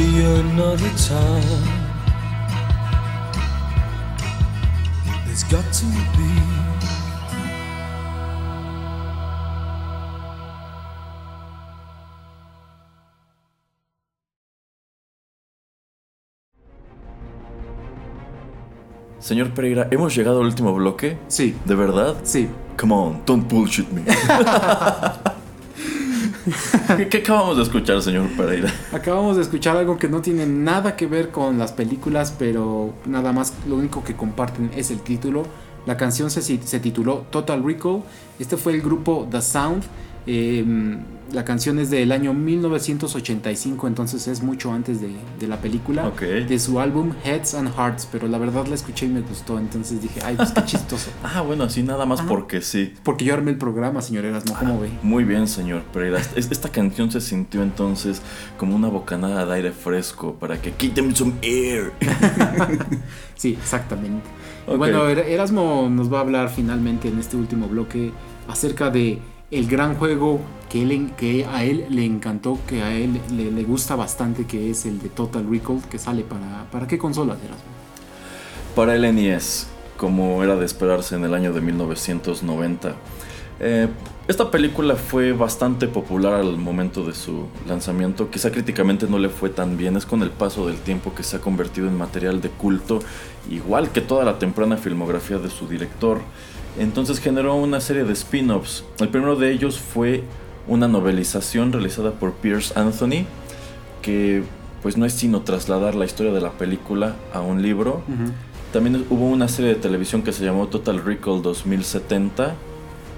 Be 0.00 0.24
another 0.24 0.90
time. 0.96 1.68
There's 5.26 5.44
got 5.44 5.66
to 5.78 5.86
be. 6.16 6.30
Señor 19.18 19.52
Pereira, 19.52 19.86
¿hemos 19.90 20.16
llegado 20.16 20.40
al 20.40 20.46
último 20.46 20.72
bloque? 20.74 21.18
Sí. 21.28 21.54
¿De 21.66 21.74
verdad? 21.74 22.16
Sí. 22.24 22.48
Come 22.78 22.94
on, 22.94 23.22
don't 23.26 23.46
bullshit 23.46 23.88
me. 23.90 24.02
¿Qué, 27.10 27.18
acabamos 27.18 27.56
de 27.56 27.62
escuchar, 27.64 28.00
señor 28.02 28.28
Pereira? 28.36 28.72
Acabamos 28.92 29.36
de 29.36 29.42
escuchar 29.42 29.76
algo 29.76 29.98
que 29.98 30.08
no 30.08 30.22
tiene 30.22 30.46
nada 30.46 30.96
que 30.96 31.06
ver 31.06 31.30
con 31.30 31.58
las 31.58 31.72
películas, 31.72 32.34
pero 32.38 32.94
nada 33.06 33.32
más 33.32 33.54
lo 33.68 33.76
único 33.76 34.02
que 34.04 34.14
comparten 34.14 34.70
es 34.74 34.90
el 34.90 35.00
título. 35.00 35.44
La 35.86 35.96
canción 35.96 36.30
se, 36.30 36.42
se 36.42 36.80
tituló 36.80 37.26
Total 37.30 37.62
Recall. 37.64 38.02
Este 38.38 38.56
fue 38.56 38.74
el 38.74 38.82
grupo 38.82 39.26
The 39.30 39.40
Sound. 39.40 39.84
Eh, 40.26 40.64
la 41.32 41.44
canción 41.44 41.78
es 41.78 41.90
del 41.90 42.12
año 42.12 42.32
1985, 42.34 43.86
entonces 43.86 44.26
es 44.28 44.42
mucho 44.42 44.72
antes 44.72 45.00
de, 45.00 45.10
de 45.38 45.46
la 45.48 45.60
película. 45.60 46.06
Ok. 46.08 46.20
De 46.22 46.58
su 46.58 46.80
álbum 46.80 47.12
Heads 47.24 47.54
and 47.54 47.74
Hearts, 47.76 48.08
pero 48.10 48.28
la 48.28 48.38
verdad 48.38 48.66
la 48.66 48.74
escuché 48.74 49.06
y 49.06 49.08
me 49.10 49.20
gustó, 49.20 49.58
entonces 49.58 50.02
dije, 50.02 50.20
ay, 50.24 50.36
pues 50.36 50.52
qué 50.52 50.64
chistoso. 50.66 51.10
Ah, 51.22 51.40
bueno, 51.42 51.64
así 51.64 51.82
nada 51.82 52.06
más 52.06 52.20
porque 52.22 52.60
sí. 52.62 52.94
Porque 53.02 53.24
yo 53.24 53.34
armé 53.34 53.50
el 53.52 53.58
programa, 53.58 54.02
señor 54.02 54.24
Erasmo, 54.24 54.54
¿cómo 54.58 54.80
ve? 54.80 54.90
Muy 55.02 55.24
bien, 55.24 55.46
señor 55.48 55.82
Pereira. 55.92 56.20
Es- 56.36 56.50
Esta 56.50 56.68
canción 56.70 57.10
se 57.10 57.20
sintió 57.20 57.62
entonces 57.62 58.20
como 58.58 58.74
una 58.76 58.88
bocanada 58.88 59.46
de 59.46 59.54
aire 59.54 59.72
fresco 59.72 60.34
para 60.34 60.60
que 60.60 60.72
quiten 60.72 61.14
some 61.14 61.32
air. 61.42 61.92
Sí, 63.36 63.56
exactamente. 63.58 64.28
Y 64.66 64.72
Ok. 64.72 64.76
Bueno, 64.76 65.08
Er- 65.08 65.20
Erasmo 65.30 65.88
nos 65.90 66.12
va 66.12 66.18
a 66.18 66.20
hablar 66.20 66.50
finalmente 66.50 67.08
en 67.08 67.18
este 67.18 67.36
último 67.38 67.68
bloque 67.68 68.12
acerca 68.48 68.90
de 68.90 69.18
el 69.50 69.66
gran 69.66 69.96
juego 69.96 70.40
que, 70.68 71.46
a 71.50 71.64
él 71.64 71.86
le 71.88 72.04
encantó, 72.04 72.58
que 72.68 72.82
a 72.82 72.92
él 72.94 73.20
le, 73.32 73.50
le 73.50 73.62
gusta 73.64 73.96
bastante, 73.96 74.46
que 74.46 74.70
es 74.70 74.86
el 74.86 75.00
de 75.00 75.08
Total 75.08 75.44
Recall, 75.50 75.82
que 75.90 75.98
sale 75.98 76.22
para... 76.22 76.66
¿Para 76.70 76.86
qué 76.86 76.96
consola, 76.98 77.34
Erasmo? 77.34 77.64
Para 78.76 78.94
el 78.94 79.14
NES, 79.14 79.66
como 79.96 80.44
era 80.44 80.54
de 80.54 80.64
esperarse 80.64 81.16
en 81.16 81.24
el 81.24 81.34
año 81.34 81.52
de 81.52 81.60
1990. 81.60 82.94
Eh, 83.58 83.88
esta 84.28 84.50
película 84.50 84.94
fue 84.94 85.32
bastante 85.32 85.88
popular 85.88 86.34
al 86.34 86.56
momento 86.56 87.04
de 87.04 87.14
su 87.14 87.48
lanzamiento. 87.66 88.30
Quizá 88.30 88.52
críticamente 88.52 89.08
no 89.08 89.18
le 89.18 89.28
fue 89.28 89.50
tan 89.50 89.76
bien. 89.76 89.96
Es 89.96 90.06
con 90.06 90.22
el 90.22 90.30
paso 90.30 90.68
del 90.68 90.76
tiempo 90.76 91.12
que 91.14 91.24
se 91.24 91.36
ha 91.36 91.40
convertido 91.40 91.88
en 91.88 91.98
material 91.98 92.40
de 92.40 92.48
culto, 92.48 93.00
igual 93.50 93.90
que 93.90 94.00
toda 94.00 94.24
la 94.24 94.38
temprana 94.38 94.76
filmografía 94.76 95.38
de 95.38 95.50
su 95.50 95.66
director. 95.66 96.20
Entonces 96.80 97.20
generó 97.20 97.56
una 97.56 97.78
serie 97.80 98.04
de 98.04 98.14
spin-offs. 98.14 98.84
El 99.00 99.10
primero 99.10 99.36
de 99.36 99.52
ellos 99.52 99.78
fue 99.78 100.24
una 100.66 100.88
novelización 100.88 101.72
realizada 101.72 102.12
por 102.12 102.32
Pierce 102.32 102.72
Anthony, 102.74 103.26
que 104.00 104.42
pues 104.82 104.96
no 104.96 105.04
es 105.04 105.12
sino 105.12 105.42
trasladar 105.42 105.94
la 105.94 106.06
historia 106.06 106.32
de 106.32 106.40
la 106.40 106.52
película 106.52 107.16
a 107.34 107.42
un 107.42 107.60
libro. 107.60 108.02
También 108.72 109.04
hubo 109.10 109.26
una 109.26 109.46
serie 109.48 109.74
de 109.74 109.80
televisión 109.80 110.22
que 110.22 110.32
se 110.32 110.42
llamó 110.42 110.68
Total 110.68 111.04
Recall 111.04 111.42
2070, 111.42 112.54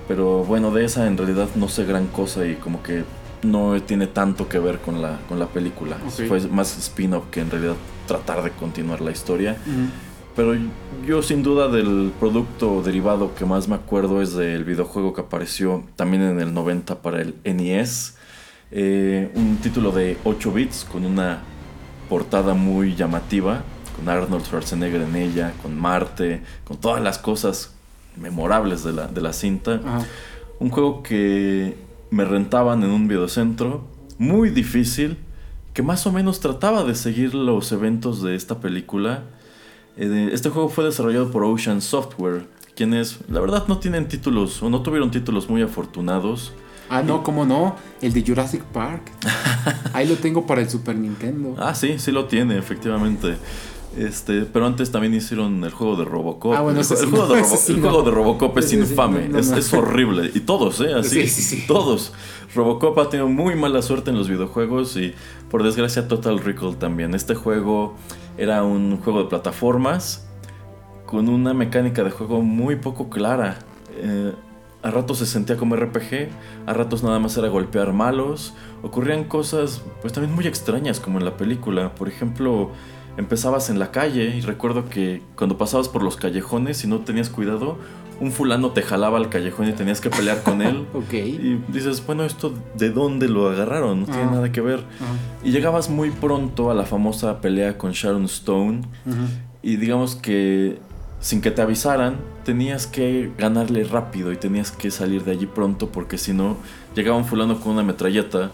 pero 0.08 0.42
bueno, 0.42 0.72
de 0.72 0.84
esa 0.84 1.06
en 1.06 1.16
realidad 1.16 1.46
no 1.54 1.68
sé 1.68 1.84
gran 1.84 2.08
cosa 2.08 2.44
y 2.44 2.56
como 2.56 2.82
que 2.82 3.04
no 3.42 3.80
tiene 3.82 4.08
tanto 4.08 4.48
que 4.48 4.58
ver 4.58 4.78
con 4.80 5.00
la, 5.00 5.20
con 5.28 5.38
la 5.38 5.46
película. 5.46 5.98
Fue 6.26 6.40
más 6.48 6.76
spin-off 6.78 7.26
que 7.30 7.40
en 7.40 7.50
realidad 7.50 7.74
tratar 8.08 8.42
de 8.42 8.50
continuar 8.50 9.00
la 9.00 9.12
historia. 9.12 9.56
Pero 10.34 10.54
yo 11.06 11.22
sin 11.22 11.42
duda 11.42 11.68
del 11.68 12.12
producto 12.18 12.82
derivado 12.82 13.34
que 13.34 13.44
más 13.44 13.68
me 13.68 13.74
acuerdo 13.74 14.22
es 14.22 14.34
del 14.34 14.64
videojuego 14.64 15.12
que 15.12 15.20
apareció 15.20 15.84
también 15.96 16.22
en 16.22 16.40
el 16.40 16.54
90 16.54 17.02
para 17.02 17.20
el 17.20 17.34
NES. 17.44 18.16
Eh, 18.70 19.30
un 19.34 19.58
título 19.58 19.92
de 19.92 20.16
8 20.24 20.52
bits 20.52 20.86
con 20.90 21.04
una 21.04 21.40
portada 22.08 22.54
muy 22.54 22.94
llamativa, 22.94 23.62
con 23.96 24.08
Arnold 24.08 24.44
Schwarzenegger 24.44 25.02
en 25.02 25.16
ella, 25.16 25.52
con 25.62 25.78
Marte, 25.78 26.42
con 26.64 26.78
todas 26.78 27.02
las 27.02 27.18
cosas 27.18 27.74
memorables 28.16 28.84
de 28.84 28.92
la, 28.92 29.06
de 29.08 29.20
la 29.20 29.32
cinta. 29.32 29.80
Ajá. 29.84 30.06
Un 30.58 30.70
juego 30.70 31.02
que 31.02 31.76
me 32.10 32.24
rentaban 32.24 32.82
en 32.84 32.90
un 32.90 33.08
videocentro, 33.08 33.84
muy 34.18 34.50
difícil, 34.50 35.18
que 35.74 35.82
más 35.82 36.06
o 36.06 36.12
menos 36.12 36.40
trataba 36.40 36.84
de 36.84 36.94
seguir 36.94 37.34
los 37.34 37.72
eventos 37.72 38.22
de 38.22 38.36
esta 38.36 38.60
película. 38.60 39.24
Eh, 39.96 40.30
Este 40.32 40.48
juego 40.48 40.68
fue 40.68 40.84
desarrollado 40.84 41.30
por 41.30 41.44
Ocean 41.44 41.80
Software, 41.80 42.46
quienes 42.74 43.18
la 43.28 43.40
verdad 43.40 43.66
no 43.68 43.78
tienen 43.78 44.08
títulos 44.08 44.62
o 44.62 44.70
no 44.70 44.82
tuvieron 44.82 45.10
títulos 45.10 45.48
muy 45.48 45.62
afortunados. 45.62 46.52
Ah, 46.88 47.02
no, 47.02 47.22
¿cómo 47.22 47.46
no? 47.46 47.76
El 48.02 48.12
de 48.12 48.22
Jurassic 48.26 48.62
Park. 48.64 49.10
Ahí 49.94 50.06
lo 50.06 50.16
tengo 50.16 50.46
para 50.46 50.60
el 50.60 50.68
Super 50.68 50.94
Nintendo. 50.96 51.54
Ah, 51.58 51.74
sí, 51.74 51.98
sí 51.98 52.12
lo 52.12 52.26
tiene, 52.26 52.58
efectivamente. 52.58 53.36
Este, 53.96 54.42
pero 54.46 54.64
antes 54.66 54.90
también 54.90 55.12
hicieron 55.12 55.62
el 55.64 55.70
juego 55.70 55.96
de 55.96 56.04
Robocop. 56.06 56.54
Ah, 56.56 56.62
bueno, 56.62 56.80
el, 56.80 56.86
juego, 57.10 57.26
no, 57.26 57.34
de 57.34 57.40
ese 57.40 57.50
Robo- 57.54 57.58
sí 57.58 57.72
el 57.72 57.80
no. 57.82 57.88
juego 57.90 58.02
de 58.04 58.10
Robocop 58.10 58.58
es 58.58 58.68
sí, 58.70 58.76
infame, 58.76 59.28
no, 59.28 59.38
es, 59.38 59.74
horrible. 59.74 60.30
Y 60.34 60.40
todos, 60.40 60.80
¿eh? 60.80 60.94
Así, 60.94 61.22
Sí, 61.22 61.28
sí, 61.28 61.42
sí. 61.58 61.64
todos. 61.66 62.12
Robocop 62.54 62.98
ha 62.98 63.08
tenido 63.10 63.28
muy 63.28 63.54
mala 63.54 63.82
suerte 63.82 64.10
en 64.10 64.16
los 64.18 64.28
videojuegos 64.28 64.96
y 64.96 65.14
por 65.50 65.62
desgracia 65.62 66.08
Total 66.08 66.38
Recall 66.38 66.76
también. 66.76 67.14
Este 67.14 67.34
juego 67.34 67.94
era 68.38 68.62
un 68.64 68.96
juego 68.98 69.22
de 69.24 69.28
plataformas 69.28 70.26
con 71.06 71.28
una 71.28 71.52
mecánica 71.52 72.02
de 72.02 72.10
juego 72.10 72.40
muy 72.40 72.76
poco 72.76 73.10
clara. 73.10 73.58
Eh, 73.96 74.32
a 74.82 74.90
ratos 74.90 75.18
se 75.18 75.26
sentía 75.26 75.56
como 75.56 75.76
RPG, 75.76 76.28
a 76.66 76.72
ratos 76.72 77.02
nada 77.04 77.18
más 77.18 77.36
era 77.36 77.48
golpear 77.48 77.92
malos. 77.92 78.54
Ocurrían 78.82 79.24
cosas 79.24 79.82
pues 80.00 80.12
también 80.12 80.34
muy 80.34 80.46
extrañas 80.46 80.98
como 80.98 81.18
en 81.18 81.24
la 81.26 81.36
película. 81.36 81.94
Por 81.94 82.08
ejemplo, 82.08 82.70
empezabas 83.16 83.70
en 83.70 83.78
la 83.78 83.90
calle 83.90 84.34
y 84.36 84.40
recuerdo 84.40 84.88
que 84.88 85.22
cuando 85.36 85.58
pasabas 85.58 85.88
por 85.88 86.02
los 86.02 86.16
callejones 86.16 86.82
y 86.84 86.86
no 86.88 87.00
tenías 87.00 87.28
cuidado, 87.28 87.78
un 88.20 88.30
fulano 88.30 88.70
te 88.70 88.82
jalaba 88.82 89.18
al 89.18 89.28
callejón 89.28 89.68
y 89.68 89.72
tenías 89.72 90.00
que 90.00 90.08
pelear 90.10 90.42
con 90.42 90.62
él. 90.62 90.86
Ok. 90.94 91.12
Y 91.14 91.60
dices, 91.68 92.04
bueno, 92.06 92.24
¿esto 92.24 92.54
de 92.76 92.90
dónde 92.90 93.28
lo 93.28 93.48
agarraron? 93.50 94.00
No 94.00 94.06
tiene 94.06 94.22
Ah. 94.22 94.30
nada 94.32 94.52
que 94.52 94.60
ver. 94.60 94.80
Y 95.42 95.50
llegabas 95.50 95.90
muy 95.90 96.10
pronto 96.10 96.70
a 96.70 96.74
la 96.74 96.84
famosa 96.84 97.40
pelea 97.40 97.76
con 97.78 97.92
Sharon 97.92 98.24
Stone. 98.26 98.82
Y 99.62 99.76
digamos 99.76 100.14
que 100.16 100.78
sin 101.20 101.40
que 101.40 101.50
te 101.52 101.62
avisaran, 101.62 102.16
tenías 102.44 102.88
que 102.88 103.30
ganarle 103.38 103.84
rápido 103.84 104.32
y 104.32 104.36
tenías 104.36 104.72
que 104.72 104.90
salir 104.90 105.22
de 105.24 105.30
allí 105.32 105.46
pronto 105.46 105.88
porque 105.88 106.18
si 106.18 106.32
no, 106.32 106.56
llegaba 106.96 107.16
un 107.16 107.24
fulano 107.24 107.60
con 107.60 107.72
una 107.74 107.84
metralleta 107.84 108.50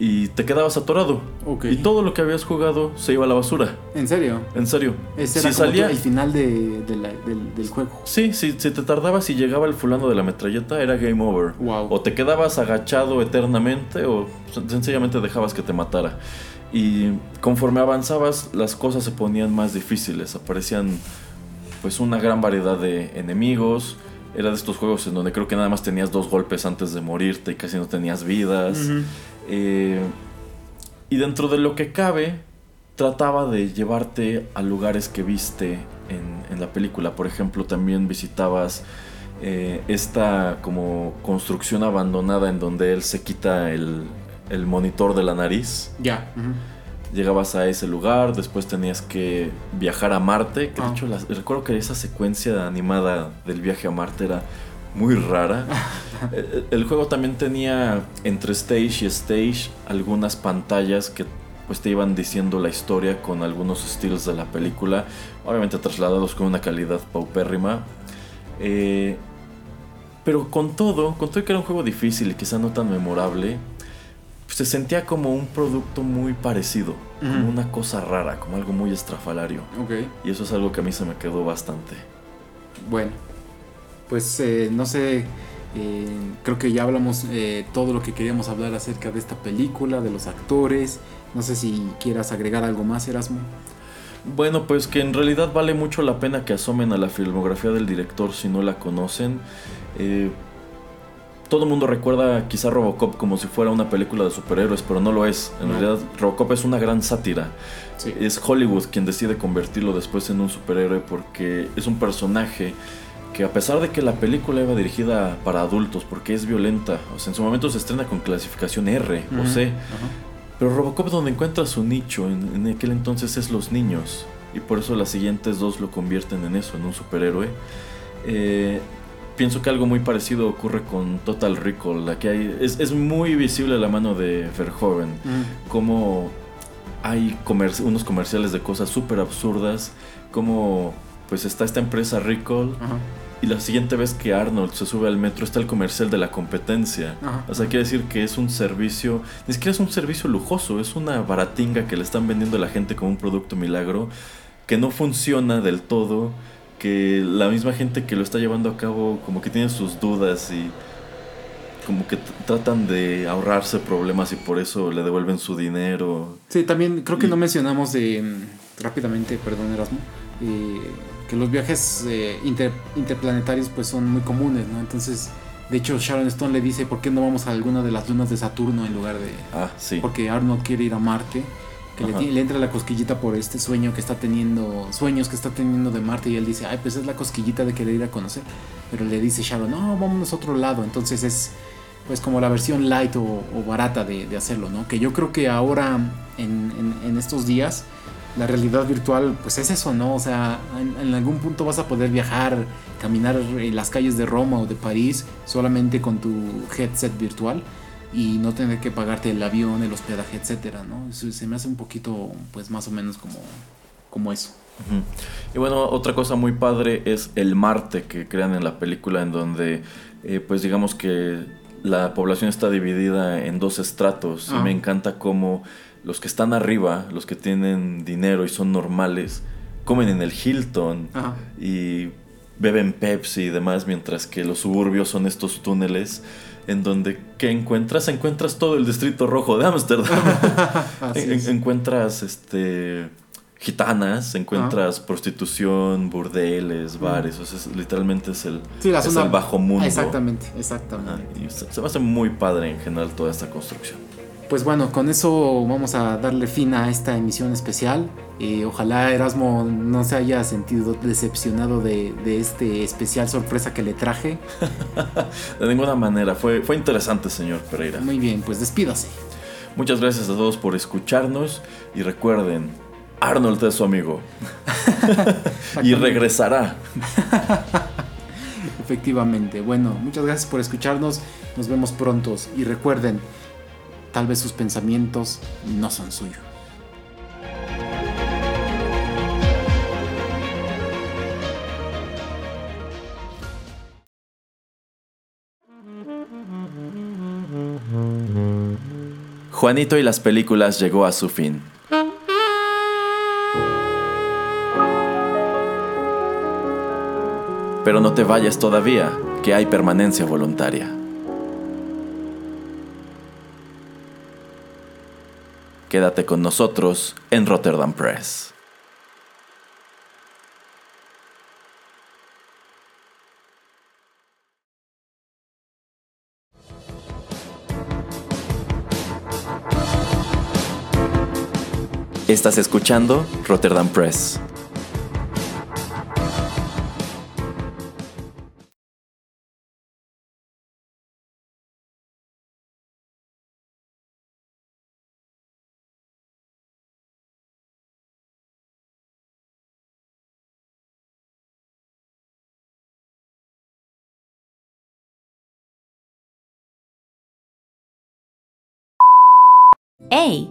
y 0.00 0.28
te 0.28 0.44
quedabas 0.44 0.76
atorado. 0.76 1.20
Y 1.64 1.76
todo 1.76 2.02
lo 2.02 2.14
que 2.14 2.22
habías 2.22 2.44
jugado 2.44 2.92
se 2.96 3.14
iba 3.14 3.24
a 3.24 3.28
la 3.28 3.34
basura. 3.34 3.74
¿En 3.96 4.06
serio? 4.06 4.40
En 4.54 4.66
serio. 4.66 4.94
Ese 5.16 5.40
si 5.40 5.46
era 5.48 5.54
como 5.56 5.66
salía, 5.66 5.90
el 5.90 5.96
final 5.96 6.32
de, 6.32 6.82
de 6.82 6.96
la- 6.96 7.12
del, 7.26 7.54
del 7.56 7.68
juego. 7.68 7.90
Sí, 8.04 8.32
sí, 8.32 8.54
si 8.58 8.70
te 8.70 8.82
tardabas 8.82 9.28
y 9.30 9.34
llegaba 9.34 9.66
el 9.66 9.74
fulano 9.74 10.08
de 10.08 10.14
la 10.14 10.22
metralleta, 10.22 10.80
era 10.80 10.96
game 10.96 11.20
over. 11.24 11.54
Wow. 11.58 11.88
O 11.90 12.00
te 12.00 12.14
quedabas 12.14 12.58
agachado 12.58 13.20
eternamente 13.22 14.04
o 14.04 14.26
sen- 14.54 14.68
sencillamente 14.68 15.20
dejabas 15.20 15.52
que 15.52 15.62
te 15.62 15.72
matara. 15.72 16.18
Y 16.72 17.12
conforme 17.40 17.80
avanzabas, 17.80 18.50
las 18.52 18.76
cosas 18.76 19.02
se 19.02 19.10
ponían 19.10 19.52
más 19.54 19.74
difíciles. 19.74 20.36
Aparecían 20.36 20.96
pues 21.82 21.98
una 21.98 22.18
gran 22.20 22.40
variedad 22.40 22.76
de 22.78 23.18
enemigos. 23.18 23.96
Era 24.36 24.50
de 24.50 24.56
estos 24.56 24.76
juegos 24.76 25.06
en 25.06 25.14
donde 25.14 25.32
creo 25.32 25.48
que 25.48 25.56
nada 25.56 25.68
más 25.70 25.82
tenías 25.82 26.12
dos 26.12 26.28
golpes 26.28 26.66
antes 26.66 26.92
de 26.92 27.00
morirte 27.00 27.52
y 27.52 27.54
casi 27.54 27.78
no 27.78 27.86
tenías 27.86 28.22
vidas. 28.22 28.78
Eh, 29.48 30.00
y 31.10 31.16
dentro 31.16 31.48
de 31.48 31.58
lo 31.58 31.74
que 31.74 31.92
cabe, 31.92 32.40
trataba 32.96 33.46
de 33.46 33.72
llevarte 33.72 34.46
a 34.54 34.62
lugares 34.62 35.08
que 35.08 35.22
viste 35.22 35.78
en, 36.08 36.42
en 36.50 36.60
la 36.60 36.72
película. 36.72 37.12
Por 37.16 37.26
ejemplo, 37.26 37.64
también 37.64 38.08
visitabas 38.08 38.82
eh, 39.40 39.80
esta 39.88 40.58
como 40.62 41.14
construcción 41.22 41.82
abandonada 41.84 42.50
en 42.50 42.58
donde 42.58 42.92
él 42.92 43.02
se 43.02 43.22
quita 43.22 43.70
el, 43.70 44.02
el 44.50 44.66
monitor 44.66 45.14
de 45.14 45.22
la 45.22 45.34
nariz. 45.34 45.92
Ya. 46.00 46.32
Llegabas 47.14 47.54
a 47.54 47.66
ese 47.68 47.86
lugar, 47.86 48.34
después 48.36 48.66
tenías 48.66 49.00
que 49.00 49.50
viajar 49.78 50.12
a 50.12 50.20
Marte. 50.20 50.70
Que 50.72 50.82
de 50.82 50.88
Ah. 50.88 50.92
hecho, 50.92 51.06
recuerdo 51.30 51.64
que 51.64 51.76
esa 51.78 51.94
secuencia 51.94 52.66
animada 52.66 53.30
del 53.46 53.62
viaje 53.62 53.86
a 53.88 53.90
Marte 53.90 54.24
era 54.26 54.42
muy 54.98 55.14
rara. 55.14 55.66
Eh, 56.32 56.64
El 56.70 56.84
juego 56.84 57.06
también 57.06 57.36
tenía 57.36 58.02
entre 58.24 58.52
stage 58.52 59.04
y 59.04 59.06
stage 59.06 59.70
algunas 59.86 60.34
pantallas 60.34 61.10
que 61.10 61.24
pues 61.68 61.80
te 61.80 61.90
iban 61.90 62.14
diciendo 62.14 62.58
la 62.58 62.70
historia 62.70 63.20
con 63.20 63.42
algunos 63.42 63.84
estilos 63.84 64.24
de 64.24 64.34
la 64.34 64.46
película, 64.46 65.04
obviamente 65.44 65.76
trasladados 65.78 66.34
con 66.34 66.46
una 66.46 66.60
calidad 66.60 66.98
paupérrima. 67.12 67.84
Eh, 68.58 69.16
pero 70.24 70.50
con 70.50 70.74
todo, 70.74 71.14
con 71.14 71.30
todo 71.30 71.44
que 71.44 71.52
era 71.52 71.58
un 71.58 71.64
juego 71.64 71.82
difícil 71.82 72.30
y 72.30 72.34
quizá 72.34 72.58
no 72.58 72.68
tan 72.68 72.90
memorable, 72.90 73.58
se 74.48 74.64
sentía 74.64 75.04
como 75.04 75.32
un 75.32 75.46
producto 75.46 76.02
muy 76.02 76.32
parecido, 76.32 76.94
como 77.20 77.48
una 77.48 77.70
cosa 77.70 78.00
rara, 78.00 78.40
como 78.40 78.56
algo 78.56 78.72
muy 78.72 78.90
estrafalario. 78.90 79.60
Ok. 79.82 79.92
Y 80.24 80.30
eso 80.30 80.44
es 80.44 80.52
algo 80.52 80.72
que 80.72 80.80
a 80.80 80.82
mí 80.82 80.90
se 80.90 81.04
me 81.04 81.14
quedó 81.14 81.44
bastante. 81.44 81.94
Bueno, 82.90 83.12
pues 84.08 84.40
eh, 84.40 84.68
no 84.72 84.86
sé, 84.86 85.24
eh, 85.76 86.06
creo 86.42 86.58
que 86.58 86.72
ya 86.72 86.84
hablamos 86.84 87.24
eh, 87.30 87.66
todo 87.72 87.92
lo 87.92 88.02
que 88.02 88.12
queríamos 88.12 88.48
hablar 88.48 88.74
acerca 88.74 89.10
de 89.10 89.18
esta 89.18 89.36
película, 89.36 90.00
de 90.00 90.10
los 90.10 90.26
actores. 90.26 91.00
No 91.34 91.42
sé 91.42 91.56
si 91.56 91.82
quieras 92.00 92.32
agregar 92.32 92.64
algo 92.64 92.84
más, 92.84 93.06
Erasmo. 93.08 93.38
Bueno, 94.36 94.66
pues 94.66 94.86
que 94.86 95.00
en 95.00 95.14
realidad 95.14 95.52
vale 95.52 95.74
mucho 95.74 96.02
la 96.02 96.18
pena 96.18 96.44
que 96.44 96.52
asomen 96.52 96.92
a 96.92 96.96
la 96.98 97.08
filmografía 97.08 97.70
del 97.70 97.86
director 97.86 98.32
si 98.32 98.48
no 98.48 98.62
la 98.62 98.78
conocen. 98.78 99.40
Eh, 99.98 100.30
todo 101.48 101.62
el 101.64 101.70
mundo 101.70 101.86
recuerda 101.86 102.46
quizá 102.48 102.68
Robocop 102.68 103.16
como 103.16 103.38
si 103.38 103.46
fuera 103.46 103.70
una 103.70 103.88
película 103.88 104.24
de 104.24 104.30
superhéroes, 104.30 104.82
pero 104.82 105.00
no 105.00 105.12
lo 105.12 105.24
es. 105.24 105.52
En 105.62 105.68
No. 105.68 105.78
realidad 105.78 105.98
Robocop 106.18 106.52
es 106.52 106.64
una 106.64 106.78
gran 106.78 107.02
sátira. 107.02 107.48
Sí. 107.96 108.12
Es 108.20 108.40
Hollywood 108.44 108.84
quien 108.90 109.06
decide 109.06 109.38
convertirlo 109.38 109.94
después 109.94 110.28
en 110.30 110.40
un 110.40 110.50
superhéroe 110.50 111.00
porque 111.00 111.68
es 111.76 111.86
un 111.86 111.98
personaje 111.98 112.74
que 113.38 113.44
a 113.44 113.52
pesar 113.52 113.78
de 113.78 113.90
que 113.90 114.02
la 114.02 114.14
película 114.14 114.60
iba 114.60 114.74
dirigida 114.74 115.38
para 115.44 115.60
adultos 115.60 116.04
porque 116.04 116.34
es 116.34 116.44
violenta, 116.44 116.98
o 117.14 117.20
sea, 117.20 117.30
en 117.30 117.36
su 117.36 117.42
momento 117.44 117.70
se 117.70 117.78
estrena 117.78 118.02
con 118.04 118.18
clasificación 118.18 118.88
R 118.88 119.24
o 119.32 119.42
Ujú, 119.42 119.46
C, 119.48 119.68
ajá. 119.68 120.08
pero 120.58 120.74
Robocop 120.76 121.08
donde 121.08 121.30
encuentra 121.30 121.64
su 121.64 121.84
nicho 121.84 122.26
en, 122.26 122.50
en 122.66 122.74
aquel 122.74 122.90
entonces 122.90 123.36
es 123.36 123.50
los 123.50 123.70
niños. 123.70 124.26
Y 124.54 124.60
por 124.60 124.80
eso 124.80 124.96
las 124.96 125.10
siguientes 125.10 125.60
dos 125.60 125.78
lo 125.78 125.88
convierten 125.92 126.44
en 126.44 126.56
eso, 126.56 126.76
en 126.76 126.84
un 126.84 126.92
superhéroe. 126.94 127.48
Eh, 128.26 128.80
pienso 129.36 129.62
que 129.62 129.70
algo 129.70 129.86
muy 129.86 130.00
parecido 130.00 130.48
ocurre 130.48 130.82
con 130.82 131.18
Total 131.18 131.56
Recall. 131.56 132.06
La 132.06 132.18
que 132.18 132.30
hay, 132.30 132.56
es, 132.60 132.80
es 132.80 132.90
muy 132.92 133.36
visible 133.36 133.78
la 133.78 133.88
mano 133.88 134.14
de 134.14 134.48
Verhoeven. 134.58 135.10
Como 135.68 136.30
hay 137.04 137.38
unos 137.84 138.02
comerciales 138.02 138.50
de 138.50 138.58
cosas 138.60 138.88
súper 138.88 139.20
absurdas. 139.20 139.92
Como 140.32 140.92
pues 141.28 141.44
está 141.44 141.64
esta 141.64 141.78
empresa 141.78 142.18
Recall. 142.18 142.74
Ajá. 142.80 142.96
Y 143.40 143.46
la 143.46 143.60
siguiente 143.60 143.94
vez 143.94 144.14
que 144.14 144.34
Arnold 144.34 144.72
se 144.72 144.84
sube 144.84 145.06
al 145.06 145.16
metro 145.16 145.44
está 145.44 145.60
el 145.60 145.66
comercial 145.66 146.10
de 146.10 146.18
la 146.18 146.30
competencia. 146.32 147.14
Ajá. 147.22 147.44
O 147.48 147.54
sea, 147.54 147.66
quiere 147.66 147.84
decir 147.84 148.02
que 148.04 148.24
es 148.24 148.36
un 148.36 148.50
servicio, 148.50 149.22
ni 149.46 149.54
siquiera 149.54 149.70
es 149.70 149.78
un 149.80 149.90
servicio 149.90 150.28
lujoso, 150.28 150.80
es 150.80 150.96
una 150.96 151.20
baratinga 151.22 151.86
que 151.86 151.96
le 151.96 152.02
están 152.02 152.26
vendiendo 152.26 152.56
a 152.56 152.60
la 152.60 152.68
gente 152.68 152.96
como 152.96 153.10
un 153.12 153.16
producto 153.16 153.54
milagro 153.54 154.08
que 154.66 154.76
no 154.76 154.90
funciona 154.90 155.60
del 155.60 155.80
todo, 155.82 156.32
que 156.80 157.22
la 157.24 157.48
misma 157.48 157.72
gente 157.72 158.04
que 158.04 158.16
lo 158.16 158.22
está 158.22 158.38
llevando 158.38 158.70
a 158.70 158.76
cabo 158.76 159.20
como 159.24 159.40
que 159.40 159.50
tiene 159.50 159.68
sus 159.68 159.98
dudas 160.00 160.50
y 160.52 160.70
como 161.86 162.06
que 162.06 162.18
tratan 162.46 162.86
de 162.86 163.26
ahorrarse 163.28 163.78
problemas 163.78 164.32
y 164.32 164.36
por 164.36 164.58
eso 164.58 164.90
le 164.90 165.02
devuelven 165.04 165.38
su 165.38 165.56
dinero. 165.56 166.36
Sí, 166.48 166.64
también 166.64 167.02
creo 167.02 167.18
que 167.18 167.26
Y- 167.26 167.30
no 167.30 167.36
mencionamos 167.36 167.92
de, 167.92 168.20
mm, 168.20 168.82
rápidamente, 168.82 169.38
perdón 169.42 169.72
Erasmo, 169.72 169.98
eh, 170.42 170.80
que 171.28 171.36
los 171.36 171.50
viajes 171.50 172.04
eh, 172.08 172.38
inter- 172.44 172.72
interplanetarios 172.96 173.68
pues 173.68 173.86
son 173.86 174.08
muy 174.10 174.22
comunes, 174.22 174.66
¿no? 174.68 174.80
Entonces, 174.80 175.30
de 175.70 175.76
hecho 175.76 175.98
Sharon 175.98 176.26
Stone 176.28 176.52
le 176.52 176.60
dice, 176.60 176.86
¿por 176.86 177.00
qué 177.00 177.10
no 177.10 177.20
vamos 177.20 177.46
a 177.46 177.50
alguna 177.50 177.82
de 177.82 177.90
las 177.90 178.08
lunas 178.08 178.30
de 178.30 178.36
Saturno 178.36 178.86
en 178.86 178.94
lugar 178.94 179.16
de... 179.18 179.30
Ah, 179.54 179.70
sí. 179.78 179.98
Porque 180.00 180.30
Arnold 180.30 180.62
quiere 180.62 180.84
ir 180.84 180.94
a 180.94 180.98
Marte, 180.98 181.42
que 181.96 182.04
le, 182.04 182.32
le 182.32 182.40
entra 182.40 182.58
la 182.58 182.70
cosquillita 182.70 183.20
por 183.20 183.34
este 183.36 183.58
sueño 183.58 183.92
que 183.92 184.00
está 184.00 184.14
teniendo, 184.14 184.88
sueños 184.92 185.28
que 185.28 185.36
está 185.36 185.50
teniendo 185.50 185.90
de 185.90 186.00
Marte 186.00 186.30
y 186.30 186.36
él 186.36 186.46
dice, 186.46 186.64
ay, 186.64 186.78
pues 186.80 186.96
es 186.96 187.04
la 187.06 187.14
cosquillita 187.14 187.64
de 187.64 187.74
querer 187.74 187.94
ir 187.96 188.02
a 188.04 188.10
conocer. 188.10 188.42
Pero 188.90 189.04
le 189.04 189.20
dice 189.20 189.42
Sharon, 189.42 189.70
no, 189.70 189.98
vámonos 189.98 190.32
a 190.32 190.36
otro 190.36 190.56
lado. 190.56 190.84
Entonces 190.84 191.22
es 191.24 191.50
pues 192.06 192.20
como 192.20 192.40
la 192.40 192.48
versión 192.48 192.88
light 192.88 193.16
o, 193.16 193.20
o 193.22 193.62
barata 193.66 194.02
de, 194.04 194.26
de 194.26 194.36
hacerlo, 194.36 194.70
¿no? 194.70 194.88
Que 194.88 194.98
yo 194.98 195.12
creo 195.12 195.30
que 195.30 195.48
ahora, 195.48 195.96
en, 196.38 196.72
en- 196.78 196.94
en 197.10 197.18
estos 197.18 197.44
días, 197.46 197.84
la 198.38 198.46
realidad 198.46 198.86
virtual, 198.86 199.36
pues 199.42 199.58
es 199.58 199.70
eso, 199.70 199.92
¿no? 199.92 200.14
O 200.14 200.20
sea, 200.20 200.58
en, 200.80 200.96
en 201.08 201.14
algún 201.14 201.38
punto 201.38 201.64
vas 201.64 201.78
a 201.78 201.88
poder 201.88 202.10
viajar, 202.10 202.64
caminar 203.00 203.36
en 203.36 203.74
las 203.76 203.90
calles 203.90 204.16
de 204.16 204.26
Roma 204.26 204.58
o 204.60 204.66
de 204.66 204.74
París 204.74 205.24
solamente 205.44 206.00
con 206.00 206.18
tu 206.18 206.32
headset 206.76 207.16
virtual 207.18 207.62
y 208.12 208.38
no 208.38 208.52
tener 208.54 208.78
que 208.80 208.90
pagarte 208.90 209.30
el 209.32 209.42
avión, 209.42 209.82
el 209.82 209.92
hospedaje, 209.92 210.36
etcétera, 210.38 210.82
¿no? 210.84 211.08
Eso 211.10 211.30
se 211.32 211.46
me 211.46 211.56
hace 211.56 211.68
un 211.68 211.76
poquito, 211.76 212.30
pues 212.52 212.70
más 212.70 212.88
o 212.88 212.90
menos 212.90 213.18
como, 213.18 213.34
como 214.10 214.32
eso. 214.32 214.50
Y 215.54 215.58
bueno, 215.58 215.88
otra 215.88 216.14
cosa 216.14 216.36
muy 216.36 216.52
padre 216.52 217.02
es 217.04 217.30
el 217.34 217.56
Marte 217.56 218.04
que 218.04 218.28
crean 218.28 218.54
en 218.54 218.62
la 218.62 218.78
película 218.78 219.22
en 219.22 219.32
donde 219.32 219.82
eh, 220.22 220.38
pues 220.38 220.62
digamos 220.62 220.94
que 220.94 221.44
la 221.82 222.14
población 222.14 222.48
está 222.48 222.70
dividida 222.70 223.44
en 223.44 223.58
dos 223.58 223.78
estratos 223.80 224.48
y 224.50 224.54
Ah. 224.54 224.62
me 224.62 224.70
encanta 224.70 225.18
cómo 225.18 225.62
los 226.08 226.20
que 226.20 226.26
están 226.26 226.54
arriba, 226.54 227.04
los 227.12 227.26
que 227.26 227.36
tienen 227.36 228.04
dinero 228.06 228.44
y 228.44 228.48
son 228.48 228.72
normales, 228.72 229.42
comen 229.84 230.08
en 230.08 230.22
el 230.22 230.32
Hilton 230.32 231.08
Ajá. 231.12 231.36
y 231.60 232.08
beben 232.58 232.94
Pepsi 232.94 233.42
y 233.42 233.48
demás, 233.50 233.86
mientras 233.86 234.26
que 234.26 234.42
los 234.42 234.58
suburbios 234.60 235.08
son 235.10 235.26
estos 235.26 235.62
túneles 235.62 236.22
en 236.66 236.82
donde 236.82 237.18
¿qué 237.36 237.50
encuentras? 237.50 238.08
Encuentras 238.08 238.56
todo 238.58 238.76
el 238.78 238.86
distrito 238.86 239.26
rojo 239.26 239.58
de 239.58 239.66
Ámsterdam. 239.66 240.18
Así 241.02 241.20
En- 241.20 241.32
es. 241.32 241.46
encuentras 241.48 242.22
este 242.22 243.10
gitanas, 243.60 244.34
encuentras 244.34 245.00
prostitución, 245.00 246.10
burdeles, 246.10 246.98
bares, 247.00 247.38
o 247.38 247.44
sea, 247.44 247.58
es- 247.58 247.66
literalmente 247.76 248.30
es 248.30 248.44
el, 248.46 248.60
Sí, 248.80 248.90
la 248.90 249.00
es 249.00 249.04
zona- 249.06 249.24
el 249.26 249.30
bajo 249.30 249.58
mundo. 249.58 249.84
Exactamente, 249.84 250.46
exactamente. 250.58 251.22
Y 251.44 251.50
se, 251.50 251.70
se 251.72 251.80
me 251.80 251.86
hace 251.86 251.98
muy 251.98 252.30
padre 252.30 252.70
en 252.70 252.78
general 252.80 253.10
toda 253.10 253.30
esta 253.30 253.50
construcción. 253.50 253.98
Pues 254.48 254.64
bueno, 254.64 254.90
con 254.92 255.10
eso 255.10 255.66
vamos 255.66 255.94
a 255.94 256.16
darle 256.16 256.46
fin 256.46 256.72
a 256.72 256.88
esta 256.88 257.14
emisión 257.14 257.52
especial. 257.52 258.08
Eh, 258.40 258.64
ojalá 258.64 259.10
Erasmo 259.12 259.64
no 259.64 260.04
se 260.04 260.16
haya 260.16 260.42
sentido 260.42 260.94
decepcionado 260.94 261.82
de, 261.82 262.14
de 262.24 262.40
este 262.40 262.82
especial 262.82 263.28
sorpresa 263.28 263.74
que 263.74 263.82
le 263.82 263.92
traje. 263.92 264.38
De 265.60 265.68
ninguna 265.68 265.94
manera, 265.96 266.34
fue, 266.34 266.62
fue 266.62 266.76
interesante, 266.76 267.28
señor 267.28 267.60
Pereira. 267.60 268.00
Muy 268.00 268.18
bien, 268.18 268.40
pues 268.40 268.58
despídase. 268.58 269.08
Muchas 269.76 270.00
gracias 270.00 270.30
a 270.30 270.32
todos 270.32 270.56
por 270.56 270.74
escucharnos 270.74 271.60
y 271.94 272.02
recuerden, 272.02 272.70
Arnold 273.20 273.62
es 273.64 273.74
su 273.74 273.84
amigo. 273.84 274.20
y 275.82 275.94
regresará. 275.94 276.76
Efectivamente. 278.80 279.60
Bueno, 279.60 279.90
muchas 279.90 280.24
gracias 280.24 280.50
por 280.50 280.60
escucharnos. 280.60 281.20
Nos 281.56 281.68
vemos 281.68 281.92
pronto. 281.92 282.34
Y 282.56 282.64
recuerden, 282.64 283.20
tal 284.12 284.26
vez 284.26 284.38
sus 284.38 284.52
pensamientos 284.52 285.40
no 285.66 285.90
son 285.90 286.12
suyos. 286.12 286.38
Juanito 299.50 299.98
y 299.98 300.04
las 300.04 300.20
películas 300.20 300.78
llegó 300.78 301.04
a 301.04 301.10
su 301.10 301.28
fin. 301.28 301.60
Pero 307.84 308.00
no 308.00 308.12
te 308.12 308.22
vayas 308.22 308.58
todavía, 308.58 309.10
que 309.42 309.54
hay 309.54 309.66
permanencia 309.66 310.24
voluntaria. 310.24 310.94
Quédate 315.88 316.26
con 316.26 316.42
nosotros 316.42 317.16
en 317.30 317.46
Rotterdam 317.46 317.94
Press. 317.94 318.52
Estás 332.28 332.58
escuchando 332.58 333.24
Rotterdam 333.46 333.88
Press. 333.88 334.38
A 360.12 360.48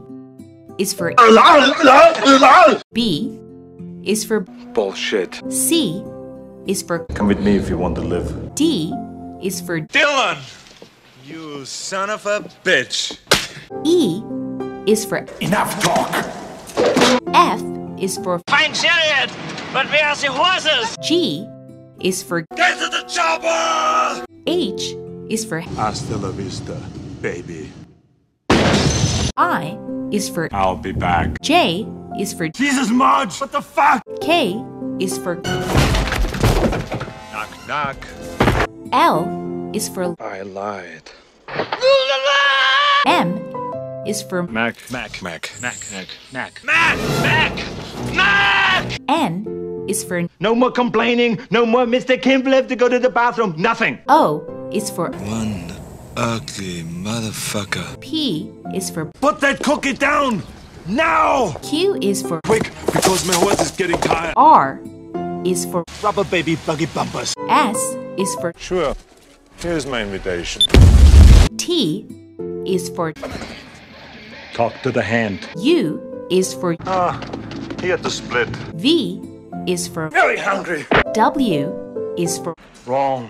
is 0.77 0.93
for 0.93 1.13
B 2.93 3.39
is 4.03 4.23
for 4.23 4.41
Bullshit. 4.73 5.41
C 5.51 6.03
is 6.67 6.83
for 6.83 6.99
Come 7.15 7.27
with 7.27 7.39
me 7.39 7.55
if 7.55 7.69
you 7.69 7.77
want 7.77 7.95
to 7.95 8.01
live. 8.01 8.53
D 8.55 8.93
is 9.41 9.59
for 9.59 9.79
Dylan! 9.79 10.37
You 11.25 11.65
son 11.65 12.09
of 12.09 12.25
a 12.25 12.41
bitch. 12.63 13.17
E 13.83 14.21
is 14.89 15.03
for 15.05 15.25
Enough 15.41 15.81
talk. 15.81 16.11
F 17.33 17.61
is 17.99 18.17
for 18.19 18.39
Fine 18.47 18.73
chariot, 18.73 19.31
but 19.73 19.89
we 19.91 19.97
are 19.97 20.15
the 20.15 20.31
horses? 20.31 20.95
G 21.01 21.47
is 21.99 22.21
for 22.21 22.41
Get 22.55 22.77
to 22.77 22.87
the 22.89 23.03
chopper! 23.07 24.23
H 24.45 24.95
is 25.29 25.43
for 25.43 25.61
Hasta 25.61 26.15
la 26.17 26.29
vista, 26.29 26.79
baby. 27.21 27.71
I 29.37 29.77
is 30.11 30.29
for 30.29 30.49
I'll 30.51 30.75
be 30.75 30.91
back. 30.91 31.39
J 31.41 31.87
is 32.19 32.33
for 32.33 32.49
Jesus, 32.49 32.89
Marge! 32.89 33.39
What 33.39 33.51
the 33.51 33.61
fuck? 33.61 34.01
K 34.19 34.59
is 34.99 35.19
for 35.19 35.35
Knock, 37.31 37.67
knock. 37.67 38.07
L 38.91 39.69
is 39.75 39.87
for 39.89 40.15
I 40.19 40.41
lied. 40.41 41.11
M 43.05 43.37
is 44.07 44.23
for 44.23 44.41
Mac, 44.41 44.75
Mac, 44.89 45.21
Mac, 45.21 45.53
Mac, 45.61 45.77
Mac, 45.93 46.07
Mac. 46.33 46.63
Mac! 46.63 46.97
Mac! 47.21 48.15
Mac! 48.15 48.99
N 49.07 49.85
is 49.87 50.03
for 50.03 50.27
No 50.39 50.55
more 50.55 50.71
complaining. 50.71 51.39
No 51.51 51.63
more 51.63 51.85
Mr. 51.85 52.19
Kimball 52.19 52.53
have 52.53 52.69
to 52.69 52.75
go 52.75 52.89
to 52.89 52.97
the 52.97 53.09
bathroom. 53.09 53.53
Nothing. 53.55 53.99
O 54.07 54.69
is 54.73 54.89
for 54.89 55.11
One 55.11 55.76
ugly 56.17 56.81
motherfucker. 56.83 57.99
P 58.01 58.51
is 58.73 58.89
for 58.89 59.05
Put 59.21 59.39
that 59.41 59.61
cookie 59.61 59.93
down! 59.93 60.41
Now! 60.87 61.53
Q 61.61 61.97
is 62.01 62.23
for 62.23 62.41
Quick, 62.45 62.71
because 62.87 63.25
my 63.27 63.35
horse 63.35 63.61
is 63.61 63.71
getting 63.71 63.97
tired. 63.97 64.33
R 64.35 64.81
is 65.45 65.65
for 65.65 65.83
Rubber 66.01 66.23
baby 66.23 66.57
buggy 66.65 66.87
bumpers. 66.87 67.35
S 67.49 67.77
is 68.17 68.33
for 68.35 68.51
Sure. 68.57 68.95
Here's 69.57 69.85
my 69.85 70.01
invitation. 70.01 70.63
T 71.57 72.07
is 72.65 72.89
for 72.89 73.13
Talk 74.53 74.73
to 74.81 74.91
the 74.91 75.03
hand. 75.03 75.47
U 75.57 76.01
is 76.31 76.53
for 76.53 76.75
Ah, 76.87 77.21
he 77.79 77.89
had 77.89 78.01
to 78.01 78.09
split. 78.09 78.49
V 78.73 79.21
is 79.67 79.87
for 79.87 80.09
Very 80.09 80.37
hungry. 80.37 80.85
W 81.13 82.15
is 82.17 82.39
for 82.39 82.55
Wrong. 82.87 83.29